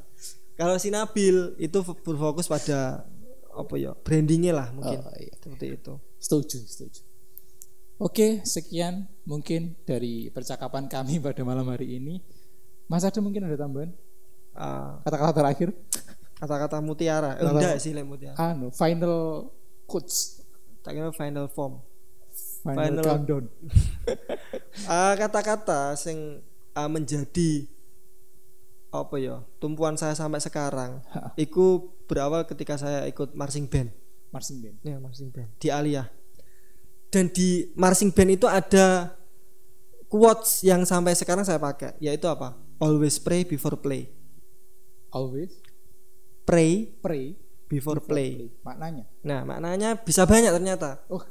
Kalau 0.56 0.80
si 0.80 0.88
Nabil 0.88 1.52
itu 1.60 1.78
berfokus 2.00 2.48
pada 2.48 3.04
apa 3.52 3.74
ya? 3.76 3.92
Brandingnya 4.00 4.56
lah 4.56 4.72
mungkin. 4.72 5.04
Oh, 5.04 5.12
iya. 5.20 5.36
Seperti 5.36 5.66
itu. 5.76 5.92
Setuju, 6.16 6.58
setuju. 6.64 7.00
Oke, 8.00 8.40
sekian 8.48 9.06
mungkin 9.28 9.76
dari 9.84 10.32
percakapan 10.32 10.88
kami 10.88 11.20
pada 11.20 11.44
malam 11.44 11.68
hari 11.68 12.00
ini. 12.00 12.24
Mas 12.88 13.04
ada 13.04 13.20
mungkin 13.20 13.44
ada 13.44 13.60
tambahan? 13.60 13.92
Ah, 14.56 15.04
Kata-kata 15.04 15.36
terakhir? 15.36 15.68
Kata-kata 16.44 16.78
mutiara. 16.78 17.40
Eh, 17.40 17.42
enggak 17.42 17.80
sih 17.80 17.96
lek 17.96 18.04
mutiara. 18.04 18.36
Anu, 18.36 18.68
final 18.68 19.48
quotes, 19.88 20.44
Tak 20.84 20.92
kira 20.92 21.08
final 21.10 21.48
form. 21.48 21.80
final, 22.60 23.00
Final- 23.00 23.04
countdown. 23.04 23.44
Ah, 24.90 25.16
kata-kata 25.16 25.96
sing 25.96 26.44
ah, 26.72 26.88
menjadi 26.88 27.64
apa 28.90 29.16
ya? 29.16 29.40
Tumpuan 29.56 29.96
saya 29.96 30.12
sampai 30.12 30.38
sekarang. 30.38 31.00
Ha. 31.10 31.32
Iku 31.34 31.88
berawal 32.04 32.44
ketika 32.44 32.76
saya 32.76 33.08
ikut 33.08 33.32
marching 33.32 33.64
band. 33.64 33.88
Marching 34.28 34.60
band. 34.60 34.76
Ya, 34.84 35.00
marching 35.00 35.32
band 35.32 35.48
di 35.56 35.72
Aliyah. 35.72 36.06
Dan 37.08 37.30
di 37.30 37.72
marching 37.74 38.12
band 38.12 38.30
itu 38.34 38.44
ada 38.44 39.14
quotes 40.06 40.60
yang 40.62 40.84
sampai 40.84 41.16
sekarang 41.16 41.42
saya 41.42 41.56
pakai, 41.56 41.96
yaitu 41.98 42.28
apa? 42.28 42.54
Always 42.76 43.16
pray 43.16 43.46
before 43.46 43.78
play. 43.78 44.10
Always 45.08 45.54
Pray 46.44 46.92
pray 47.00 47.32
before 47.66 47.98
before 47.98 47.98
play. 48.04 48.52
Maknanya. 48.62 49.04
Nah, 49.24 49.40
maknanya 49.42 49.96
bisa 49.96 50.28
banyak 50.28 50.52
ternyata. 50.52 51.00
Oh, 51.08 51.24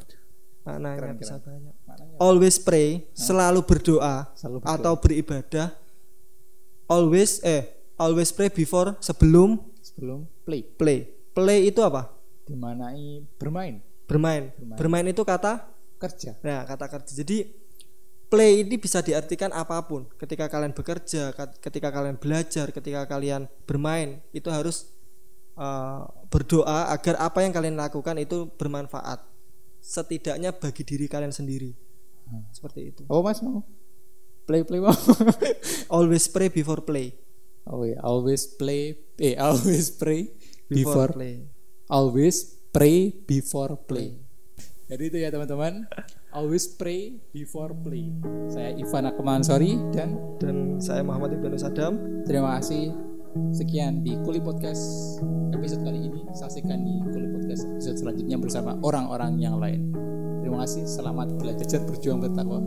Maknanya 0.63 0.95
Keren, 0.97 1.15
bisa 1.19 1.35
keren. 1.37 1.43
banyak. 1.43 1.73
maknanya 1.83 2.15
Always 2.17 2.55
pray, 2.57 3.03
selalu 3.11 3.61
berdoa 3.67 4.31
Selalu 4.33 4.57
berdoa. 4.63 4.73
atau 4.79 4.93
beribadah. 4.95 5.67
Always 6.87 7.43
eh 7.43 7.67
always 7.95 8.31
pray 8.31 8.47
before 8.47 8.95
sebelum 8.99 9.59
sebelum 9.81 10.23
play. 10.43 10.63
play. 10.63 10.99
Play 11.33 11.67
itu 11.67 11.81
apa? 11.81 12.13
Dimanai 12.43 13.23
bermain, 13.39 13.79
Bermain. 14.05 14.51
Bermain. 14.55 14.77
Bermain 14.77 15.05
itu 15.09 15.23
kata 15.23 15.67
kerja. 15.97 16.35
Nah, 16.43 16.67
kata 16.67 16.85
kerja. 16.91 17.11
Jadi 17.11 17.49
play 18.27 18.61
ini 18.61 18.75
bisa 18.77 19.01
diartikan 19.01 19.49
apa 19.55 19.79
pun. 19.83 20.05
Ketika 20.15 20.45
kalian 20.51 20.75
bekerja, 20.75 21.31
ketika 21.59 21.89
kalian 21.89 22.19
belajar, 22.19 22.69
ketika 22.69 23.07
kalian 23.07 23.47
bermain, 23.65 24.21
itu 24.29 24.47
harus 24.47 24.92
uh, 25.55 26.07
berdoa 26.29 26.89
agar 26.93 27.19
apa 27.21 27.41
yang 27.45 27.53
kalian 27.53 27.77
lakukan 27.77 28.17
itu 28.17 28.49
bermanfaat. 28.57 29.21
Setidaknya 29.83 30.55
bagi 30.55 30.83
diri 30.87 31.05
kalian 31.11 31.35
sendiri. 31.35 31.75
Seperti 32.55 32.81
itu. 32.89 33.01
Oh, 33.11 33.19
Mas 33.21 33.43
mau? 33.43 33.61
Play 34.47 34.63
play 34.63 34.79
mau. 34.79 34.95
Always 35.95 36.25
pray 36.31 36.49
before 36.49 36.81
play. 36.81 37.15
oh 37.63 37.87
ya, 37.87 37.95
always 38.03 38.43
play 38.59 38.91
eh 39.15 39.39
always 39.39 39.87
pray 39.87 40.27
Before, 40.67 41.07
before 41.07 41.09
play. 41.15 41.35
always 41.87 42.59
pray 42.75 43.15
before 43.23 43.79
play. 43.87 44.19
Jadi 44.91 45.03
itu 45.07 45.17
ya 45.23 45.31
teman-teman. 45.31 45.87
Always 46.35 46.67
pray 46.67 47.23
before 47.31 47.71
play. 47.71 48.11
Saya 48.51 48.75
Ivan 48.75 49.07
Akman 49.07 49.47
Sorry 49.47 49.79
dan 49.95 50.19
dan 50.43 50.81
saya 50.83 51.07
Muhammad 51.07 51.39
Ibnu 51.39 51.55
Sadam 51.55 51.95
terima 52.27 52.59
kasih. 52.59 53.12
Sekian 53.53 54.05
di 54.05 54.13
Kuli 54.21 54.37
Podcast 54.37 55.17
episode 55.49 55.81
kali 55.81 56.05
ini. 56.05 56.21
Saksikan 56.37 56.85
di 56.85 57.01
Kuli 57.09 57.27
Podcast 57.33 57.65
episode 57.65 57.97
selanjutnya 57.97 58.37
bersama 58.37 58.77
orang-orang 58.85 59.41
yang 59.41 59.57
lain. 59.57 59.89
Terima 60.45 60.61
kasih. 60.61 60.85
Selamat 60.85 61.33
belajar 61.41 61.81
berjuang 61.81 62.21
bertakwa. 62.21 62.61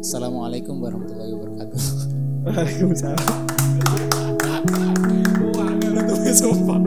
Assalamualaikum 0.00 0.80
warahmatullahi 0.80 1.32
wabarakatuh. 1.36 1.82
Waalaikumsalam 2.48 3.20
Wah, 5.52 5.70
nggak 5.76 6.32
sumpah. 6.32 6.80